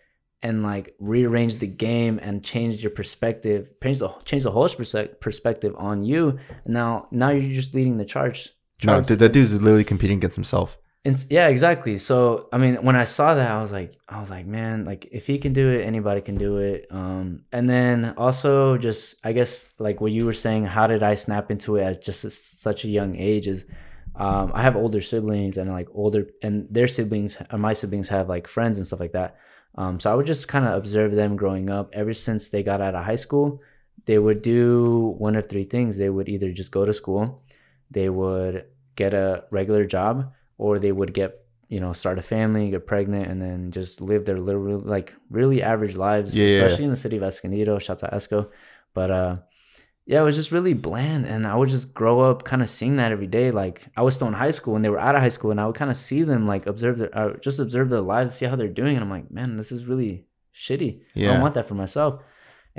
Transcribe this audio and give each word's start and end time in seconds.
and 0.43 0.63
like 0.63 0.95
rearrange 0.99 1.59
the 1.59 1.67
game 1.67 2.19
and 2.23 2.45
change 2.45 2.83
your 2.83 2.91
perspective, 2.91 3.69
change 3.83 4.01
the 4.01 4.13
change 4.25 4.43
the 4.43 4.51
whole 4.51 4.69
perspective 4.69 5.75
on 5.77 6.03
you? 6.05 6.39
Now 6.67 7.09
now 7.11 7.31
you're 7.31 7.55
just 7.55 7.75
leading 7.75 7.99
the 7.99 8.05
charge. 8.05 8.51
no, 8.85 9.01
that, 9.01 9.19
that 9.19 9.33
dude's 9.33 9.53
literally 9.53 9.85
competing 9.85 10.19
against 10.19 10.37
himself. 10.37 10.77
And 11.03 11.25
yeah, 11.31 11.49
exactly. 11.49 11.97
So 11.97 12.49
I 12.53 12.59
mean, 12.59 12.77
when 12.77 12.95
I 12.95 13.05
saw 13.05 13.35
that, 13.35 13.51
I 13.51 13.61
was 13.61 13.73
like, 13.73 13.95
I 14.07 14.21
was 14.21 14.29
like, 14.29 14.47
man, 14.47 14.85
like 14.85 15.09
if 15.11 15.27
he 15.27 15.39
can 15.39 15.55
do 15.55 15.71
it, 15.71 15.83
anybody 15.83 16.21
can 16.21 16.35
do 16.35 16.59
it. 16.59 16.87
Um, 16.91 17.45
and 17.53 17.67
then 17.69 18.13
also 18.19 18.77
just, 18.77 19.17
I 19.25 19.33
guess, 19.33 19.73
like 19.79 20.03
what 20.03 20.13
you 20.13 20.27
were 20.27 20.35
saying, 20.35 20.67
how 20.67 20.87
did 20.87 21.03
I 21.03 21.15
snap 21.15 21.51
into 21.51 21.77
it 21.77 21.85
at 21.85 22.05
just 22.05 22.25
a, 22.25 22.31
such 22.31 22.85
a 22.85 22.89
young 22.89 23.17
age? 23.17 23.47
Is 23.47 23.65
um, 24.15 24.53
I 24.55 24.61
have 24.63 24.77
older 24.77 25.01
siblings 25.01 25.57
and 25.57 25.71
like 25.71 25.89
older, 25.95 26.27
and 26.43 26.67
their 26.71 26.89
siblings, 26.89 27.39
and 27.49 27.63
my 27.63 27.73
siblings 27.73 28.09
have 28.09 28.29
like 28.29 28.47
friends 28.47 28.77
and 28.77 28.87
stuff 28.87 29.01
like 29.01 29.13
that. 29.13 29.37
Um, 29.77 30.01
so 30.01 30.13
I 30.13 30.15
would 30.15 30.27
just 30.27 30.49
kind 30.49 30.67
of 30.67 30.77
observe 30.77 31.13
them 31.13 31.37
growing 31.37 31.71
up. 31.71 31.89
Ever 31.95 32.13
since 32.13 32.51
they 32.51 32.63
got 32.63 32.83
out 32.83 32.95
of 32.95 33.05
high 33.05 33.15
school, 33.15 33.63
they 34.05 34.19
would 34.19 34.43
do 34.43 35.15
one 35.17 35.37
of 35.37 35.49
three 35.49 35.65
things. 35.65 35.97
They 35.97 36.11
would 36.11 36.29
either 36.29 36.53
just 36.53 36.73
go 36.73 36.85
to 36.85 36.93
school, 36.93 37.43
they 37.91 38.11
would 38.11 38.67
get 38.97 39.15
a 39.15 39.45
regular 39.51 39.87
job, 39.87 40.33
or 40.65 40.79
they 40.79 40.93
would 40.99 41.13
get 41.21 41.31
you 41.75 41.79
know 41.83 41.93
start 42.03 42.19
a 42.19 42.23
family, 42.37 42.71
get 42.71 42.87
pregnant, 42.87 43.27
and 43.31 43.39
then 43.45 43.71
just 43.79 44.01
live 44.11 44.23
their 44.25 44.39
little 44.49 44.79
like 44.95 45.09
really 45.39 45.61
average 45.73 45.97
lives, 46.09 46.37
Yeah, 46.37 46.47
yeah. 46.47 46.53
especially 46.63 46.85
in 46.89 46.91
the 46.97 47.03
city 47.05 47.17
of 47.17 47.23
Escondido. 47.23 47.79
Shout 47.79 48.03
out 48.05 48.13
Esco, 48.19 48.41
but 48.99 49.11
uh, 49.11 49.37
yeah, 50.07 50.21
it 50.21 50.25
was 50.25 50.37
just 50.41 50.51
really 50.57 50.75
bland, 50.75 51.25
and 51.33 51.47
I 51.47 51.55
would 51.59 51.69
just 51.77 51.95
grow 52.01 52.17
up 52.29 52.39
kind 52.51 52.63
of 52.63 52.69
seeing 52.69 52.97
that 52.97 53.13
every 53.13 53.29
day. 53.39 53.51
Like 53.63 53.77
I 53.97 54.03
was 54.03 54.15
still 54.17 54.29
in 54.33 54.35
high 54.45 54.51
school, 54.59 54.75
and 54.77 54.85
they 54.85 54.89
were 54.95 54.99
out 55.07 55.15
of 55.15 55.23
high 55.23 55.29
school, 55.37 55.51
and 55.53 55.61
I 55.61 55.67
would 55.67 55.77
kind 55.77 55.91
of 55.91 55.97
see 55.97 56.23
them 56.25 56.47
like 56.53 56.67
observe 56.67 56.99
their 56.99 57.13
uh, 57.17 57.37
just 57.47 57.61
observe 57.61 57.89
their 57.91 58.01
lives, 58.15 58.35
see 58.35 58.47
how 58.47 58.57
they're 58.57 58.69
doing, 58.83 58.95
and 58.97 59.05
I'm 59.05 59.11
like, 59.11 59.31
man, 59.31 59.57
this 59.57 59.71
is 59.73 59.85
really 59.87 60.27
shitty. 60.55 60.93
I 61.01 61.03
Yeah. 61.15 61.29
don't 61.33 61.41
want 61.41 61.55
that 61.55 61.69
for 61.69 61.75
myself. 61.75 62.13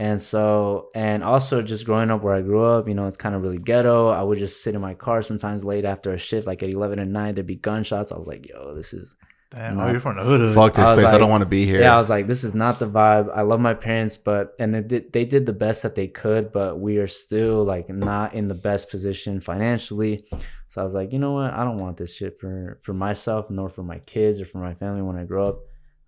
And 0.02 0.20
so, 0.20 0.89
and 0.95 1.24
also 1.24 1.62
just 1.62 1.86
growing 1.86 2.10
up 2.10 2.24
where 2.24 2.34
I 2.34 2.41
grew 2.41 2.66
up, 2.66 2.88
you 2.88 2.95
know, 2.95 3.06
it's 3.06 3.18
kind 3.18 3.36
of 3.36 3.43
really 3.43 3.60
ghetto. 3.60 4.08
I 4.10 4.24
would 4.24 4.39
just 4.39 4.64
sit 4.64 4.74
in 4.74 4.82
my 4.82 4.95
car 4.95 5.22
sometimes 5.22 5.64
late 5.64 5.86
after 5.86 6.12
a 6.12 6.18
shift, 6.18 6.47
like 6.47 6.64
at 6.64 6.70
11 6.70 6.97
at 6.97 7.08
night, 7.08 7.36
there'd 7.36 7.45
be 7.45 7.56
gunshots. 7.56 8.12
I 8.12 8.18
was 8.18 8.26
like, 8.26 8.49
yo, 8.49 8.74
this 8.74 8.93
is, 8.93 9.16
Damn, 9.52 9.78
No. 9.78 9.84
oh, 9.84 9.91
you're 9.91 9.99
from 10.02 10.18
the 10.18 10.24
hood. 10.24 10.39
hood. 10.39 10.56
Fuck 10.56 10.74
this 10.74 10.88
I 10.88 10.95
was 10.95 11.04
place. 11.04 11.14
I 11.14 11.20
don't 11.20 11.30
want 11.30 11.43
to 11.43 11.49
be 11.49 11.68
here. 11.68 11.82
yeah, 11.82 11.93
I 11.93 11.97
was 11.97 12.10
like, 12.10 12.26
this 12.26 12.43
is 12.43 12.56
not 12.56 12.80
the 12.80 12.88
vibe. 12.89 13.30
I 13.36 13.41
love 13.43 13.60
my 13.60 13.76
parents, 13.76 14.18
but, 14.18 14.56
and 14.58 14.74
they 14.74 14.82
did, 14.82 15.14
they 15.14 15.24
did 15.24 15.45
the 15.45 15.54
best 15.54 15.84
that 15.84 15.93
they 15.93 16.08
could, 16.08 16.52
but 16.52 16.80
we 16.80 16.97
are 16.97 17.08
still 17.08 17.64
like 17.64 17.88
not 17.88 18.34
in 18.34 18.47
the 18.47 18.56
best 18.56 18.89
position 18.89 19.39
financially. 19.39 20.26
So 20.68 20.82
I 20.82 20.84
was 20.84 20.95
like, 20.95 21.14
you 21.14 21.20
know 21.20 21.34
what? 21.34 21.54
I 21.54 21.64
don't 21.64 21.78
want 21.80 21.97
this 21.97 22.16
shit 22.16 22.39
for, 22.39 22.80
for 22.82 22.93
myself, 22.93 23.52
nor 23.52 23.70
for 23.70 23.84
my 23.84 23.99
kids 23.99 24.41
or 24.41 24.45
for 24.45 24.58
my 24.58 24.74
family 24.74 25.04
when 25.04 25.18
I 25.18 25.26
grow 25.26 25.49
up. 25.49 25.60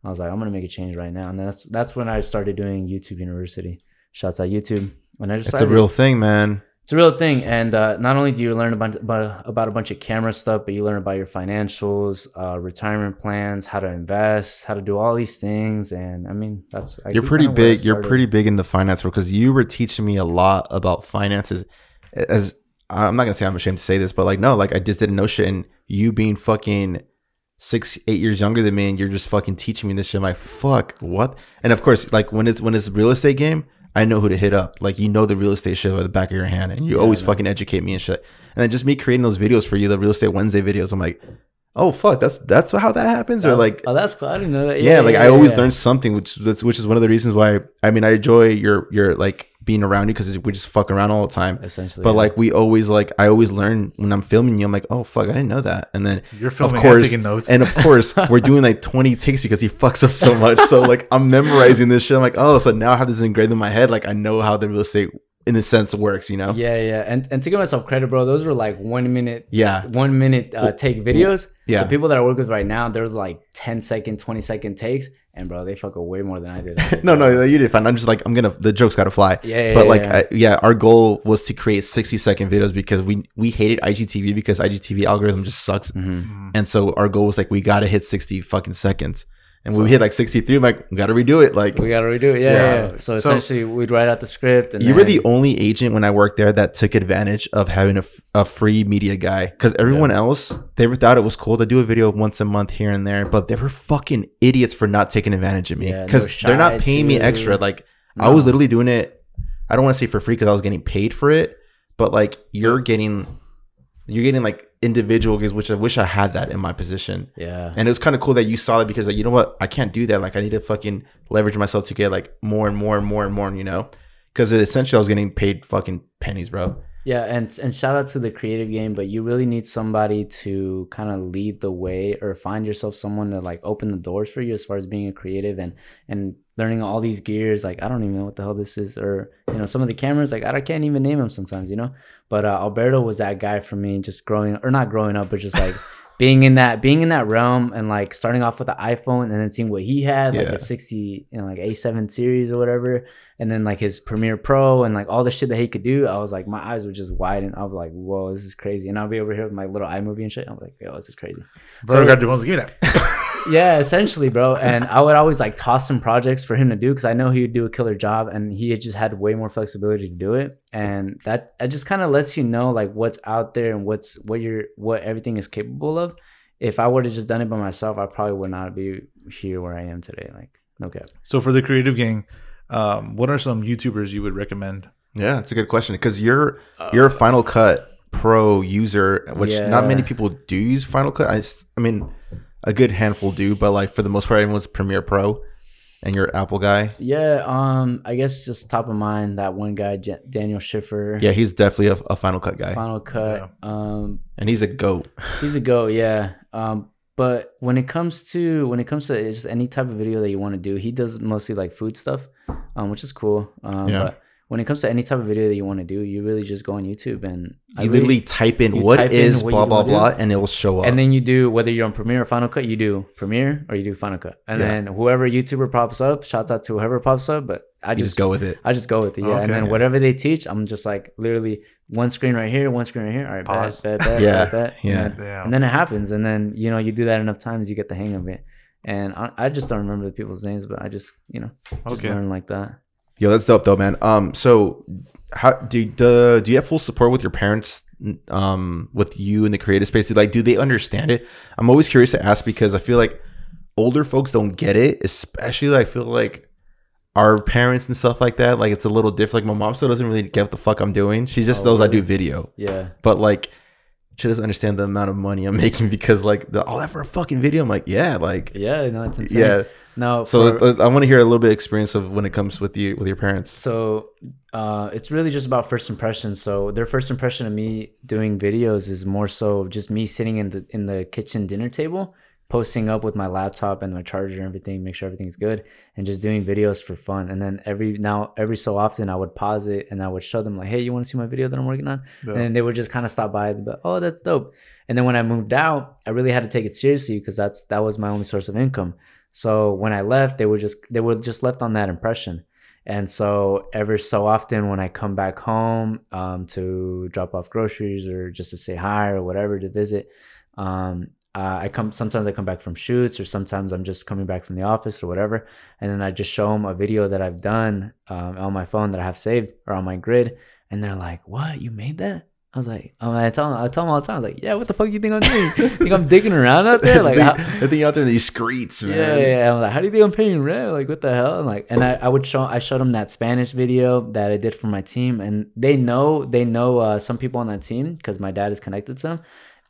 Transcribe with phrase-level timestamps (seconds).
[0.04, 2.22] I was like, I'm gonna make a change right now, and that's that's when I
[2.22, 3.84] started doing YouTube University.
[4.12, 6.62] Shouts out YouTube, and I just It's a real thing, man.
[6.84, 9.72] it's a real thing, and uh, not only do you learn about, about about a
[9.72, 13.88] bunch of camera stuff, but you learn about your financials, uh, retirement plans, how to
[13.88, 17.62] invest, how to do all these things, and I mean that's I You're pretty kinda
[17.62, 17.86] where I big.
[17.86, 21.06] You're pretty big in the finance world because you were teaching me a lot about
[21.06, 21.64] finances.
[22.12, 22.56] As
[22.90, 25.00] I'm not gonna say I'm ashamed to say this, but like no, like I just
[25.00, 27.02] didn't know shit, and you being fucking
[27.58, 30.20] six, eight years younger than me, and you're just fucking teaching me this shit.
[30.20, 31.38] I'm like, fuck, what?
[31.64, 34.38] And of course, like when it's when it's real estate game, I know who to
[34.38, 34.78] hit up.
[34.82, 37.00] Like you know the real estate shit at the back of your hand, and you
[37.00, 38.24] always fucking educate me and shit.
[38.56, 40.92] And then just me creating those videos for you, the real estate Wednesday videos.
[40.92, 41.22] I'm like,
[41.76, 44.30] oh fuck, that's that's how that happens, or like oh that's cool.
[44.30, 44.82] I didn't know that.
[44.82, 45.58] yeah, like I always yeah.
[45.58, 48.88] learn something, which which is one of the reasons why I mean I enjoy your
[48.92, 51.60] your like being around you because we just fuck around all the time.
[51.64, 52.04] essentially.
[52.04, 52.16] But yeah.
[52.18, 54.66] like we always like I always learn when I'm filming you.
[54.66, 55.90] I'm like, oh fuck, I didn't know that.
[55.94, 57.50] And then You're filming of course, taking notes.
[57.50, 60.60] and of course we're doing like 20 takes because he fucks up so much.
[60.60, 62.16] So like I'm memorizing this shit.
[62.18, 63.90] I'm like, oh, so now I have this engraved in my head.
[63.90, 65.10] Like I know how the real estate
[65.46, 66.30] in a sense works.
[66.30, 66.54] You know?
[66.54, 69.86] yeah, yeah, and and to give myself credit, bro, those were like one minute, Yeah.
[69.88, 71.48] one minute uh, take videos.
[71.68, 71.84] Yeah.
[71.84, 75.08] the people that I work with right now, there's like 10 second, 20 second takes,
[75.36, 76.80] and bro, they fuck up way more than I did.
[77.04, 77.88] No, no, you did fine.
[77.88, 79.40] I'm just like I'm gonna the joke's gotta fly.
[79.44, 80.16] Yeah, yeah, but like yeah.
[80.18, 84.36] I, yeah, our goal was to create 60 second videos because we we hated IGTV
[84.36, 86.50] because IGTV algorithm just sucks, Mm-hmm.
[86.56, 89.26] and so our goal was like we gotta hit 60 fucking seconds,
[89.66, 91.56] and when we hit like 63, I'm like we gotta redo it.
[91.56, 92.42] Like we gotta redo it.
[92.42, 92.74] Yeah, Yeah.
[92.76, 92.92] yeah.
[92.92, 92.98] yeah.
[92.98, 96.04] So So- essentially, we'd write out the script, and you were the only agent when
[96.04, 99.74] I worked there that took advantage of having a, f- a free media guy because
[99.80, 102.92] everyone else they thought it was cool to do a video once a month here
[102.92, 106.58] and there, but they were fucking idiots for not taking advantage of me because they're
[106.58, 107.56] not paying me extra.
[107.58, 107.86] Like
[108.20, 109.24] I was literally doing it.
[109.70, 111.58] I don't want to say for free because I was getting paid for it,
[111.98, 113.26] but like you're getting,
[114.08, 117.32] you're getting like individual gigs, which I wish I had that in my position.
[117.36, 119.30] yeah, And it was kind of cool that you saw that because like you know
[119.32, 120.22] what, I can't do that.
[120.22, 123.26] Like I need to fucking leverage myself to get like more and more and more
[123.26, 123.54] and more.
[123.56, 123.90] You know,
[124.34, 126.82] because essentially I was getting paid fucking pennies, bro.
[127.06, 130.88] Yeah, and and shout out to the creative game, but you really need somebody to
[130.90, 134.42] kind of lead the way or find yourself someone to like open the doors for
[134.42, 135.74] you as far as being a creative and
[136.08, 137.64] and learning all these gears.
[137.64, 139.90] Like I don't even know what the hell this is, or you know some of
[139.90, 140.32] the cameras.
[140.32, 141.94] Like I can't even name them sometimes, you know.
[142.30, 145.40] But uh, Alberto was that guy for me, just growing or not growing up, but
[145.40, 145.76] just like.
[146.20, 149.34] Being in that, being in that realm, and like starting off with the iPhone, and
[149.34, 150.54] then seeing what he had, like Yeah.
[150.54, 153.06] a sixty, you know, like A7 series or whatever,
[153.40, 156.06] and then like his Premiere Pro and like all the shit that he could do,
[156.08, 157.56] I was like, my eyes were just widen.
[157.56, 158.90] I was like, whoa, this is crazy.
[158.90, 160.48] And I'll be over here with my little iMovie and shit.
[160.48, 161.44] I'm like, yo, this is crazy.
[161.84, 162.44] Bro, So- got your ones.
[162.44, 163.20] Give me that.
[163.50, 164.56] Yeah, essentially, bro.
[164.56, 167.30] And I would always like toss some projects for him to do because I know
[167.30, 170.16] he would do a killer job, and he had just had way more flexibility to
[170.16, 170.60] do it.
[170.72, 174.16] And that it just kind of lets you know like what's out there and what's
[174.24, 176.16] what you're what everything is capable of.
[176.60, 179.62] If I would have just done it by myself, I probably would not be here
[179.62, 180.32] where I am today.
[180.34, 181.08] Like, no cap.
[181.24, 182.26] So for the creative gang,
[182.70, 184.90] um, what are some YouTubers you would recommend?
[185.14, 186.60] Yeah, it's a good question because you're
[186.94, 191.30] you're a Final Cut Pro user, which not many people do use Final Cut.
[191.30, 191.42] I,
[191.78, 192.10] I mean,
[192.64, 195.42] a good handful do, but like for the most part, everyone's Premiere Pro,
[196.02, 196.96] and you're Apple guy.
[197.00, 201.20] Yeah, um, I guess just top of mind that one guy, J- Daniel Schiffer.
[201.22, 203.52] Yeah, he's definitely a, a Final Cut guy, Final Cut.
[203.64, 205.08] Um, and he's a goat.
[205.42, 205.94] he's a goat.
[205.94, 206.34] yeah.
[206.54, 210.20] Um, but when it comes to when it comes to just any type of video
[210.22, 212.28] that you want to do, he does mostly like food stuff,
[212.76, 213.52] um, which is cool.
[213.64, 214.04] Um, Yeah.
[214.04, 214.22] but
[214.54, 216.44] when it comes to any type of video that you want to do, you really
[216.44, 219.34] just go on YouTube and I You really- literally type in you what type in
[219.46, 220.86] what blah you blah do, blah, and it will show up.
[220.88, 223.76] and then you do whether you're on Premiere or Final Cut, you do Premiere or
[223.76, 224.68] you do Final Cut, and Yeah.
[224.68, 227.48] then whoever YouTuber pops up, shouts out to whoever pops up.
[227.48, 228.60] But I you just, just go with it.
[228.64, 229.28] I just go with it, yeah.
[229.30, 229.44] Okay.
[229.44, 229.72] and then Yeah.
[229.72, 233.28] whatever they teach, I'm just like literally one screen right here, one screen right here.
[233.28, 233.82] All right, Pause.
[233.82, 234.74] bet, bet, bet, Yeah, bet, bet.
[234.84, 235.06] yeah.
[235.06, 235.44] And then, Damn.
[235.46, 237.90] and then it happens, and then you know you do that enough times, you get
[237.90, 238.46] the hang of it.
[238.86, 241.52] And I, I just don't remember the people's names, but I just you know
[241.90, 242.14] just Okay.
[242.14, 242.80] learn like that.
[243.18, 243.96] Yo, that's dope though, man.
[244.02, 244.86] Um, so
[245.34, 247.84] how do you, do, do you have full support with your parents?
[248.28, 251.26] Um, with you in the creative space, like, do they understand it?
[251.58, 253.22] I'm always curious to ask because I feel like
[253.78, 256.50] older folks don't get it, especially like, I feel like
[257.16, 258.60] our parents and stuff like that.
[258.60, 259.46] Like, it's a little different.
[259.46, 261.28] Like, my mom still doesn't really get what the fuck I'm doing.
[261.28, 263.52] She just Oh, knows I do video, Yeah, but like,
[264.18, 267.02] she doesn't understand the amount of money I'm making because like the all that for
[267.02, 267.64] a fucking video.
[267.64, 269.40] I'm like, yeah, like, yeah, no, it's insane.
[269.40, 269.64] yeah.
[269.98, 270.24] no.
[270.24, 272.62] So for- I want to hear a little bit of experience of when it comes
[272.62, 273.50] with you with your parents.
[273.50, 274.10] So
[274.54, 276.42] uh, it's really just about first impressions.
[276.42, 280.50] So their first impression of me doing videos is more so just me sitting in
[280.50, 282.16] the in the kitchen dinner table,
[282.54, 285.64] posting up with my laptop and my charger and everything, make sure everything's good,
[285.98, 287.32] and just doing videos for fun.
[287.32, 290.44] And then every now every so often I would pause it and I would show
[290.44, 292.04] them like, hey, you want to see my video that I'm working on?
[292.24, 292.36] Yeah.
[292.36, 294.54] And they would just kind of stop by like, oh, that's dope.
[294.88, 297.64] And then when I moved out, I really had to take it seriously because that's
[297.72, 298.94] that was my only source of income.
[299.32, 302.46] So when I left, they were just they were just left on that impression.
[302.86, 308.08] And so ever so often when I come back home um, to drop off groceries
[308.08, 310.10] or just to say hi or whatever to visit,
[310.56, 314.26] um, uh, I come sometimes I come back from shoots or sometimes I'm just coming
[314.26, 315.48] back from the office or whatever,
[315.82, 318.92] and then I just show them a video that I've done um, on my phone
[318.92, 320.38] that I have saved or on my grid,
[320.70, 321.62] and they're like, "What?
[321.62, 324.06] You made that?" I was like, um, I tell them, I tell them all the
[324.06, 325.50] time, I was like, yeah, what the fuck you think I'm doing?
[325.70, 327.02] think I'm digging around out there?
[327.02, 328.96] Like, I how, think, I think you're out there in these streets, man.
[328.96, 329.52] yeah, yeah, yeah.
[329.52, 330.72] I'm like, how do you think I'm paying rent?
[330.72, 331.40] Like, what the hell?
[331.40, 334.38] And like, and I, I would show, I showed them that Spanish video that I
[334.38, 337.96] did for my team, and they know, they know uh, some people on that team
[337.96, 339.22] because my dad is connected to them.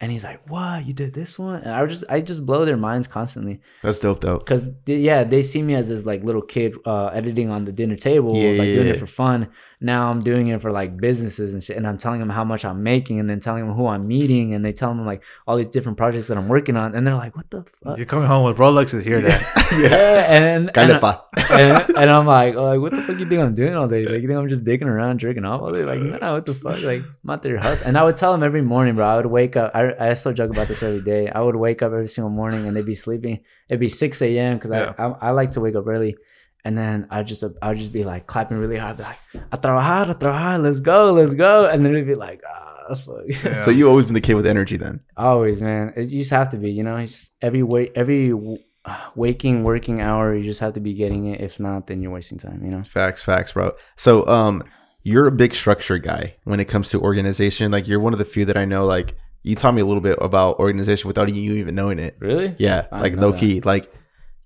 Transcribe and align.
And 0.02 0.12
he's 0.12 0.24
like, 0.26 0.42
"What? 0.50 0.86
You 0.86 0.94
did 0.94 1.14
this 1.14 1.40
one?" 1.40 1.62
And 1.62 1.72
I 1.72 1.86
just, 1.86 2.04
I 2.10 2.20
just 2.20 2.46
blow 2.46 2.66
their 2.66 2.76
minds 2.76 3.08
constantly 3.08 3.62
That's 3.82 4.00
dope, 4.02 4.20
though. 4.20 4.38
because 4.38 4.70
yeah, 4.86 5.24
they 5.24 5.42
see 5.44 5.62
me 5.62 5.76
as 5.76 5.88
this 5.88 6.06
like 6.06 6.24
little 6.24 6.42
kid 6.42 6.76
uh, 6.86 7.08
editing 7.08 7.50
on 7.50 7.64
the 7.66 7.72
dinner 7.72 7.96
table, 7.96 8.36
Yeah, 8.36 8.50
like 8.60 8.68
yeah, 8.70 8.74
doing 8.74 8.88
yeah. 8.88 8.94
it 8.94 9.00
for 9.00 9.08
fun. 9.08 9.48
Now 9.84 10.10
I'm 10.10 10.22
doing 10.22 10.48
it 10.48 10.62
for 10.62 10.72
like 10.72 10.96
businesses 10.96 11.54
and 11.54 11.62
shit, 11.62 11.76
and 11.76 11.86
I'm 11.86 11.98
telling 11.98 12.22
them 12.22 12.30
how 12.30 12.46
much 12.46 12.64
I'm 12.64 12.84
making, 12.84 13.20
and 13.20 13.30
then 13.30 13.40
telling 13.42 13.68
them 13.68 13.76
who 13.76 13.86
I'm 13.86 14.08
meeting, 14.08 14.54
and 14.54 14.64
they 14.64 14.72
tell 14.72 14.90
them 14.90 15.06
like 15.06 15.22
all 15.46 15.58
these 15.58 15.68
different 15.68 15.98
projects 15.98 16.28
that 16.28 16.38
I'm 16.38 16.48
working 16.48 16.78
on, 16.78 16.96
and 16.96 17.06
they're 17.06 17.16
like, 17.16 17.36
"What 17.36 17.50
the 17.50 17.64
fuck?" 17.64 17.98
You're 17.98 18.06
coming 18.06 18.28
home 18.28 18.46
with 18.46 18.58
Rolexes 18.58 19.04
here. 19.04 19.20
That 19.22 19.42
yeah, 19.80 20.26
and 20.36 20.46
and, 20.46 20.70
and, 21.52 21.98
and 21.98 22.10
I'm 22.10 22.26
like, 22.26 22.56
oh, 22.56 22.64
like, 22.64 22.80
what 22.80 22.92
the 22.92 23.02
fuck 23.02 23.20
you 23.20 23.26
think 23.28 23.42
I'm 23.42 23.54
doing 23.54 23.76
all 23.76 23.88
day? 23.88 24.04
Like, 24.06 24.22
you 24.22 24.28
think 24.28 24.40
I'm 24.40 24.48
just 24.48 24.64
digging 24.64 24.88
around, 24.88 25.20
jerking 25.20 25.44
off 25.44 25.62
all 25.62 25.72
day? 25.74 25.84
Like, 25.84 26.00
no, 26.00 26.18
nah, 26.18 26.32
what 26.34 26.46
the 26.46 26.56
fuck? 26.56 26.82
Like, 26.82 27.04
I'm 27.24 27.30
out 27.30 27.44
there 27.44 27.58
hustling. 27.58 27.90
And 27.90 27.98
I 27.98 28.04
would 28.06 28.16
tell 28.16 28.32
them 28.32 28.44
every 28.44 28.62
morning, 28.62 28.96
bro. 28.96 29.06
I 29.06 29.18
would 29.18 29.26
wake 29.26 29.58
up. 29.58 29.72
I, 29.76 29.94
I 30.00 30.14
still 30.14 30.34
joke 30.34 30.52
about 30.52 30.70
this 30.70 30.82
every 30.82 31.02
day. 31.02 31.30
I 31.30 31.42
would 31.42 31.58
wake 31.58 31.82
up 31.82 31.92
every 31.92 32.08
single 32.08 32.32
morning 32.32 32.68
and 32.68 32.76
they'd 32.76 32.86
be 32.86 32.96
sleeping. 32.96 33.44
It'd 33.70 33.80
be 33.80 33.90
6 33.90 34.22
a.m. 34.22 34.56
because 34.56 34.72
Yeah. 34.72 34.94
I, 34.98 35.06
I 35.08 35.28
I 35.28 35.32
like 35.32 35.52
to 35.52 35.60
wake 35.62 35.76
up 35.76 35.88
early. 35.88 36.16
And 36.66 36.78
then 36.78 37.08
I 37.10 37.24
just 37.24 37.44
I 37.62 37.70
would 37.70 37.78
just 37.78 37.92
be 37.92 38.06
like 38.06 38.26
clapping 38.26 38.58
really 38.58 38.78
hard, 38.78 38.98
be 38.98 39.04
like, 39.04 39.20
a 39.52 39.58
trabajar, 39.58 40.12
a 40.12 40.16
trabajar, 40.16 40.60
let's 40.60 40.80
go, 40.80 41.12
let's 41.12 41.34
go. 41.34 41.66
And 41.66 41.86
then 41.86 41.94
it'd 41.94 42.08
be 42.08 42.16
like, 42.16 42.42
ah, 42.48 42.96
fuck. 42.96 43.24
Yeah. 43.28 43.60
So 43.60 43.70
you 43.70 43.90
always 43.90 44.06
been 44.06 44.14
the 44.14 44.22
kid 44.22 44.36
with 44.36 44.48
energy, 44.48 44.78
then. 44.78 45.02
Always, 45.18 45.62
man. 45.62 45.92
It, 45.98 46.10
you 46.10 46.20
just 46.20 46.32
have 46.32 46.50
to 46.52 46.58
be, 46.58 46.72
you 46.72 46.84
know. 46.84 46.96
It's 46.96 47.12
just 47.12 47.36
every 47.42 47.64
way, 47.64 47.92
every 47.96 48.32
uh, 48.86 48.98
waking 49.16 49.64
working 49.64 50.00
hour, 50.00 50.34
you 50.34 50.44
just 50.44 50.62
have 50.62 50.74
to 50.74 50.80
be 50.80 50.94
getting 50.94 51.26
it. 51.26 51.42
If 51.42 51.60
not, 51.60 51.88
then 51.88 52.02
you're 52.02 52.12
wasting 52.12 52.38
time. 52.38 52.64
You 52.64 52.72
know. 52.72 52.84
Facts, 52.84 53.24
facts, 53.24 53.52
bro. 53.52 53.74
So, 53.98 54.26
um, 54.28 54.64
you're 55.02 55.28
a 55.28 55.34
big 55.34 55.54
structure 55.54 55.98
guy 55.98 56.36
when 56.46 56.62
it 56.62 56.66
comes 56.66 56.90
to 56.92 57.02
organization. 57.02 57.74
Like, 57.74 57.90
you're 57.90 58.00
one 58.00 58.14
of 58.14 58.20
the 58.20 58.26
few 58.26 58.46
that 58.46 58.56
I 58.56 58.64
know. 58.64 58.86
Like, 58.86 59.18
you 59.42 59.54
taught 59.54 59.74
me 59.74 59.82
a 59.82 59.86
little 59.86 60.00
bit 60.02 60.18
about 60.22 60.60
organization 60.60 61.10
without 61.10 61.28
you 61.34 61.56
even 61.56 61.76
knowing 61.76 62.00
it. 62.00 62.16
Really? 62.20 62.56
Yeah, 62.58 62.88
I 62.90 63.02
like 63.02 63.12
didn't 63.12 63.20
no 63.20 63.34
key. 63.34 63.60
Like, 63.60 63.94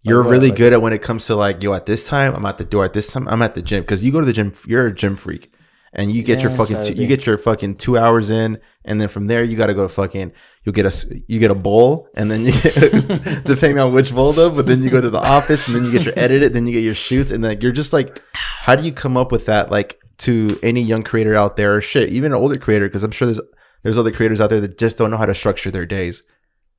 you're 0.07 0.23
what, 0.23 0.31
really 0.31 0.49
like- 0.49 0.57
good 0.57 0.73
at 0.73 0.81
when 0.81 0.93
it 0.93 1.01
comes 1.01 1.25
to 1.27 1.35
like, 1.35 1.61
yo, 1.61 1.73
at 1.73 1.85
this 1.85 2.07
time, 2.07 2.33
I'm 2.33 2.45
at 2.45 2.57
the 2.57 2.65
door. 2.65 2.85
At 2.85 2.93
this 2.93 3.07
time, 3.07 3.27
I'm 3.27 3.41
at 3.41 3.55
the 3.55 3.61
gym 3.61 3.81
because 3.81 4.03
you 4.03 4.11
go 4.11 4.19
to 4.19 4.25
the 4.25 4.33
gym. 4.33 4.53
You're 4.65 4.87
a 4.87 4.93
gym 4.93 5.15
freak, 5.15 5.51
and 5.93 6.11
you 6.11 6.23
get 6.23 6.41
your 6.41 6.51
fucking 6.51 6.83
two, 6.83 6.93
you 6.93 7.07
get 7.07 7.25
your 7.25 7.37
fucking 7.37 7.75
two 7.75 7.97
hours 7.97 8.29
in, 8.29 8.59
and 8.85 8.99
then 8.99 9.07
from 9.07 9.27
there 9.27 9.43
you 9.43 9.57
got 9.57 9.67
to 9.67 9.73
go 9.73 9.83
to 9.83 9.89
fucking. 9.89 10.31
You'll 10.63 10.73
get 10.73 10.85
a 10.85 11.21
you 11.27 11.39
get 11.39 11.49
a 11.49 11.55
bowl, 11.55 12.09
and 12.13 12.29
then 12.29 12.41
you 12.41 12.51
get, 12.51 12.73
depending 13.45 13.79
on 13.79 13.93
which 13.93 14.13
bowl 14.13 14.33
though. 14.33 14.49
But 14.49 14.67
then 14.67 14.83
you 14.83 14.89
go 14.89 14.99
to 14.99 15.09
the 15.09 15.19
office, 15.19 15.67
and 15.67 15.75
then 15.75 15.85
you 15.85 15.91
get 15.91 16.03
your 16.03 16.13
edit, 16.17 16.53
then 16.53 16.67
you 16.67 16.73
get 16.73 16.83
your 16.83 16.93
shoots, 16.93 17.31
and 17.31 17.41
then 17.43 17.61
you're 17.61 17.71
just 17.71 17.93
like, 17.93 18.19
how 18.33 18.75
do 18.75 18.83
you 18.83 18.91
come 18.91 19.15
up 19.15 19.31
with 19.31 19.45
that? 19.45 19.71
Like 19.71 19.97
to 20.19 20.59
any 20.61 20.81
young 20.81 21.03
creator 21.03 21.35
out 21.35 21.55
there, 21.55 21.75
or 21.77 21.81
shit, 21.81 22.09
even 22.09 22.33
an 22.33 22.37
older 22.37 22.57
creator, 22.57 22.87
because 22.87 23.03
I'm 23.03 23.11
sure 23.11 23.27
there's 23.27 23.39
there's 23.83 23.97
other 23.97 24.11
creators 24.11 24.41
out 24.41 24.49
there 24.49 24.59
that 24.59 24.77
just 24.77 24.97
don't 24.97 25.11
know 25.11 25.17
how 25.17 25.25
to 25.25 25.33
structure 25.33 25.71
their 25.71 25.85
days. 25.85 26.25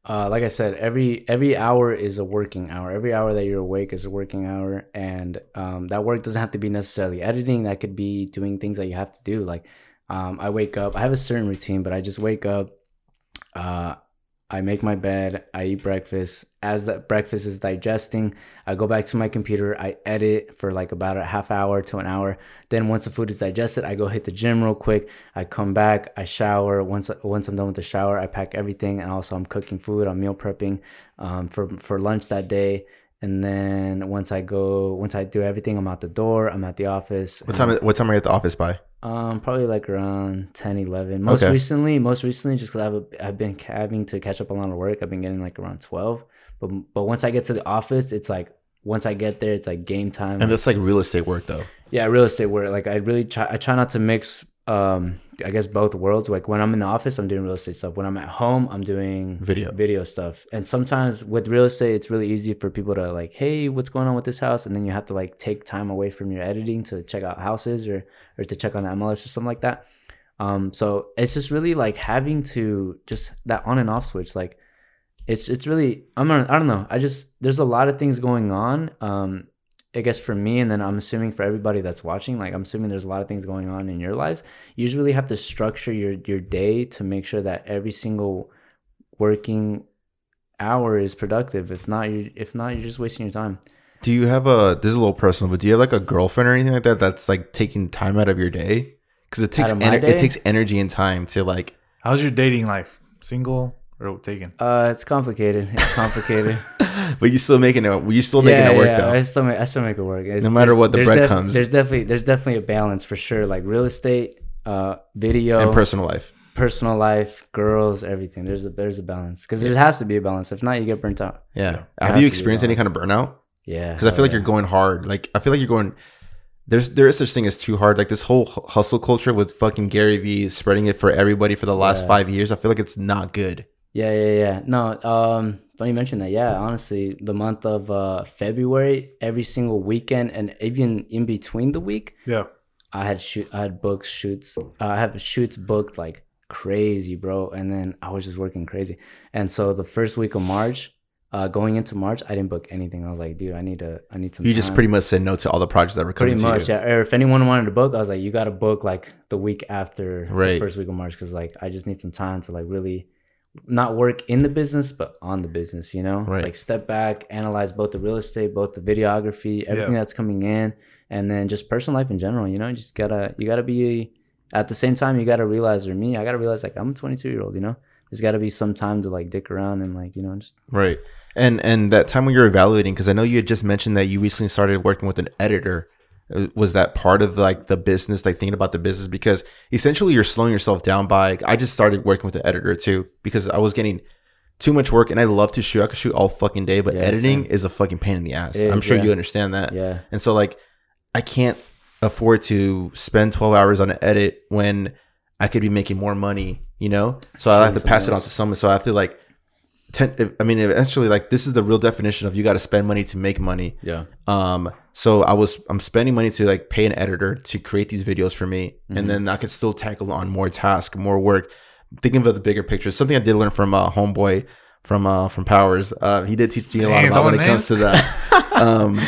Uh, 0.09 0.27
like 0.31 0.43
I 0.43 0.49
said, 0.49 0.75
every 0.75 1.29
every 1.29 1.55
hour 1.55 1.93
is 1.93 2.17
a 2.17 2.25
working 2.25 2.71
hour. 2.71 2.91
Every 2.91 3.13
hour 3.13 3.35
that 3.35 3.45
you're 3.45 3.61
awake 3.61 3.93
is 3.93 4.07
a 4.07 4.11
working 4.11 4.47
hour, 4.47 4.89
and 4.95 5.39
um, 5.55 5.89
that 5.89 6.03
work 6.03 6.23
doesn't 6.23 6.41
have 6.41 6.53
to 6.53 6.59
be 6.59 6.71
necessarily 6.71 7.21
editing. 7.21 7.65
That 7.65 7.81
could 7.81 7.95
be 7.95 8.25
doing 8.25 8.59
things 8.59 8.79
that 8.79 8.87
you 8.87 8.95
have 8.95 9.13
to 9.13 9.23
do. 9.23 9.45
Like 9.45 9.67
um, 10.09 10.39
I 10.41 10.49
wake 10.49 10.79
up, 10.79 10.97
I 10.97 11.01
have 11.01 11.13
a 11.13 11.17
certain 11.17 11.47
routine, 11.47 11.83
but 11.83 11.93
I 11.93 12.01
just 12.01 12.19
wake 12.19 12.47
up. 12.47 12.71
Uh, 13.55 13.97
I 14.51 14.63
make 14.63 14.83
my 14.83 14.95
bed. 14.95 15.45
I 15.53 15.67
eat 15.67 15.83
breakfast. 15.83 16.47
As 16.63 16.87
that 16.87 17.07
breakfast 17.07 17.45
is 17.45 17.61
digesting, 17.61 18.35
I 18.67 18.77
go 18.77 18.87
back 18.87 19.05
to 19.07 19.19
my 19.19 19.29
computer. 19.29 19.79
I 19.79 19.99
edit 20.07 20.59
for 20.59 20.73
like 20.73 20.91
about 20.91 21.19
a 21.19 21.25
half 21.25 21.51
hour 21.51 21.83
to 21.83 21.99
an 21.99 22.07
hour. 22.07 22.39
Then 22.71 22.89
once 22.89 23.05
the 23.05 23.11
food 23.11 23.29
is 23.29 23.41
digested, 23.41 23.85
I 23.85 23.95
go 23.95 24.09
hit 24.09 24.25
the 24.25 24.33
gym 24.33 24.65
real 24.65 24.75
quick. 24.75 25.11
I 25.37 25.45
come 25.45 25.75
back. 25.75 26.15
I 26.17 26.25
shower. 26.25 26.83
Once 26.83 27.11
once 27.23 27.47
I'm 27.47 27.57
done 27.57 27.67
with 27.67 27.77
the 27.77 27.83
shower, 27.83 28.19
I 28.19 28.27
pack 28.27 28.55
everything, 28.55 29.01
and 29.03 29.11
also 29.11 29.37
I'm 29.37 29.45
cooking 29.45 29.79
food. 29.79 30.09
I'm 30.09 30.19
meal 30.19 30.35
prepping 30.35 30.81
um, 31.19 31.49
for 31.49 31.69
for 31.79 31.99
lunch 32.01 32.29
that 32.29 32.49
day. 32.49 32.87
And 33.21 33.43
then 33.43 34.09
once 34.09 34.31
I 34.31 34.43
go, 34.43 34.95
once 34.95 35.15
I 35.15 35.25
do 35.25 35.43
everything, 35.43 35.77
I'm 35.77 35.89
out 35.89 36.01
the 36.01 36.09
door. 36.09 36.49
I'm 36.49 36.63
at 36.65 36.77
the 36.77 36.87
office. 36.87 37.41
What 37.45 37.57
time? 37.57 37.77
What 37.79 37.97
time 37.97 38.11
are 38.11 38.15
you 38.15 38.19
at 38.19 38.25
the 38.25 38.31
office 38.31 38.55
by? 38.55 38.79
um, 39.03 39.41
probably 39.41 39.67
like 39.67 39.89
around 39.89 40.53
10, 40.55 40.77
11. 40.79 41.23
Most 41.23 41.43
Okay. 41.45 41.53
recently, 41.53 41.99
most 42.01 42.25
recently, 42.25 42.57
just 42.57 42.73
because 42.73 43.05
I've, 43.21 43.27
I've 43.29 43.39
been 43.39 43.57
having 43.59 44.05
to 44.07 44.19
catch 44.19 44.41
up 44.41 44.51
a 44.51 44.55
lot 44.55 44.71
of 44.71 44.77
work, 44.77 44.99
I've 45.03 45.11
been 45.11 45.21
getting 45.21 45.41
like 45.41 45.59
around 45.59 45.81
12. 45.81 46.25
But 46.61 46.69
but 46.95 47.05
once 47.05 47.23
I 47.25 47.31
get 47.31 47.45
to 47.45 47.53
the 47.55 47.65
office, 47.67 48.11
it's 48.13 48.29
like, 48.29 48.51
once 48.85 49.07
I 49.07 49.15
get 49.15 49.39
there, 49.41 49.53
it's 49.55 49.67
like 49.69 49.85
game 49.85 50.11
time. 50.11 50.41
And 50.43 50.51
that's 50.51 50.67
like 50.67 50.77
real 50.77 50.99
estate 50.99 51.27
work 51.27 51.47
though. 51.47 51.63
yeah, 51.91 52.07
real 52.07 52.25
estate 52.25 52.47
work. 52.47 52.71
Like 52.71 52.87
I 52.89 52.97
really 52.97 53.25
try, 53.25 53.47
I 53.51 53.57
try 53.57 53.75
not 53.77 53.91
to 53.91 53.99
mix, 54.01 54.45
um, 54.69 55.19
I 55.45 55.51
guess 55.51 55.67
both 55.67 55.95
worlds. 55.95 56.29
Like 56.29 56.47
when 56.47 56.61
I'm 56.61 56.75
in 56.75 56.81
the 56.81 56.87
office, 56.87 57.19
I'm 57.19 57.27
doing 57.27 57.43
real 57.43 57.55
estate 57.55 57.77
stuff. 57.77 57.97
When 57.97 58.05
I'm 58.05 58.19
at 58.19 58.29
home, 58.29 58.69
I'm 58.71 58.83
doing 58.83 59.39
Video. 59.41 59.73
video 59.73 60.05
stuff. 60.05 60.47
And 60.53 60.69
sometimes 60.69 61.25
with 61.25 61.49
real 61.49 61.65
estate, 61.65 61.95
it's 61.95 62.11
really 62.11 62.31
easy 62.31 62.53
for 62.53 62.69
people 62.69 62.95
to 62.95 63.11
like, 63.13 63.33
hey, 63.33 63.71
what's 63.71 63.89
going 63.89 64.07
on 64.07 64.15
with 64.15 64.27
this 64.27 64.39
house? 64.39 64.67
And 64.67 64.77
then 64.77 64.85
you 64.85 64.93
have 64.93 65.07
to 65.07 65.15
like 65.15 65.39
take 65.39 65.65
time 65.65 65.89
away 65.89 66.11
from 66.11 66.31
your 66.31 66.43
editing 66.43 66.83
to 66.85 67.03
check 67.03 67.23
out 67.23 67.41
houses 67.41 67.89
or 67.89 68.05
or 68.37 68.45
to 68.45 68.57
check 68.57 68.77
on 68.77 68.83
the 68.83 68.91
MLS 68.91 69.25
or 69.25 69.29
something 69.29 69.47
like 69.47 69.63
that. 69.63 69.87
Um, 70.39 70.73
so 70.75 71.09
it's 71.17 71.35
just 71.35 71.51
really 71.51 71.75
like 71.75 71.97
having 71.97 72.43
to 72.55 73.01
just 73.07 73.33
that 73.47 73.65
on 73.65 73.79
and 73.79 73.89
off 73.89 74.05
switch. 74.05 74.37
Like 74.37 74.59
it's 75.27 75.49
it's 75.49 75.67
really 75.67 76.05
I'm 76.15 76.29
not, 76.29 76.51
I 76.51 76.59
don't 76.59 76.69
know. 76.69 76.87
I 76.91 76.99
just 76.99 77.41
there's 77.41 77.59
a 77.59 77.65
lot 77.65 77.89
of 77.89 77.99
things 77.99 78.19
going 78.19 78.53
on. 78.53 78.91
Um, 79.01 79.47
I 79.95 80.03
guess 80.03 80.19
for 80.19 80.35
me, 80.35 80.61
and 80.61 80.71
then 80.71 80.83
I'm 80.83 80.99
assuming 80.99 81.33
for 81.33 81.43
everybody 81.43 81.81
that's 81.81 82.05
watching, 82.05 82.39
like 82.39 82.53
I'm 82.55 82.63
assuming 82.63 82.89
there's 82.91 83.05
a 83.05 83.09
lot 83.09 83.23
of 83.23 83.29
things 83.29 83.47
going 83.47 83.69
on 83.71 83.89
in 83.89 84.01
your 84.01 84.13
lives. 84.15 84.43
You 84.77 84.87
just 84.87 84.97
really 84.97 85.13
have 85.13 85.29
to 85.29 85.37
structure 85.37 85.93
your 85.93 86.13
your 86.27 86.41
day 86.41 86.85
to 86.87 87.05
make 87.05 87.25
sure 87.25 87.41
that 87.43 87.67
every 87.67 87.93
single 87.93 88.51
working 89.19 89.85
hour 90.61 90.99
is 90.99 91.15
productive. 91.15 91.71
If 91.73 91.89
not, 91.89 92.11
you 92.11 92.31
if 92.37 92.55
not, 92.55 92.75
you're 92.75 92.83
just 92.83 92.99
wasting 92.99 93.27
your 93.27 93.33
time. 93.33 93.59
Do 94.03 94.13
you 94.13 94.27
have 94.27 94.47
a? 94.47 94.79
This 94.81 94.91
is 94.91 94.95
a 94.95 94.99
little 94.99 95.15
personal, 95.15 95.51
but 95.51 95.61
do 95.61 95.67
you 95.67 95.73
have 95.73 95.81
like 95.81 95.93
a 95.93 96.01
girlfriend 96.01 96.49
or 96.49 96.53
anything 96.53 96.73
like 96.73 96.83
that 96.85 96.99
that's 97.01 97.29
like 97.29 97.53
taking 97.53 97.89
time 97.89 98.19
out 98.19 98.29
of 98.29 98.39
your 98.39 98.51
day? 98.51 98.95
Because 99.31 99.43
it 99.45 99.53
takes 99.53 99.71
Out 99.71 99.77
of 99.77 99.79
my 99.81 99.99
ener- 99.99 100.01
day? 100.01 100.09
it 100.15 100.19
takes 100.19 100.39
energy 100.45 100.79
and 100.79 100.89
time 100.91 101.27
to 101.29 101.45
like. 101.45 101.77
how's 102.03 102.23
your 102.23 102.31
dating 102.31 102.67
life? 102.67 103.01
Single 103.21 103.75
or 104.01 104.19
taken? 104.19 104.53
Uh, 104.59 104.89
it's 104.91 105.05
complicated. 105.05 105.69
It's 105.73 105.95
complicated. 105.95 106.59
But 107.21 107.33
you 107.33 107.39
still 107.39 107.59
making 107.59 107.85
it. 107.87 108.11
You 108.11 108.23
still 108.23 108.43
making 108.43 108.75
it 108.75 108.77
work 108.77 108.97
though. 108.97 109.11
I 109.11 109.23
still 109.23 109.43
make 109.45 109.59
I 109.59 109.65
still 109.65 109.83
make 109.83 109.97
it 109.97 110.03
work. 110.03 110.27
It's- 110.27 110.43
No 110.43 110.51
matter 110.51 110.75
what 110.77 110.93
the 110.93 111.05
bread 111.05 111.21
def- 111.21 111.29
comes. 111.29 111.55
There's 111.55 111.71
definitely 111.71 112.05
there's 112.05 112.25
definitely 112.25 112.57
a 112.57 112.67
balance 112.67 113.03
for 113.05 113.17
sure. 113.17 113.47
Like 113.47 113.63
real 113.65 113.85
estate, 113.85 114.41
uh, 114.67 114.97
video, 115.17 115.61
and 115.61 115.73
personal 115.73 116.05
life. 116.07 116.33
personal 116.55 116.97
life, 116.99 117.49
girls, 117.53 118.05
everything. 118.05 118.45
There's 118.45 118.65
a 118.67 118.71
there's 118.71 118.99
a 118.99 119.03
balance 119.03 119.43
because 119.43 119.63
there 119.63 119.75
has 119.75 119.99
to 120.01 120.05
be 120.05 120.17
a 120.17 120.21
balance. 120.21 120.53
If 120.53 120.63
not, 120.63 120.81
you 120.81 120.85
get 120.87 121.01
burnt 121.01 121.21
out. 121.21 121.45
Yeah. 121.55 121.85
Have 122.01 122.21
you 122.21 122.27
experienced 122.27 122.63
any 122.65 122.77
kind 122.77 122.87
of 122.89 122.93
burnout? 122.93 123.37
Yeah, 123.65 123.95
Because 123.95 124.09
I 124.09 124.15
feel 124.15 124.23
like 124.25 124.33
you're 124.33 124.41
going 124.53 124.65
hard. 124.67 125.07
Like 125.07 125.31
I 125.35 125.39
feel 125.39 125.53
like 125.53 125.61
you're 125.61 125.69
going. 125.69 125.95
There's 126.67 126.91
there 126.91 127.09
is 127.09 127.17
such 127.17 127.33
thing 127.33 127.47
as 127.47 127.57
too 127.57 127.79
hard. 127.79 127.97
Like 127.97 128.09
this 128.11 128.23
whole 128.23 128.47
hustle 128.69 128.99
culture 128.99 129.33
with 129.33 129.53
fucking 129.53 129.89
Gary 129.89 130.19
Vee 130.19 130.49
spreading 130.51 130.87
it 130.87 130.97
for 131.01 131.11
everybody 131.11 131.55
for 131.55 131.65
the 131.67 131.75
last 131.77 132.03
Yeah. 132.03 132.09
five 132.09 132.29
years. 132.29 132.53
I 132.53 132.57
feel 132.57 132.71
like 132.71 132.79
it's 132.81 132.99
not 132.99 133.33
good. 133.33 133.65
Yeah, 133.93 134.13
yeah, 134.13 134.39
yeah. 134.39 134.61
No, 134.67 134.81
um, 135.03 135.61
funny 135.77 135.91
you 135.91 135.95
mention 135.95 136.19
that. 136.21 136.31
Yeah, 136.31 136.55
honestly, 136.57 137.17
the 137.21 137.35
month 137.35 137.65
of 137.67 137.91
uh, 137.91 138.25
February, 138.25 139.13
every 139.21 139.43
single 139.43 139.81
weekend, 139.83 140.31
and 140.33 140.55
even 140.61 141.07
in 141.11 141.27
between 141.27 141.73
the 141.73 141.81
week, 141.81 142.15
Yeah. 142.27 142.45
I 142.93 143.05
had 143.07 143.21
shoot, 143.21 143.49
I 143.53 143.61
had 143.61 143.83
books, 143.83 144.09
shoots. 144.09 144.57
Uh, 144.57 144.65
I 144.81 144.97
have 144.99 145.21
shoots 145.21 145.57
booked 145.57 145.99
like 145.99 146.25
crazy, 146.49 147.17
bro. 147.17 147.51
And 147.51 147.71
then 147.71 147.95
I 148.01 148.11
was 148.11 148.25
just 148.25 148.39
working 148.39 148.65
crazy. 148.65 148.97
And 149.35 149.51
so 149.51 149.73
the 149.75 149.85
first 149.85 150.17
week 150.17 150.35
of 150.35 150.41
March, 150.43 150.95
uh, 151.31 151.49
going 151.49 151.77
into 151.77 151.95
March, 151.95 152.23
I 152.27 152.35
didn't 152.35 152.49
book 152.49 152.67
anything. 152.71 153.05
I 153.07 153.11
was 153.11 153.19
like, 153.19 153.37
dude, 153.37 153.53
I 153.55 153.61
need 153.61 153.81
to, 153.81 154.01
I 154.11 154.17
need 154.17 154.35
some. 154.35 154.47
You 154.47 154.55
just 154.55 154.73
pretty 154.73 154.89
much 154.89 155.03
said 155.05 155.21
no 155.21 155.37
to 155.37 155.51
all 155.51 155.59
the 155.59 155.67
projects 155.67 155.97
that 155.97 156.07
were 156.07 156.15
coming 156.15 156.37
pretty 156.39 156.45
to 156.45 156.49
much. 156.59 156.69
you. 156.69 156.75
Yeah. 156.77 156.85
Or 156.95 157.01
if 157.03 157.13
anyone 157.13 157.47
wanted 157.47 157.67
to 157.67 157.71
book, 157.73 157.95
I 157.95 157.99
was 157.99 158.09
like, 158.09 158.23
you 158.23 158.31
got 158.31 158.45
to 158.45 158.51
book 158.51 158.85
like 158.85 159.13
the 159.29 159.37
week 159.37 159.65
after 159.69 160.27
Right. 160.31 160.55
the 160.55 160.59
first 160.59 160.79
week 160.79 160.89
of 160.89 160.95
March 160.95 161.13
because 161.13 161.33
like 161.35 161.55
I 161.61 161.69
just 161.69 161.87
need 161.87 162.01
some 162.01 162.13
time 162.13 162.41
to 162.43 162.53
like 162.53 162.65
really 162.67 163.09
not 163.67 163.97
work 163.97 164.23
in 164.29 164.43
the 164.43 164.49
business 164.49 164.93
but 164.93 165.17
on 165.23 165.43
the 165.43 165.49
business 165.49 165.95
you 165.95 166.03
know 166.03 166.21
Right. 166.21 166.45
like 166.45 166.57
step 166.57 166.87
back 166.87 167.25
analyze 167.31 167.73
both 167.73 167.91
the 167.93 167.99
real 167.99 168.17
estate 168.17 168.55
both 168.55 168.73
the 168.75 168.81
videography 168.81 169.65
everything 169.65 169.93
Yeah. 169.95 169.99
that's 170.01 170.13
coming 170.13 170.43
in 170.43 170.73
and 171.11 171.31
then 171.31 171.49
just 171.49 171.69
personal 171.71 171.99
life 172.01 172.11
in 172.11 172.19
general 172.19 172.47
you 172.49 172.59
know 172.59 172.69
you 172.69 172.77
just 172.77 172.95
gotta 172.95 173.35
you 173.39 173.47
gotta 173.47 173.63
be 173.63 174.13
at 174.53 174.69
the 174.69 174.75
same 174.75 174.95
time 174.95 175.19
you 175.19 175.25
gotta 175.27 175.47
realize 175.47 175.87
or 175.89 175.95
me 175.95 176.17
i 176.17 176.25
gotta 176.25 176.39
realize 176.39 176.63
like 176.63 176.77
i'm 176.77 176.91
a 176.91 176.95
22 176.95 177.29
year 177.31 177.43
old 177.43 177.55
you 177.55 177.61
know 177.61 177.77
there's 178.11 178.21
gotta 178.21 178.39
be 178.39 178.51
some 178.51 178.75
time 178.75 179.03
to 179.03 179.09
like 179.11 179.29
dick 179.31 179.51
around 179.51 179.83
and 179.83 179.95
like 179.95 180.15
you 180.17 180.23
know 180.23 180.35
just 180.37 180.55
Right. 180.71 180.99
And 181.37 181.61
and 181.65 181.93
that 181.93 182.09
time 182.09 182.25
when 182.25 182.35
you're 182.35 182.47
evaluating, 182.47 182.95
because 182.95 183.09
I 183.09 183.13
know 183.13 183.23
you 183.23 183.37
had 183.37 183.47
just 183.47 183.63
mentioned 183.63 183.97
that 183.97 184.07
you 184.07 184.19
recently 184.19 184.49
started 184.49 184.83
working 184.83 185.07
with 185.07 185.19
an 185.21 185.29
editor. 185.39 185.89
Was 186.55 186.75
that 186.75 186.95
part 186.95 187.23
of 187.23 187.39
like 187.39 187.69
the 187.69 187.77
business, 187.77 188.27
like 188.27 188.37
thinking 188.37 188.55
about 188.55 188.73
the 188.73 188.79
business? 188.79 189.09
Because 189.09 189.45
essentially 189.73 190.13
you're 190.13 190.25
slowing 190.25 190.53
yourself 190.53 190.83
down 190.83 191.07
by. 191.07 191.39
I 191.45 191.57
just 191.57 191.73
started 191.73 192.05
working 192.05 192.27
with 192.27 192.37
an 192.37 192.43
editor 192.45 192.75
too 192.75 193.09
because 193.23 193.49
I 193.49 193.59
was 193.59 193.73
getting 193.73 194.01
too 194.59 194.73
much 194.73 194.93
work, 194.93 195.11
and 195.11 195.21
I 195.21 195.25
love 195.25 195.53
to 195.53 195.63
shoot. 195.63 195.83
I 195.83 195.87
could 195.87 195.97
shoot 195.97 196.13
all 196.13 196.29
fucking 196.29 196.67
day, 196.67 196.81
but 196.81 196.95
Yeah, 196.95 197.01
editing 197.01 197.47
is 197.47 197.65
a 197.65 197.69
fucking 197.69 197.99
pain 197.99 198.17
in 198.17 198.25
the 198.25 198.35
ass. 198.35 198.57
It 198.57 198.73
I'm 198.73 198.81
sure 198.81 198.97
yeah. 198.97 199.05
you 199.05 199.11
understand 199.11 199.55
that. 199.55 199.73
yeah 199.73 200.01
And 200.11 200.21
so 200.21 200.35
like 200.35 200.59
I 201.15 201.21
can't 201.21 201.57
afford 202.03 202.43
to 202.45 202.93
spend 202.95 203.33
12 203.33 203.55
hours 203.55 203.81
on 203.81 203.91
an 203.91 203.99
edit 204.03 204.43
when 204.49 204.95
I 205.41 205.49
could 205.49 205.63
be 205.63 205.69
making 205.69 205.97
more 205.97 206.15
money, 206.15 206.63
you 206.79 206.89
know? 206.89 207.21
So 207.37 207.51
I 207.51 207.65
have 207.65 207.75
to 207.75 207.81
pass 207.81 208.09
it 208.09 208.15
on 208.15 208.21
to 208.21 208.31
someone. 208.31 208.57
So 208.57 208.69
I 208.69 208.73
have 208.73 208.85
to 208.85 208.93
like 208.93 209.19
ten, 209.93 210.35
I 210.41 210.45
mean 210.45 210.59
eventually 210.59 211.09
like 211.09 211.31
this 211.31 211.47
is 211.47 211.53
the 211.55 211.63
real 211.63 211.79
definition 211.79 212.27
of 212.27 212.37
you 212.37 212.43
got 212.45 212.55
to 212.55 212.59
spend 212.59 212.87
money 212.87 213.05
to 213.05 213.17
make 213.17 213.39
money. 213.41 213.77
yeah 213.83 214.05
Um 214.27 214.71
so 214.93 215.23
I 215.23 215.33
was 215.33 215.61
I'm 215.71 215.81
spending 215.81 216.15
money 216.15 216.31
to 216.31 216.45
like 216.45 216.69
pay 216.71 216.85
an 216.87 216.93
editor 216.99 217.35
to 217.37 217.59
create 217.59 217.89
these 217.89 218.05
videos 218.05 218.33
for 218.35 218.47
me 218.47 218.77
Mhm. 218.91 218.97
and 218.99 219.11
then 219.11 219.29
I 219.29 219.37
could 219.37 219.51
still 219.51 219.73
tackle 219.73 220.13
on 220.13 220.29
more 220.29 220.51
tasks, 220.51 220.97
more 220.97 221.19
work. 221.19 221.51
Thinking 222.03 222.21
about 222.21 222.35
the 222.35 222.41
bigger 222.41 222.63
picture. 222.63 222.91
Something 222.91 223.17
I 223.17 223.21
did 223.21 223.35
learn 223.37 223.51
from 223.51 223.73
uh, 223.73 223.91
homeboy 223.91 224.45
from 224.85 225.07
uh 225.07 225.29
from 225.29 225.45
Powers. 225.45 225.93
Uh 226.01 226.25
he 226.25 226.37
did 226.37 226.51
teach 226.51 226.75
me 226.75 226.83
a 226.85 226.89
lot 226.89 227.05
about 227.05 227.25
when 227.25 227.35
it 227.35 227.39
throwing 227.39 227.49
comes 227.51 227.67
to 227.69 227.77
that. 227.77 228.53
um 228.53 229.01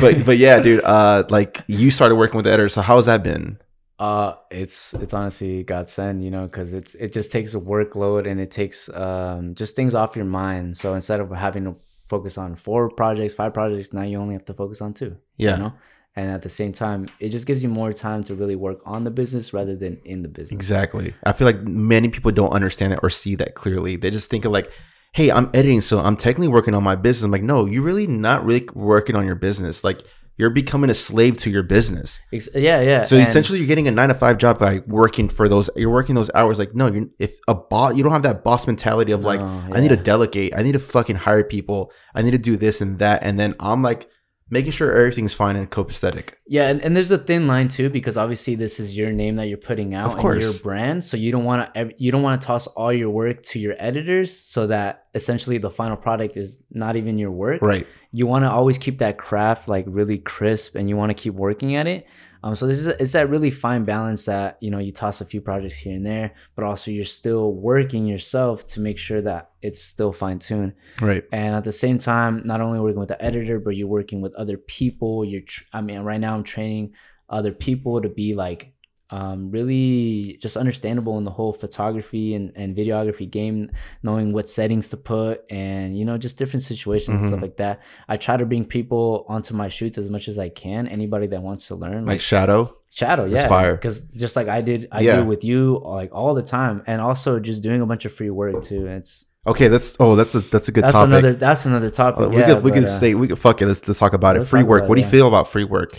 but 0.00 0.24
but 0.24 0.38
yeah, 0.38 0.60
dude. 0.60 0.82
Uh, 0.84 1.24
like 1.28 1.60
you 1.66 1.90
started 1.90 2.14
working 2.16 2.36
with 2.36 2.44
the 2.46 2.52
editor. 2.52 2.68
So 2.70 2.80
how's 2.80 3.04
that 3.06 3.22
been? 3.22 3.58
Uh, 3.98 4.34
it's 4.50 4.92
it's 4.94 5.14
honestly 5.14 5.62
godsend, 5.62 6.22
you 6.22 6.30
know, 6.30 6.42
because 6.42 6.74
it's 6.74 6.94
it 6.96 7.12
just 7.12 7.32
takes 7.32 7.54
a 7.54 7.60
workload 7.60 8.30
and 8.30 8.40
it 8.40 8.50
takes 8.50 8.90
um 8.90 9.54
just 9.54 9.74
things 9.74 9.94
off 9.94 10.16
your 10.16 10.26
mind. 10.26 10.76
So 10.76 10.94
instead 10.94 11.20
of 11.20 11.30
having 11.30 11.64
to 11.64 11.76
focus 12.06 12.36
on 12.36 12.56
four 12.56 12.90
projects, 12.90 13.34
five 13.34 13.54
projects, 13.54 13.92
now 13.92 14.02
you 14.02 14.18
only 14.18 14.34
have 14.34 14.44
to 14.46 14.54
focus 14.54 14.80
on 14.80 14.92
two. 14.92 15.16
Yeah, 15.38 15.56
You 15.56 15.62
know, 15.62 15.72
and 16.14 16.30
at 16.30 16.42
the 16.42 16.48
same 16.48 16.72
time, 16.72 17.08
it 17.20 17.28
just 17.30 17.46
gives 17.46 17.62
you 17.62 17.68
more 17.68 17.92
time 17.92 18.22
to 18.24 18.34
really 18.34 18.56
work 18.56 18.80
on 18.84 19.04
the 19.04 19.10
business 19.10 19.52
rather 19.52 19.76
than 19.76 19.98
in 20.04 20.22
the 20.22 20.28
business. 20.28 20.52
exactly. 20.52 21.14
I 21.24 21.32
feel 21.32 21.46
like 21.46 21.60
many 21.62 22.08
people 22.08 22.32
don't 22.32 22.52
understand 22.52 22.94
it 22.94 23.00
or 23.02 23.10
see 23.10 23.34
that 23.36 23.54
clearly. 23.54 23.96
They 23.96 24.10
just 24.10 24.30
think 24.30 24.44
of 24.44 24.52
like, 24.52 24.70
hey, 25.12 25.30
I'm 25.30 25.50
editing, 25.52 25.82
so 25.82 26.00
I'm 26.00 26.16
technically 26.16 26.48
working 26.48 26.74
on 26.74 26.82
my 26.82 26.96
business. 26.96 27.24
I'm 27.24 27.30
like, 27.30 27.42
no, 27.42 27.66
you're 27.66 27.82
really 27.82 28.06
not 28.06 28.44
really 28.44 28.68
working 28.74 29.16
on 29.16 29.26
your 29.26 29.34
business. 29.34 29.84
Like 29.84 30.02
you're 30.38 30.50
becoming 30.50 30.90
a 30.90 30.94
slave 30.94 31.38
to 31.38 31.50
your 31.50 31.62
business. 31.62 32.20
Yeah, 32.54 32.80
yeah. 32.80 33.02
So 33.02 33.16
and- 33.16 33.26
essentially, 33.26 33.58
you're 33.58 33.68
getting 33.68 33.88
a 33.88 33.90
nine 33.90 34.08
to 34.08 34.14
five 34.14 34.38
job 34.38 34.58
by 34.58 34.80
working 34.86 35.28
for 35.28 35.48
those. 35.48 35.70
You're 35.76 35.90
working 35.90 36.14
those 36.14 36.30
hours. 36.34 36.58
Like 36.58 36.74
no, 36.74 36.86
you 36.88 37.10
if 37.18 37.38
a 37.48 37.54
boss, 37.54 37.96
you 37.96 38.02
don't 38.02 38.12
have 38.12 38.22
that 38.24 38.44
boss 38.44 38.66
mentality 38.66 39.12
of 39.12 39.24
like, 39.24 39.40
No, 39.40 39.64
I 39.72 39.80
need 39.80 39.88
to 39.88 39.96
delegate. 39.96 40.54
I 40.54 40.62
need 40.62 40.72
to 40.72 40.78
fucking 40.78 41.16
hire 41.16 41.42
people. 41.42 41.90
I 42.14 42.22
need 42.22 42.32
to 42.32 42.38
do 42.38 42.56
this 42.56 42.80
and 42.80 42.98
that, 42.98 43.22
and 43.22 43.38
then 43.40 43.54
I'm 43.60 43.82
like 43.82 44.08
making 44.48 44.70
sure 44.70 44.94
everything's 44.96 45.34
fine 45.34 45.56
and 45.56 45.70
copacetic. 45.70 46.34
Yeah, 46.46 46.68
and, 46.68 46.80
and 46.80 46.96
there's 46.96 47.10
a 47.10 47.18
thin 47.18 47.48
line 47.48 47.68
too 47.68 47.90
because 47.90 48.16
obviously 48.16 48.54
this 48.54 48.78
is 48.78 48.96
your 48.96 49.10
name 49.10 49.36
that 49.36 49.46
you're 49.46 49.58
putting 49.58 49.94
out 49.94 50.16
Of 50.16 50.24
and 50.24 50.40
your 50.40 50.54
brand. 50.62 51.04
So 51.04 51.16
you 51.16 51.32
don't 51.32 51.44
want 51.44 51.74
to 51.74 51.92
you 51.98 52.12
don't 52.12 52.22
want 52.22 52.40
to 52.40 52.46
toss 52.46 52.66
all 52.68 52.92
your 52.92 53.10
work 53.10 53.42
to 53.44 53.58
your 53.58 53.74
editors 53.78 54.36
so 54.38 54.68
that 54.68 55.06
essentially 55.14 55.58
the 55.58 55.70
final 55.70 55.96
product 55.96 56.36
is 56.36 56.62
not 56.70 56.96
even 56.96 57.18
your 57.18 57.32
work. 57.32 57.60
Right. 57.60 57.86
You 58.12 58.26
want 58.26 58.44
to 58.44 58.50
always 58.50 58.78
keep 58.78 58.98
that 58.98 59.18
craft 59.18 59.68
like 59.68 59.84
really 59.88 60.18
crisp 60.18 60.76
and 60.76 60.88
you 60.88 60.96
want 60.96 61.10
to 61.10 61.14
keep 61.14 61.34
working 61.34 61.74
at 61.74 61.86
it. 61.86 62.06
Um, 62.46 62.54
so 62.54 62.68
this 62.68 62.78
is 62.78 62.86
it's 62.86 63.10
that 63.12 63.28
really 63.28 63.50
fine 63.50 63.84
balance 63.84 64.26
that 64.26 64.56
you 64.60 64.70
know 64.70 64.78
you 64.78 64.92
toss 64.92 65.20
a 65.20 65.24
few 65.24 65.40
projects 65.40 65.76
here 65.78 65.96
and 65.96 66.06
there, 66.06 66.32
but 66.54 66.64
also 66.64 66.92
you're 66.92 67.04
still 67.04 67.52
working 67.52 68.06
yourself 68.06 68.64
to 68.66 68.80
make 68.80 68.98
sure 68.98 69.20
that 69.20 69.50
it's 69.62 69.82
still 69.82 70.12
fine 70.12 70.38
tuned 70.38 70.74
Right. 71.00 71.24
and 71.32 71.56
at 71.56 71.64
the 71.64 71.72
same 71.72 71.98
time 71.98 72.42
not 72.44 72.60
only 72.60 72.78
working 72.78 73.00
with 73.00 73.08
the 73.08 73.20
editor 73.20 73.58
but 73.58 73.70
you're 73.70 73.88
working 73.88 74.20
with 74.20 74.32
other 74.34 74.56
people 74.58 75.24
you're 75.24 75.40
tr- 75.40 75.64
i 75.72 75.80
mean 75.80 76.00
right 76.02 76.20
now 76.20 76.34
i'm 76.36 76.44
training 76.44 76.92
other 77.28 77.50
people 77.50 78.00
to 78.00 78.08
be 78.08 78.34
like 78.34 78.72
um, 79.10 79.50
really 79.52 80.38
just 80.42 80.56
understandable 80.56 81.16
in 81.18 81.24
the 81.24 81.30
whole 81.30 81.52
photography 81.52 82.34
and, 82.34 82.52
and 82.56 82.76
videography 82.76 83.30
game 83.30 83.70
knowing 84.02 84.32
what 84.32 84.48
settings 84.48 84.88
to 84.88 84.96
put 84.96 85.44
and 85.50 85.96
you 85.98 86.04
know 86.04 86.18
just 86.18 86.38
different 86.38 86.62
situations 86.64 87.20
and 87.20 87.28
stuff 87.28 87.38
Mhm. 87.38 87.42
like 87.42 87.56
that 87.58 87.80
i 88.08 88.16
try 88.16 88.36
to 88.36 88.44
bring 88.44 88.64
people 88.64 89.24
onto 89.28 89.54
my 89.54 89.68
shoots 89.68 89.96
as 89.96 90.10
much 90.10 90.26
as 90.26 90.38
i 90.38 90.48
can 90.48 90.88
anybody 90.88 91.26
that 91.28 91.42
wants 91.42 91.68
to 91.68 91.76
learn 91.76 92.04
Like 92.04 92.20
Shadow. 92.20 92.74
shadow 92.90 93.28
That's 93.28 93.42
yeah 93.44 93.48
fire. 93.48 93.74
because 93.76 94.00
just 94.08 94.34
like 94.34 94.48
i 94.48 94.60
did 94.60 94.88
i 94.90 95.00
Yeah. 95.02 95.16
do 95.20 95.24
with 95.24 95.44
you 95.44 95.80
like 95.84 96.12
all 96.12 96.34
the 96.34 96.42
time 96.42 96.82
and 96.88 97.00
also 97.00 97.38
just 97.38 97.62
doing 97.62 97.80
a 97.82 97.86
bunch 97.86 98.04
of 98.06 98.12
free 98.12 98.30
work 98.30 98.62
too 98.62 98.86
it's 98.88 99.24
Okay, 99.48 99.68
that's 99.68 99.96
oh, 100.00 100.16
that's 100.16 100.34
a 100.34 100.40
that's 100.40 100.66
a 100.68 100.72
good 100.72 100.82
that's 100.82 100.92
topic. 100.98 101.06
another 101.12 101.32
that's 101.32 101.64
another 101.66 101.88
topic 101.88 102.26
Uh, 102.26 102.30
we 102.30 102.38
yeah, 102.38 102.46
could 102.54 102.64
we 102.64 102.70
but, 102.72 102.78
could 102.80 102.88
uh, 102.88 102.98
say 103.00 103.14
we 103.14 103.28
could 103.28 103.38
fuck 103.38 103.62
it. 103.62 103.66
Let's 103.66 103.86
let's 103.86 104.00
talk 104.00 104.12
about 104.12 104.36
it. 104.36 104.44
Free 104.44 104.64
work. 104.64 104.88
What 104.88 104.96
do 104.96 105.02
you 105.02 105.06
feel 105.08 105.28
about 105.28 105.46
free 105.46 105.62
work, 105.62 105.90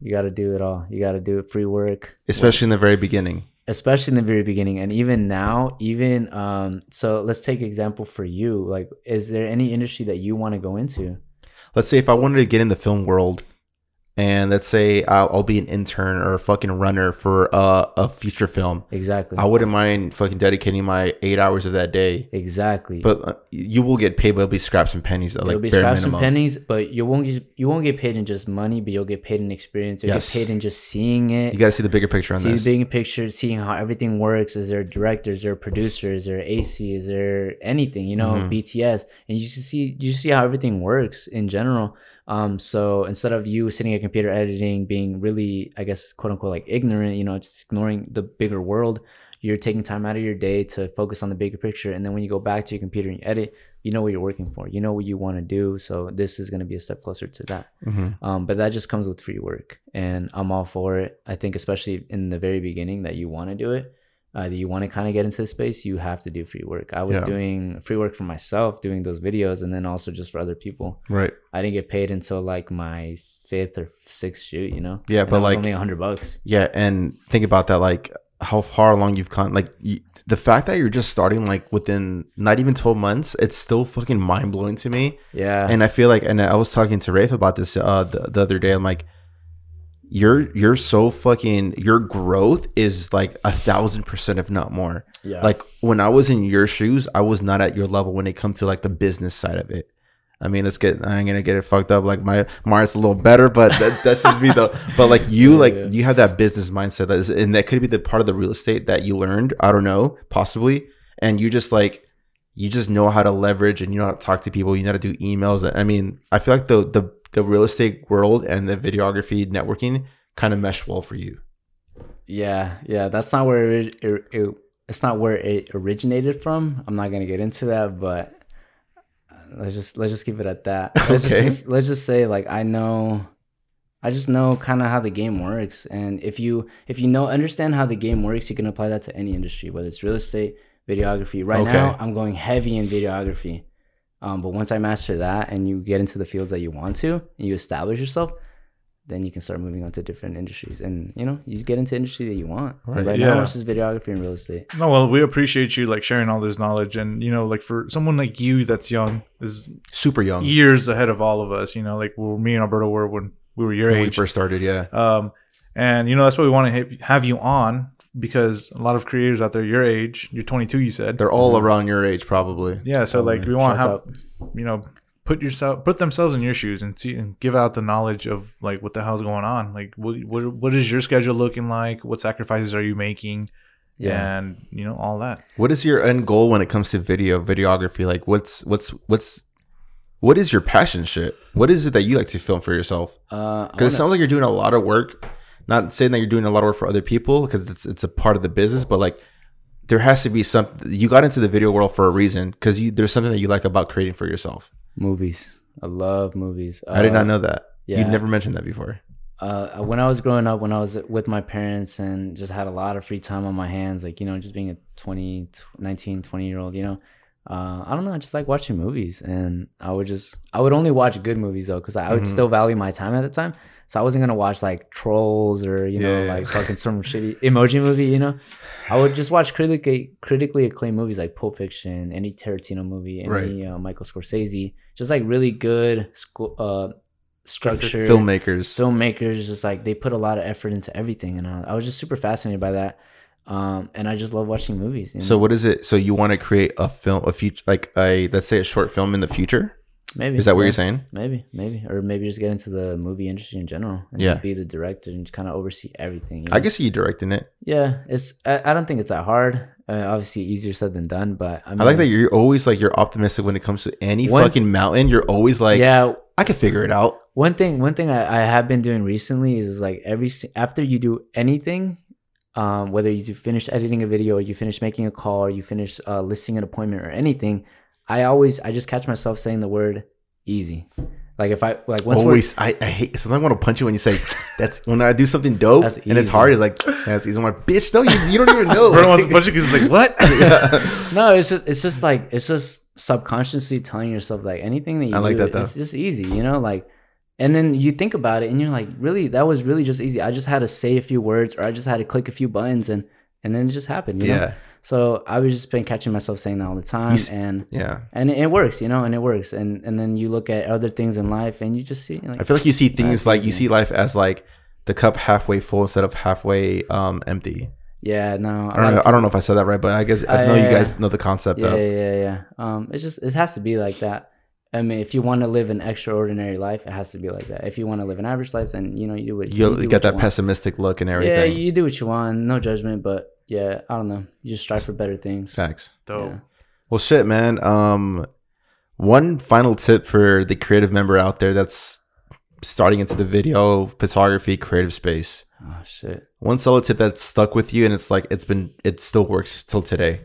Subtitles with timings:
[0.00, 0.86] you got to do it all.
[0.90, 3.44] You got to do it free work, especially in the very beginning?
[3.70, 5.76] especially in the very beginning, and even now.
[5.78, 8.66] Even um, so, let's take example for you.
[8.66, 11.18] Like, is there any industry that you want to go into?
[11.74, 13.44] Let's say if I wanted to get in the film world,
[14.16, 18.08] and let's say I'll, I'll be an intern or a fucking runner for uh, a
[18.08, 19.38] feature film, Exactly.
[19.38, 22.28] I wouldn't mind fucking dedicating my eight hours of that day.
[22.32, 23.00] exactly.
[23.00, 25.34] But uh, you will get paid, but it'll be scraps and pennies.
[25.34, 26.14] Though, It'll like be scraps minimum.
[26.16, 29.04] and pennies, but you won't get you won't get paid in just money, but you'll
[29.04, 30.02] get paid in experience.
[30.02, 30.32] You'll Yes.
[30.32, 31.52] get paid in just seeing it.
[31.52, 32.44] You got to see the bigger picture on this.
[32.44, 32.64] see this.
[32.64, 34.56] the big picture, seeing how everything works.
[34.56, 35.30] Is there a director?
[35.32, 36.12] Is there a producer?
[36.12, 36.94] Is there AC?
[36.94, 38.06] Is there anything?
[38.06, 38.50] You know, Mhm.
[38.50, 41.96] BTS, and you just see you see how everything works in general.
[42.30, 46.52] Um, so instead of you sitting at computer editing, being really, I guess, quote unquote,
[46.52, 49.00] like ignorant, you know, just ignoring the bigger world,
[49.40, 51.92] you're taking time out of your day to focus on the bigger picture.
[51.92, 54.12] And then when you go back to your computer and you edit, you know what
[54.12, 54.68] you're working for.
[54.68, 55.78] You know what you want to do.
[55.78, 57.72] So this is going to be a step closer to that.
[57.84, 58.22] Mhm.
[58.22, 61.20] Um, but that just comes with free work, and I'm all for it.
[61.26, 63.92] I think especially in the very beginning that you want to do it,
[64.34, 66.44] uh, that you want to kind of get into the space, you have to do
[66.44, 66.90] free work.
[66.92, 67.24] I was Yeah.
[67.24, 71.00] doing free work for myself, doing those videos, and then also just for other people.
[71.08, 71.32] Right.
[71.52, 73.16] I didn't get paid until like my
[73.48, 75.02] fifth or sixth shoot, you know.
[75.08, 76.38] Yeah, And but like only a hundred bucks.
[76.44, 79.52] Yeah, and think about that, like how far along you've come.
[79.52, 83.56] Like you, the fact that you're just starting, like within not even twelve months, it's
[83.56, 85.18] still fucking mind blowing to me.
[85.32, 88.30] Yeah, And I feel like, and I was talking to Rafe about this uh, the,
[88.30, 88.70] the other day.
[88.70, 89.06] I'm like,
[90.10, 95.06] you're you're so fucking your growth is like a thousand percent, if not more.
[95.22, 98.26] yeah, Like when I was in your shoes, I was not at your level when
[98.26, 99.88] it comes to like the business side of it.
[100.42, 101.06] I mean, let's get.
[101.06, 102.02] I ain't gonna get it fucked up.
[102.04, 104.74] Like my Mars a little better, but that, that's just me though.
[104.96, 105.84] But like you, Yeah, like yeah.
[105.86, 108.34] you have that business mindset that is, and that could be the part of the
[108.34, 109.54] real estate that you learned.
[109.60, 110.86] I don't know, possibly.
[111.18, 112.08] And you just like,
[112.54, 114.74] you just know how to leverage and you know how to talk to people.
[114.74, 115.70] You know how to do emails.
[115.76, 120.04] I mean, I feel like the the the real estate world and the videography networking
[120.36, 121.40] kind of mesh well for you.
[122.26, 123.08] yeah, yeah.
[123.08, 124.54] That's not where it, it, it
[124.88, 126.82] it's not where it originated from.
[126.86, 128.34] I'm not gonna get into that, but
[129.30, 131.00] uh, let's just let's just keep it at that.
[131.08, 131.42] Let's Okay.
[131.42, 133.26] just let's just say like I know
[134.02, 137.28] I just know kind of how the game works and if you if you know
[137.28, 140.14] understand how the game works, you can apply that to any industry, whether it's real
[140.14, 140.56] estate,
[140.88, 141.44] videography.
[141.46, 141.72] Right Okay.
[141.72, 143.64] now, I'm going heavy in videography.
[144.22, 146.96] Um, but once I master that and you get into the fields that you want
[146.96, 148.32] to and you establish yourself,
[149.06, 151.96] then you can start moving on to different industries and you know you get into
[151.96, 153.34] industry that you want Right, right, right yeah.
[153.34, 156.38] now it's just videography and real estate No, well, we appreciate you like sharing all
[156.40, 160.44] this knowledge, and you know, like for someone like you that's young, is Super young.
[160.44, 161.74] years ahead of all of us.
[161.74, 164.10] You know, like well, me and Alberto were when we were your age when we
[164.10, 164.86] first started, yeah.
[164.92, 165.32] Um,
[165.74, 168.96] and you know that's why we want to ha- have you on because a lot
[168.96, 171.18] of creators out there your age, you're 22, you said.
[171.18, 172.80] They're all around your age, probably.
[172.84, 174.06] Yeah, so like we want to Shouts
[174.40, 174.80] have you know
[175.24, 178.56] put yourself put themselves in your shoes and see and give out the knowledge of
[178.60, 179.72] like what the hell's going on.
[179.72, 182.04] Like what what, what is your schedule looking like?
[182.04, 183.48] What sacrifices are you making?
[183.98, 185.44] yeah And you know all that.
[185.56, 188.06] What is your end goal when it comes to video videography?
[188.06, 189.42] Like, what's what's what's
[190.20, 191.36] what is your passion shit?
[191.54, 193.16] What is it that you like to film for yourself?
[193.30, 195.26] uh Because it wanna- sounds like you're doing a lot of work.
[195.68, 198.02] Not saying that you're doing a lot of work for other people because it's it's
[198.04, 199.18] a part of the business, but like
[199.86, 200.92] there has to be something.
[200.92, 203.48] You got into the video world for a reason because you there's something that you
[203.48, 204.70] like about creating for yourself.
[204.96, 207.60] movies i love movies I did Uh, not know that.
[207.86, 207.98] yeah.
[207.98, 209.00] You'd never mentioned that before.
[209.40, 212.66] uh, when I was growing up, when I was with my parents and just had
[212.66, 215.48] a lot of free time on my hands, like, you know, just being a 20,
[215.78, 216.98] 19, 20 year old, you know,
[217.48, 218.12] uh, I don't know.
[218.12, 221.68] I just like watching movies and I would just, I would only watch good movies
[221.68, 222.26] though, because I would Mhm.
[222.36, 223.54] still value my time at the time.
[223.90, 227.02] So I wasn't going to watch like Trolls or, you know, Yeah, like fucking some
[227.02, 228.36] shitty emoji movie, you know.
[228.88, 233.66] I would just watch critically critically acclaimed movies like Pulp Fiction, any Tarantino movie, any
[233.66, 236.92] uh, Michael Scorsese, just like really good school, uh,
[237.44, 238.78] structure Filmmakers.
[238.78, 241.84] filmmakers just like they put a lot of effort into everything and I, I was
[241.84, 243.00] just super fascinated by that
[243.46, 245.26] um and i just love watching movies you know?
[245.26, 245.84] So what is it?
[245.84, 248.90] So you want to create a film, a future, like a let's say a short
[248.90, 249.79] film in the future?
[250.14, 251.00] Maybe Is that what yeah, you're saying?
[251.12, 254.34] maybe maybe or maybe just get into the movie industry in general and Yeah.
[254.36, 256.62] be the director and just kind of oversee everything you I know?
[256.62, 257.52] can see you directing it.
[257.64, 261.34] yeah it's I, I don't think it's that hard uh, obviously easier said than done
[261.34, 263.92] but i, mean, I like that you're always like you're optimistic when it comes to
[264.02, 265.08] any One- fucking mountain.
[265.08, 267.18] You're always like, yeah I can figure it out.
[267.34, 270.98] one thing one thing I, I have been doing recently is like every after you
[270.98, 271.98] do anything
[272.56, 275.62] um, whether you finish editing a video or you finish making a call or you
[275.62, 277.64] finish uh, listing an appointment or anything
[278.10, 280.04] i always i just catch myself saying the word
[280.46, 280.88] easy
[281.38, 283.18] like if i like once we're always, I, I hate.
[283.18, 284.18] Sometimes I want to punch you when you say
[284.58, 286.52] that's when I do something dope That's and it's hard.
[286.52, 287.38] It's like that's easy.
[287.38, 288.88] I'm like, bitch, no, you, you don't even know.
[288.92, 290.14] Everyone wants to punch you because it's like what?
[291.14, 295.16] no it's just it's just like it's just subconsciously telling yourself like anything that you
[295.16, 295.62] I like do that, though.
[295.62, 296.86] it's just easy you know like
[297.38, 300.20] and then you think about it and you're like really that was really just easy
[300.20, 302.32] i just had to say a few words or i just had to click a
[302.32, 303.04] few buttons and
[303.44, 304.34] and then it just happened you know?
[304.34, 308.00] yeah, so i was just been catching myself saying that all the time and yeah.
[308.12, 310.66] and it, it works you know and it works and and then you look at
[310.66, 313.26] other things in life and you just see like I feel like you see things
[313.26, 314.44] like you see life as like
[314.86, 317.68] the cup halfway full instead of halfway um empty.
[318.02, 319.02] yeah no I don't know.
[319.04, 320.70] I don't know if I said that right, but I guess I Uh, know you
[320.70, 321.78] guys know the concept yeah, of.
[321.78, 322.38] yeah, yeah, yeah.
[322.58, 324.29] Um, it's just it has to be like that.
[324.72, 327.48] I mean, if you want to live an extraordinary life, it has to be like
[327.48, 327.66] that.
[327.66, 329.74] If you want to live an average life, then you know you do what You,
[329.76, 330.22] do get what that want.
[330.22, 331.36] pessimistic look and everything.
[331.52, 332.38] Yeah, you do what you want.
[332.38, 334.26] No judgment, but yeah, I don't know.
[334.42, 335.54] You just strive for better things.
[335.54, 335.90] Facts.
[336.06, 336.30] Dope.
[336.30, 336.38] Yeah.
[336.88, 337.62] Well, shit, man.
[337.64, 338.26] Um,
[338.96, 342.00] one final tip for the creative member out there that's
[342.62, 345.46] starting into the video photography creative space.
[345.64, 346.28] Oh shit.
[346.38, 349.64] One solo tip that's stuck with you, and it's like it's been it still works
[349.64, 350.20] till today.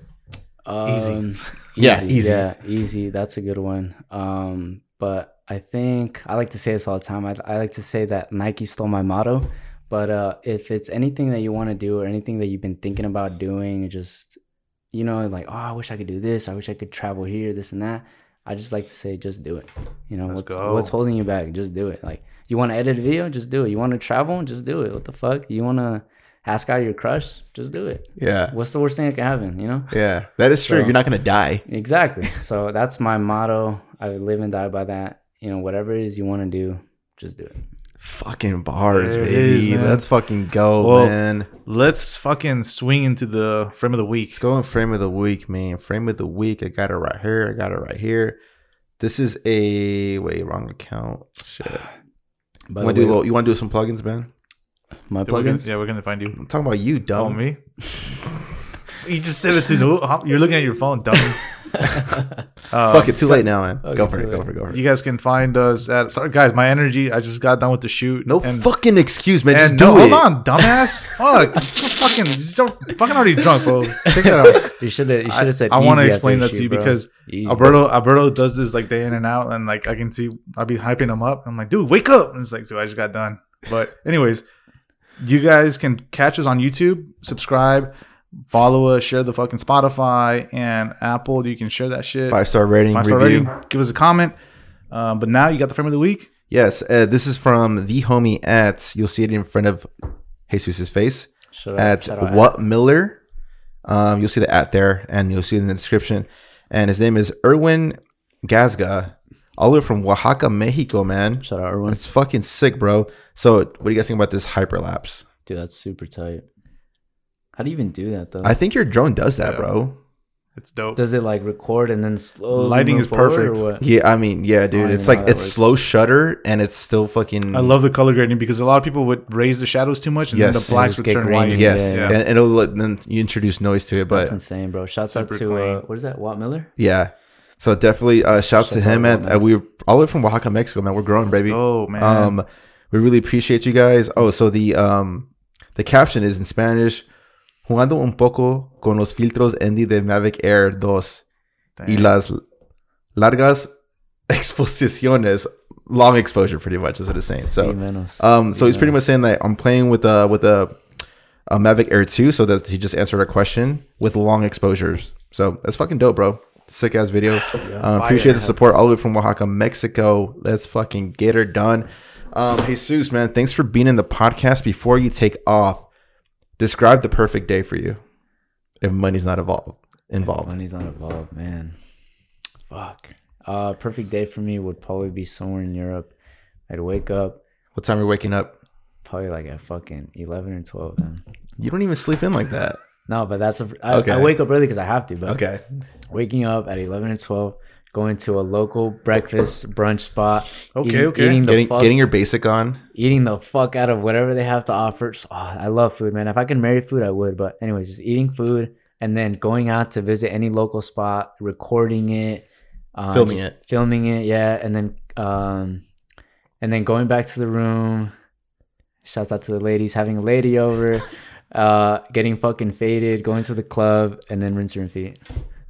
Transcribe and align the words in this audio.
Um, 0.65 1.35
Yeah, 1.75 2.03
easy. 2.03 2.29
Yeah, 2.29 2.53
easy. 2.65 3.09
That's 3.09 3.37
a 3.37 3.41
good 3.41 3.57
one. 3.57 3.95
Um, 4.09 4.81
but 4.97 5.39
I 5.47 5.59
think 5.59 6.21
I 6.25 6.35
like 6.35 6.51
to 6.51 6.57
say 6.59 6.71
this 6.73 6.87
all 6.87 6.97
the 6.99 7.03
time. 7.05 7.25
I, 7.25 7.35
I 7.45 7.57
like 7.57 7.73
to 7.73 7.83
say 7.83 8.05
that 8.05 8.31
Nike 8.31 8.65
stole 8.65 8.87
my 8.87 9.01
motto. 9.01 9.47
But 9.89 10.09
uh, 10.09 10.35
if 10.43 10.71
it's 10.71 10.89
anything 10.89 11.29
that 11.31 11.41
you 11.41 11.51
want 11.51 11.69
to 11.69 11.75
do 11.75 11.99
or 11.99 12.05
anything 12.05 12.39
that 12.39 12.47
you've 12.47 12.61
been 12.61 12.77
thinking 12.77 13.05
about 13.05 13.37
doing, 13.37 13.87
just 13.89 14.37
you 14.91 15.03
know, 15.03 15.27
like 15.27 15.45
oh, 15.47 15.51
I 15.51 15.71
wish 15.73 15.91
I 15.91 15.97
could 15.97 16.07
do 16.07 16.19
this. 16.19 16.47
I 16.47 16.55
wish 16.55 16.69
I 16.69 16.73
could 16.73 16.91
travel 16.91 17.23
here, 17.25 17.53
this 17.53 17.71
and 17.71 17.81
that. 17.81 18.05
I 18.45 18.55
just 18.55 18.71
like 18.71 18.87
to 18.87 18.93
say, 18.93 19.17
just 19.17 19.43
do 19.43 19.57
it. 19.57 19.69
You 20.09 20.17
know, 20.17 20.27
Let's 20.27 20.35
what's 20.37 20.47
go. 20.47 20.73
what's 20.73 20.89
holding 20.89 21.15
you 21.15 21.23
back? 21.23 21.51
Just 21.51 21.73
do 21.75 21.89
it. 21.89 22.03
Like 22.03 22.23
you 22.47 22.57
want 22.57 22.71
to 22.71 22.75
edit 22.77 22.97
a 22.97 23.01
video, 23.01 23.29
just 23.29 23.49
do 23.49 23.65
it. 23.65 23.69
You 23.69 23.77
want 23.77 23.91
to 23.91 23.97
travel, 23.99 24.41
just 24.43 24.65
do 24.65 24.81
it. 24.81 24.93
What 24.93 25.03
the 25.05 25.11
fuck? 25.11 25.49
You 25.49 25.63
want 25.63 25.79
to 25.79 26.01
ask 26.45 26.69
out 26.69 26.83
your 26.83 26.93
crush, 26.93 27.41
just 27.53 27.71
do 27.71 27.87
it. 27.87 28.09
Yeah, 28.15 28.53
What's 28.53 28.71
the 28.73 28.79
worst 28.79 28.97
thing 28.97 29.07
that 29.09 29.15
can 29.15 29.23
happen? 29.23 29.59
You 29.59 29.67
know. 29.67 29.83
yeah, 29.93 30.25
that 30.37 30.51
is 30.51 30.65
true. 30.65 30.79
So- 30.79 30.83
You're 30.83 30.93
not 30.93 31.05
gonna 31.05 31.17
die. 31.17 31.63
Exactly. 31.67 32.25
So 32.41 32.71
that's 32.71 32.99
my 32.99 33.17
motto. 33.17 33.81
I 33.99 34.09
live 34.09 34.39
and 34.41 34.51
die 34.51 34.67
by 34.69 34.83
that. 34.85 35.21
You 35.39 35.49
know, 35.51 35.59
whatever 35.59 35.95
it 35.95 36.05
is 36.05 36.17
you 36.17 36.25
want 36.25 36.41
to 36.43 36.49
do, 36.57 36.79
just 37.17 37.37
do 37.37 37.43
it. 37.45 37.55
Fucking 37.97 38.61
bars, 38.63 39.13
There 39.15 39.23
baby. 39.23 39.71
is. 39.73 39.79
Let's 39.79 40.05
fucking 40.07 40.47
go, 40.47 40.85
Well- 40.85 41.07
man. 41.07 41.47
Let's 41.65 42.15
fucking 42.15 42.65
swing 42.65 43.03
into 43.03 43.25
the 43.25 43.71
frame 43.75 43.93
of 43.93 43.97
the 43.97 44.05
week. 44.05 44.29
Let's 44.29 44.39
go 44.39 44.55
in 44.57 44.63
frame 44.63 44.93
of 44.93 44.99
the 44.99 45.09
week, 45.09 45.49
man. 45.49 45.77
Frame 45.77 46.07
of 46.07 46.17
the 46.17 46.27
week. 46.27 46.61
I 46.61 46.67
got 46.67 46.91
it 46.91 46.95
right 46.95 47.19
here. 47.21 47.49
I 47.49 47.57
got 47.57 47.71
it 47.71 47.79
right 47.79 47.97
here. 47.97 48.37
This 48.99 49.19
is 49.19 49.37
a 49.45 50.19
wait, 50.19 50.45
wrong 50.45 50.69
account. 50.69 51.23
Shit. 51.43 51.67
By 52.69 52.81
You 52.81 52.85
want 52.85 52.95
to 52.95 53.01
do 53.01 53.07
a 53.07 53.09
little, 53.09 53.25
you 53.25 53.33
want 53.33 53.45
to 53.45 53.51
do 53.51 53.55
some 53.55 53.69
plugins, 53.69 54.03
man? 54.03 54.31
My 55.09 55.23
So 55.23 55.33
we're 55.33 55.43
gonna- 55.43 55.57
plugins. 55.57 55.67
yeah, 55.67 55.77
we're 55.77 55.85
gonna 55.87 56.01
find 56.01 56.21
you. 56.21 56.27
I'm 56.37 56.45
talking 56.47 56.65
about 56.67 56.79
you, 56.79 56.95
Oh, 56.97 56.99
dumb. 56.99 57.37
me? 57.37 57.57
You 59.07 59.19
just 59.19 59.39
said 59.39 59.53
it 59.53 59.65
to 59.67 59.77
no. 59.77 60.21
You're 60.25 60.39
looking 60.39 60.55
at 60.55 60.63
your 60.63 60.73
phone, 60.75 61.03
dumb. 61.03 61.15
Uh, 62.71 62.93
Fuck 62.93 63.09
it, 63.09 63.17
too 63.17 63.27
late 63.27 63.45
now, 63.45 63.61
man. 63.61 63.79
Fuck 63.81 63.95
Go 63.97 64.05
it, 64.05 64.09
for 64.11 64.19
it, 64.21 64.31
go 64.31 64.43
for 64.43 64.49
it, 64.51 64.53
go 64.55 64.59
for 64.61 64.69
it. 64.71 64.75
You 64.77 64.83
guys 64.83 65.01
can 65.01 65.17
find 65.17 65.55
us 65.57 65.87
at. 65.89 66.09
Sorry, 66.11 66.29
guys. 66.29 66.53
My 66.53 66.69
energy. 66.69 67.11
I 67.11 67.19
just 67.19 67.39
got 67.41 67.59
done 67.59 67.69
with 67.71 67.81
the 67.81 67.87
shoot. 67.89 68.25
No 68.25 68.39
and, 68.41 68.63
fucking 68.63 68.97
excuse, 68.97 69.43
man. 69.45 69.55
Just 69.57 69.75
do 69.77 69.85
no, 69.85 69.97
it. 69.97 70.09
hold 70.09 70.13
on, 70.13 70.43
dumbass. 70.43 71.03
Fuck, 71.17 71.53
fucking, 71.63 72.53
don't- 72.55 72.97
fucking 72.97 73.15
already 73.15 73.35
drunk, 73.35 73.63
bro. 73.63 73.83
Take 74.05 74.23
that 74.23 74.65
out. 74.65 74.81
You 74.81 74.89
should 74.89 75.09
have. 75.09 75.23
You 75.25 75.31
should 75.31 75.41
I, 75.41 75.45
have 75.45 75.55
said. 75.55 75.71
I 75.71 75.77
want 75.79 75.99
to 75.99 76.05
explain 76.07 76.39
that 76.39 76.51
the 76.51 76.57
to 76.57 76.63
you 76.63 76.69
bro. 76.69 76.77
because 76.79 77.09
Easy. 77.29 77.45
Alberto 77.47 77.89
Alberto 77.89 78.29
does 78.29 78.55
this 78.55 78.73
like 78.73 78.87
day 78.89 79.05
in 79.05 79.13
and 79.13 79.25
out, 79.25 79.51
and 79.53 79.65
like 79.67 79.87
I 79.87 79.95
can 79.95 80.11
see 80.11 80.29
I'll 80.57 80.65
be 80.65 80.77
hyping 80.77 81.11
him 81.11 81.21
up. 81.21 81.43
I'm 81.45 81.57
like, 81.57 81.69
dude, 81.69 81.89
wake 81.89 82.09
up! 82.09 82.31
And 82.33 82.41
it's 82.41 82.51
like, 82.51 82.67
dude, 82.67 82.79
I 82.79 82.85
just 82.85 82.95
got 82.97 83.11
done. 83.11 83.39
But 83.69 83.95
anyways, 84.05 84.43
you 85.23 85.39
guys 85.41 85.77
can 85.77 85.99
catch 86.11 86.39
us 86.39 86.45
on 86.45 86.59
YouTube, 86.59 87.07
subscribe, 87.21 87.93
follow 88.49 88.87
us, 88.89 89.03
share 89.03 89.23
the 89.23 89.33
fucking 89.33 89.59
Spotify 89.59 90.51
and 90.53 90.93
Apple. 91.01 91.45
You 91.47 91.55
can 91.57 91.69
share 91.69 91.89
that 91.89 92.05
shit. 92.05 92.31
Five 92.31 92.47
star 92.47 92.65
rating, 92.65 92.93
Five 92.93 93.05
star 93.05 93.19
review. 93.19 93.43
rating. 93.43 93.63
Give 93.69 93.81
us 93.81 93.89
a 93.89 93.93
comment. 93.93 94.33
Um, 94.91 95.19
but 95.19 95.29
now 95.29 95.49
you 95.49 95.57
got 95.57 95.69
the 95.69 95.75
frame 95.75 95.87
of 95.87 95.91
the 95.91 95.99
week. 95.99 96.31
Yes, 96.49 96.83
uh, 96.89 97.05
this 97.05 97.25
is 97.27 97.37
from 97.37 97.87
the 97.87 98.01
homie 98.03 98.39
at. 98.45 98.93
You'll 98.95 99.07
see 99.07 99.23
it 99.23 99.33
in 99.33 99.43
front 99.43 99.67
of 99.67 99.85
Jesus's 100.51 100.89
face 100.89 101.27
Shout 101.51 101.79
at 101.79 102.03
shout 102.03 102.19
out 102.19 102.33
what 102.33 102.61
Miller. 102.61 103.21
Um, 103.83 104.19
you'll 104.19 104.29
see 104.29 104.39
the 104.41 104.53
at 104.53 104.71
there, 104.71 105.05
and 105.09 105.31
you'll 105.31 105.43
see 105.43 105.55
it 105.57 105.59
in 105.59 105.67
the 105.67 105.73
description. 105.73 106.27
And 106.71 106.89
his 106.89 106.99
name 106.99 107.17
is 107.17 107.33
Erwin 107.45 107.97
Gazga, 108.47 109.14
all 109.57 109.71
the 109.71 109.79
way 109.79 109.85
from 109.85 110.05
Oaxaca, 110.05 110.49
Mexico. 110.49 111.03
Man, 111.03 111.41
Shout 111.41 111.59
out 111.59 111.67
everyone. 111.67 111.91
it's 111.91 112.05
fucking 112.05 112.41
sick, 112.43 112.77
bro. 112.79 113.07
So, 113.33 113.57
what 113.59 113.83
do 113.83 113.89
you 113.89 113.95
guys 113.95 114.07
think 114.07 114.17
about 114.17 114.31
this 114.31 114.47
hyperlapse? 114.47 115.25
Dude, 115.45 115.57
that's 115.57 115.75
super 115.75 116.05
tight. 116.05 116.41
How 117.55 117.63
do 117.63 117.69
you 117.69 117.75
even 117.75 117.91
do 117.91 118.11
that 118.11 118.31
though? 118.31 118.41
I 118.43 118.53
think 118.53 118.73
your 118.73 118.85
drone 118.85 119.13
does 119.13 119.37
that, 119.37 119.53
Yeah. 119.53 119.59
bro. 119.59 119.97
It's 120.57 120.71
dope. 120.71 120.95
Does 120.95 121.11
it 121.11 121.21
like 121.21 121.43
record 121.43 121.89
and 121.91 122.01
then 122.01 122.17
slowly 122.17 122.69
Lighting 122.69 122.95
move 122.95 123.01
is 123.01 123.07
perfect. 123.07 123.57
Or 123.57 123.63
what? 123.63 123.83
Yeah, 123.83 124.09
I 124.09 124.15
mean, 124.15 124.45
yeah, 124.45 124.67
dude. 124.67 124.89
It's 124.89 125.05
like 125.05 125.19
it's 125.19 125.41
works. 125.41 125.51
slow 125.51 125.75
shutter, 125.75 126.41
and 126.45 126.61
it's 126.61 126.73
still 126.75 127.09
fucking. 127.09 127.57
I 127.57 127.59
love 127.59 127.81
the 127.81 127.89
color 127.89 128.13
grading 128.13 128.37
because 128.37 128.61
a 128.61 128.65
lot 128.65 128.77
of 128.77 128.85
people 128.85 129.05
would 129.07 129.33
raise 129.33 129.59
the 129.59 129.65
shadows 129.65 129.99
too 129.99 130.11
much 130.11 130.31
and 130.31 130.41
then 130.41 130.53
the 130.53 130.65
blacks 130.69 130.95
would 130.95 131.05
turn 131.05 131.29
white. 131.29 131.57
Yes, 131.57 131.97
Yeah, 131.97 132.09
yeah. 132.09 132.17
and, 132.19 132.27
and 132.29 132.37
it'll 132.37 132.55
then 132.67 132.99
you 133.05 133.19
introduce 133.19 133.59
noise 133.59 133.85
to 133.87 133.99
it, 133.99 134.07
but 134.07 134.19
That's 134.19 134.31
insane, 134.31 134.71
bro. 134.71 134.85
Shouts 134.85 135.17
out 135.17 135.29
to 135.33 135.57
uh, 135.57 135.81
what 135.81 135.97
is 135.97 136.03
that? 136.03 136.17
Watt 136.19 136.39
Miller. 136.39 136.67
Yeah. 136.77 137.09
So 137.57 137.73
definitely 137.75 138.23
uh 138.23 138.41
shouts 138.41 138.69
to 138.71 138.79
out 138.79 138.83
him 138.83 139.01
man. 139.03 139.23
him, 139.23 139.31
Uh, 139.31 139.39
we 139.39 139.55
all 139.87 139.97
the 139.97 140.05
way 140.05 140.07
from 140.07 140.25
Oaxaca, 140.25 140.49
Mexico, 140.49 140.81
man. 140.81 140.93
We're 140.93 141.03
growing, 141.03 141.29
baby. 141.29 141.51
Oh 141.53 141.87
man. 141.87 142.03
Um 142.03 142.45
we 142.91 142.99
really 142.99 143.17
appreciate 143.17 143.65
you 143.65 143.73
guys. 143.73 144.09
Oh, 144.17 144.29
so 144.29 144.49
the 144.49 144.75
um 144.75 145.29
the 145.75 145.83
caption 145.83 146.23
is 146.23 146.37
in 146.37 146.45
Spanish. 146.45 147.03
Jugando 147.69 148.01
un 148.01 148.13
poco 148.13 148.71
con 148.81 148.97
los 148.97 149.11
filtros 149.13 149.53
ND 149.59 149.87
de 149.89 150.01
Mavic 150.01 150.39
Air 150.43 150.71
2 150.71 151.23
y 151.87 151.97
las 151.97 152.31
largas 153.17 153.67
exposiciones. 154.29 155.47
Long 155.87 156.15
exposure 156.17 156.57
pretty 156.59 156.77
much 156.77 156.99
is 156.99 157.07
what 157.07 157.15
it's 157.17 157.25
saying. 157.27 157.49
So 157.49 157.71
um, 158.21 158.53
so 158.53 158.65
he's 158.65 158.77
pretty 158.77 158.91
much 158.91 159.03
saying 159.03 159.21
that 159.21 159.39
I'm 159.43 159.55
playing 159.55 159.89
with 159.89 160.03
a 160.05 160.27
with 160.27 160.43
a, 160.43 160.75
a 161.51 161.57
Mavic 161.59 161.91
Air 161.91 162.05
2, 162.05 162.31
so 162.31 162.45
that 162.45 162.67
he 162.67 162.77
just 162.77 162.95
answered 162.95 163.21
a 163.21 163.25
question 163.25 163.85
with 163.99 164.15
long 164.15 164.43
exposures. 164.43 165.11
So 165.31 165.59
that's 165.63 165.77
fucking 165.77 165.99
dope, 165.99 166.15
bro. 166.15 166.39
Sick 166.67 166.95
ass 166.95 167.09
video. 167.09 167.39
Um, 167.81 168.01
appreciate 168.01 168.33
the 168.33 168.39
support 168.39 168.73
all 168.75 168.87
the 168.87 168.95
way 168.95 169.01
from 169.01 169.15
Oaxaca, 169.15 169.45
Mexico. 169.45 170.33
Let's 170.39 170.65
fucking 170.65 171.11
get 171.11 171.35
her 171.35 171.45
done. 171.45 171.87
Um, 172.33 172.57
Jesus, 172.65 173.11
man, 173.11 173.29
thanks 173.33 173.53
for 173.53 173.63
being 173.63 173.87
in 173.87 173.95
the 173.95 174.03
podcast. 174.03 174.63
Before 174.63 174.97
you 174.97 175.09
take 175.09 175.37
off, 175.45 175.85
describe 176.57 177.01
the 177.01 177.09
perfect 177.09 177.47
day 177.47 177.61
for 177.61 177.75
you. 177.75 177.97
If 178.81 178.91
money's 178.91 179.25
not 179.25 179.39
involved, 179.39 179.77
involved. 180.09 180.49
Money's 180.49 180.73
not 180.73 180.81
involved, 180.83 181.31
man. 181.31 181.75
Fuck. 182.67 183.09
Uh, 183.45 183.73
perfect 183.73 184.09
day 184.09 184.25
for 184.25 184.41
me 184.41 184.57
would 184.59 184.81
probably 184.81 185.11
be 185.11 185.23
somewhere 185.23 185.61
in 185.61 185.75
Europe. 185.75 186.13
I'd 186.69 186.79
wake 186.79 187.11
up 187.11 187.43
What 187.73 187.83
time 187.83 187.99
are 187.99 188.01
you 188.01 188.07
waking 188.07 188.33
up? 188.33 188.61
probably 189.03 189.29
like 189.29 189.45
at 189.45 189.61
fucking 189.61 190.11
eleven 190.15 190.51
or 190.53 190.63
twelve. 190.63 190.95
Then. 190.97 191.23
You 191.59 191.69
don't 191.69 191.83
even 191.83 191.95
sleep 191.95 192.23
in 192.23 192.33
like 192.33 192.49
that. 192.49 192.75
No, 193.07 193.25
but 193.25 193.37
that's 193.39 193.61
a. 193.61 193.69
I, 193.83 193.95
Okay. 193.95 194.11
I 194.11 194.17
wake 194.21 194.39
up 194.39 194.49
early 194.49 194.61
because 194.61 194.77
I 194.77 194.85
have 194.85 195.05
to. 195.07 195.15
But 195.15 195.29
Okay. 195.31 195.59
waking 196.11 196.45
up 196.45 196.67
at 196.67 196.77
eleven 196.79 197.09
and 197.11 197.19
twelve, 197.19 197.55
going 197.93 198.17
to 198.17 198.39
a 198.39 198.41
local 198.41 198.89
breakfast 198.89 199.69
brunch 199.71 200.01
spot. 200.01 200.49
Okay, 200.75 200.89
eating, 200.89 201.01
okay. 201.07 201.25
Eating 201.27 201.41
the 201.45 201.51
Getting 201.51 201.67
fuck, 201.67 201.81
getting 201.81 201.97
your 201.97 202.07
basic 202.07 202.45
on. 202.45 202.79
eating 202.93 203.23
the 203.23 203.37
fuck 203.37 203.75
out 203.75 203.89
of 203.89 204.01
whatever 204.01 204.33
they 204.33 204.43
have 204.43 204.65
to 204.65 204.73
offer. 204.73 205.13
So, 205.13 205.27
oh, 205.31 205.35
I 205.35 205.67
love 205.67 205.93
food, 205.93 206.13
man. 206.13 206.27
If 206.27 206.37
I 206.37 206.45
could 206.45 206.57
marry 206.57 206.81
food, 206.81 207.03
I 207.03 207.11
would. 207.11 207.37
But 207.37 207.57
anyways, 207.61 207.89
just 207.89 208.01
eating 208.01 208.31
food 208.31 208.75
and 209.01 209.15
then 209.15 209.33
going 209.33 209.69
out 209.69 209.91
to 209.91 210.01
visit 210.01 210.31
any 210.33 210.49
local 210.49 210.81
spot, 210.81 211.33
recording 211.39 212.09
it, 212.09 212.49
uh, 212.95 213.13
Filming 213.13 213.37
it. 213.39 213.61
filming 213.67 214.05
it, 214.07 214.25
yeah, 214.25 214.55
and 214.55 214.73
then 214.73 214.95
um, 215.17 215.83
and 216.61 216.73
then 216.73 216.83
going 216.85 217.05
back 217.07 217.27
to 217.27 217.39
the 217.39 217.47
room. 217.47 218.11
Shouts 219.07 219.31
out 219.31 219.43
to 219.43 219.51
the 219.51 219.59
ladies, 219.59 219.93
having 219.93 220.17
a 220.17 220.21
lady 220.21 220.57
over, 220.57 220.99
uh, 221.51 221.99
getting 222.13 222.37
fucking 222.37 222.73
faded, 222.73 223.23
going 223.23 223.43
to 223.43 223.53
the 223.53 223.63
club, 223.63 224.21
and 224.29 224.41
then 224.41 224.55
rinse 224.55 224.75
your 224.75 224.87
feet. 224.87 225.19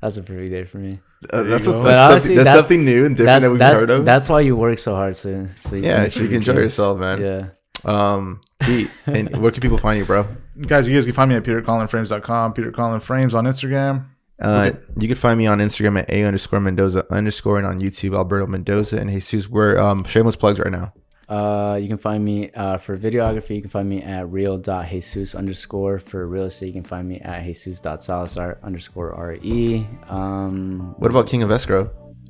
That's 0.01 0.17
a 0.17 0.23
perfect 0.23 0.51
day 0.51 0.63
for 0.65 0.77
me. 0.77 0.99
Uh, 1.31 1.43
that's 1.43 1.65
a, 1.65 1.71
that's, 1.71 1.73
honestly, 1.73 2.19
something, 2.19 2.35
that's 2.35 2.45
that's- 2.45 2.55
something 2.55 2.85
new 2.85 3.05
and 3.05 3.17
different 3.17 3.41
that, 3.41 3.49
we've 3.49 3.59
that- 3.59 3.73
heard 3.73 3.89
of. 3.89 4.05
That's 4.05 4.29
why 4.29 4.41
you 4.41 4.55
work 4.55 4.77
so 4.79 4.93
hard, 4.93 5.15
so 5.15 5.35
so 5.61 5.75
you 5.75 5.83
yeah, 5.83 6.03
make 6.03 6.11
so 6.13 6.19
you 6.21 6.27
can 6.27 6.37
enjoy 6.37 6.53
dreams. 6.53 6.65
yourself, 6.65 6.99
man. 6.99 7.21
Yeah. 7.21 7.47
Um, 7.85 8.41
Pete, 8.59 8.89
and 9.05 9.35
where 9.41 9.51
can 9.51 9.61
people 9.61 9.77
find 9.77 9.97
you, 9.97 10.05
bro? 10.05 10.27
Guys, 10.61 10.87
you 10.87 10.93
guys 10.95 11.05
can 11.05 11.13
find 11.13 11.29
me 11.29 11.35
at 11.35 11.43
petercollinframes.com, 11.43 12.53
Peter 12.53 12.71
Collin 12.71 12.99
Frames 12.99 13.35
on 13.35 13.45
Instagram. 13.45 14.05
Uh, 14.39 14.71
you 14.99 15.07
can 15.07 15.15
find 15.17 15.37
me 15.37 15.47
on 15.47 15.59
Instagram 15.59 15.99
at 15.99 16.09
a 16.09 16.23
underscore 16.23 16.59
Mendoza 16.59 17.05
underscore 17.11 17.57
and 17.57 17.65
on 17.65 17.79
YouTube 17.79 18.15
Alberto 18.15 18.45
Mendoza 18.45 18.97
and 18.97 19.09
Jesus. 19.09 19.47
We're 19.49 19.77
um 19.79 20.03
shameless 20.03 20.35
plugs 20.35 20.59
right 20.59 20.71
now. 20.71 20.93
Uh, 21.27 21.79
you 21.81 21.87
can 21.87 21.97
find 21.97 22.23
me 22.23 22.51
uh, 22.51 22.77
for 22.77 22.95
videography. 22.97 23.55
You 23.55 23.61
can 23.61 23.69
find 23.71 23.89
me 23.89 24.01
at 24.03 24.29
real.jesus 24.29 25.33
underscore. 25.35 25.99
For 25.99 26.27
real 26.27 26.43
estate, 26.45 26.67
you 26.67 26.73
can 26.73 26.83
find 26.83 27.07
me 27.07 27.19
at 27.19 27.43
jesus.salazar 27.43 28.59
underscore 28.63 29.11
re. 29.41 29.87
Um, 30.07 30.93
What 30.99 31.09
about 31.09 31.27
King 31.27 31.41
of 31.43 31.49
Escrow? 31.51 31.89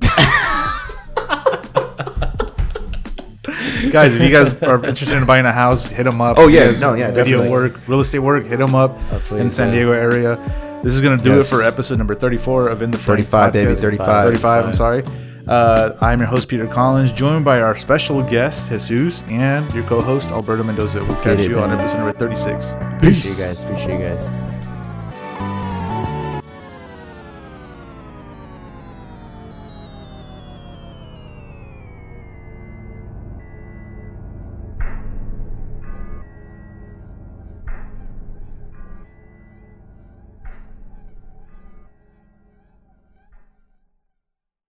guys, 3.90 4.14
if 4.16 4.22
you 4.22 4.30
guys 4.30 4.54
are 4.62 4.84
interested 4.84 5.16
in 5.16 5.26
buying 5.26 5.46
a 5.46 5.52
house, 5.52 5.84
hit 5.84 6.04
them 6.04 6.20
up. 6.20 6.38
Oh, 6.38 6.48
yeah, 6.48 6.70
no, 6.80 6.94
yeah, 6.94 7.10
video 7.10 7.38
definitely. 7.42 7.50
work, 7.50 7.88
real 7.88 8.00
estate 8.00 8.18
work, 8.20 8.44
hit 8.44 8.58
them 8.58 8.74
up 8.74 8.98
please, 9.24 9.38
in 9.40 9.50
San 9.50 9.72
Diego 9.72 9.92
area. 9.92 10.36
This 10.82 10.94
is 10.94 11.00
gonna 11.00 11.16
do 11.22 11.34
Yes. 11.36 11.46
it 11.52 11.56
for 11.56 11.62
episode 11.62 11.98
number 11.98 12.14
thirty-four 12.14 12.68
of 12.68 12.82
In 12.82 12.90
the 12.90 12.98
Frame 12.98 13.18
35, 13.24 13.52
baby, 13.52 13.70
podcast. 13.72 13.78
35. 13.80 14.24
35, 14.26 14.64
I'm 14.66 14.72
sorry. 14.72 15.02
Uh, 15.46 15.96
I'm 16.00 16.18
your 16.18 16.28
host, 16.28 16.48
Peter 16.48 16.66
Collins, 16.66 17.12
joined 17.12 17.44
by 17.44 17.60
our 17.60 17.76
special 17.76 18.22
guest, 18.22 18.68
Jesus, 18.68 19.22
and 19.28 19.72
your 19.72 19.84
co 19.84 20.00
host, 20.00 20.32
Alberto 20.32 20.64
Mendoza. 20.64 20.98
We'll 20.98 21.08
Let's 21.08 21.20
catch 21.20 21.36
get 21.38 21.46
it, 21.46 21.50
you 21.50 21.58
on 21.60 21.70
baby. 21.70 21.82
episode 21.82 21.98
number 21.98 22.18
36. 22.18 22.72
appreciate 22.72 23.30
you 23.30 23.36
guys. 23.38 23.60
Appreciate 23.60 24.00
you 24.00 24.08
guys. 24.08 24.55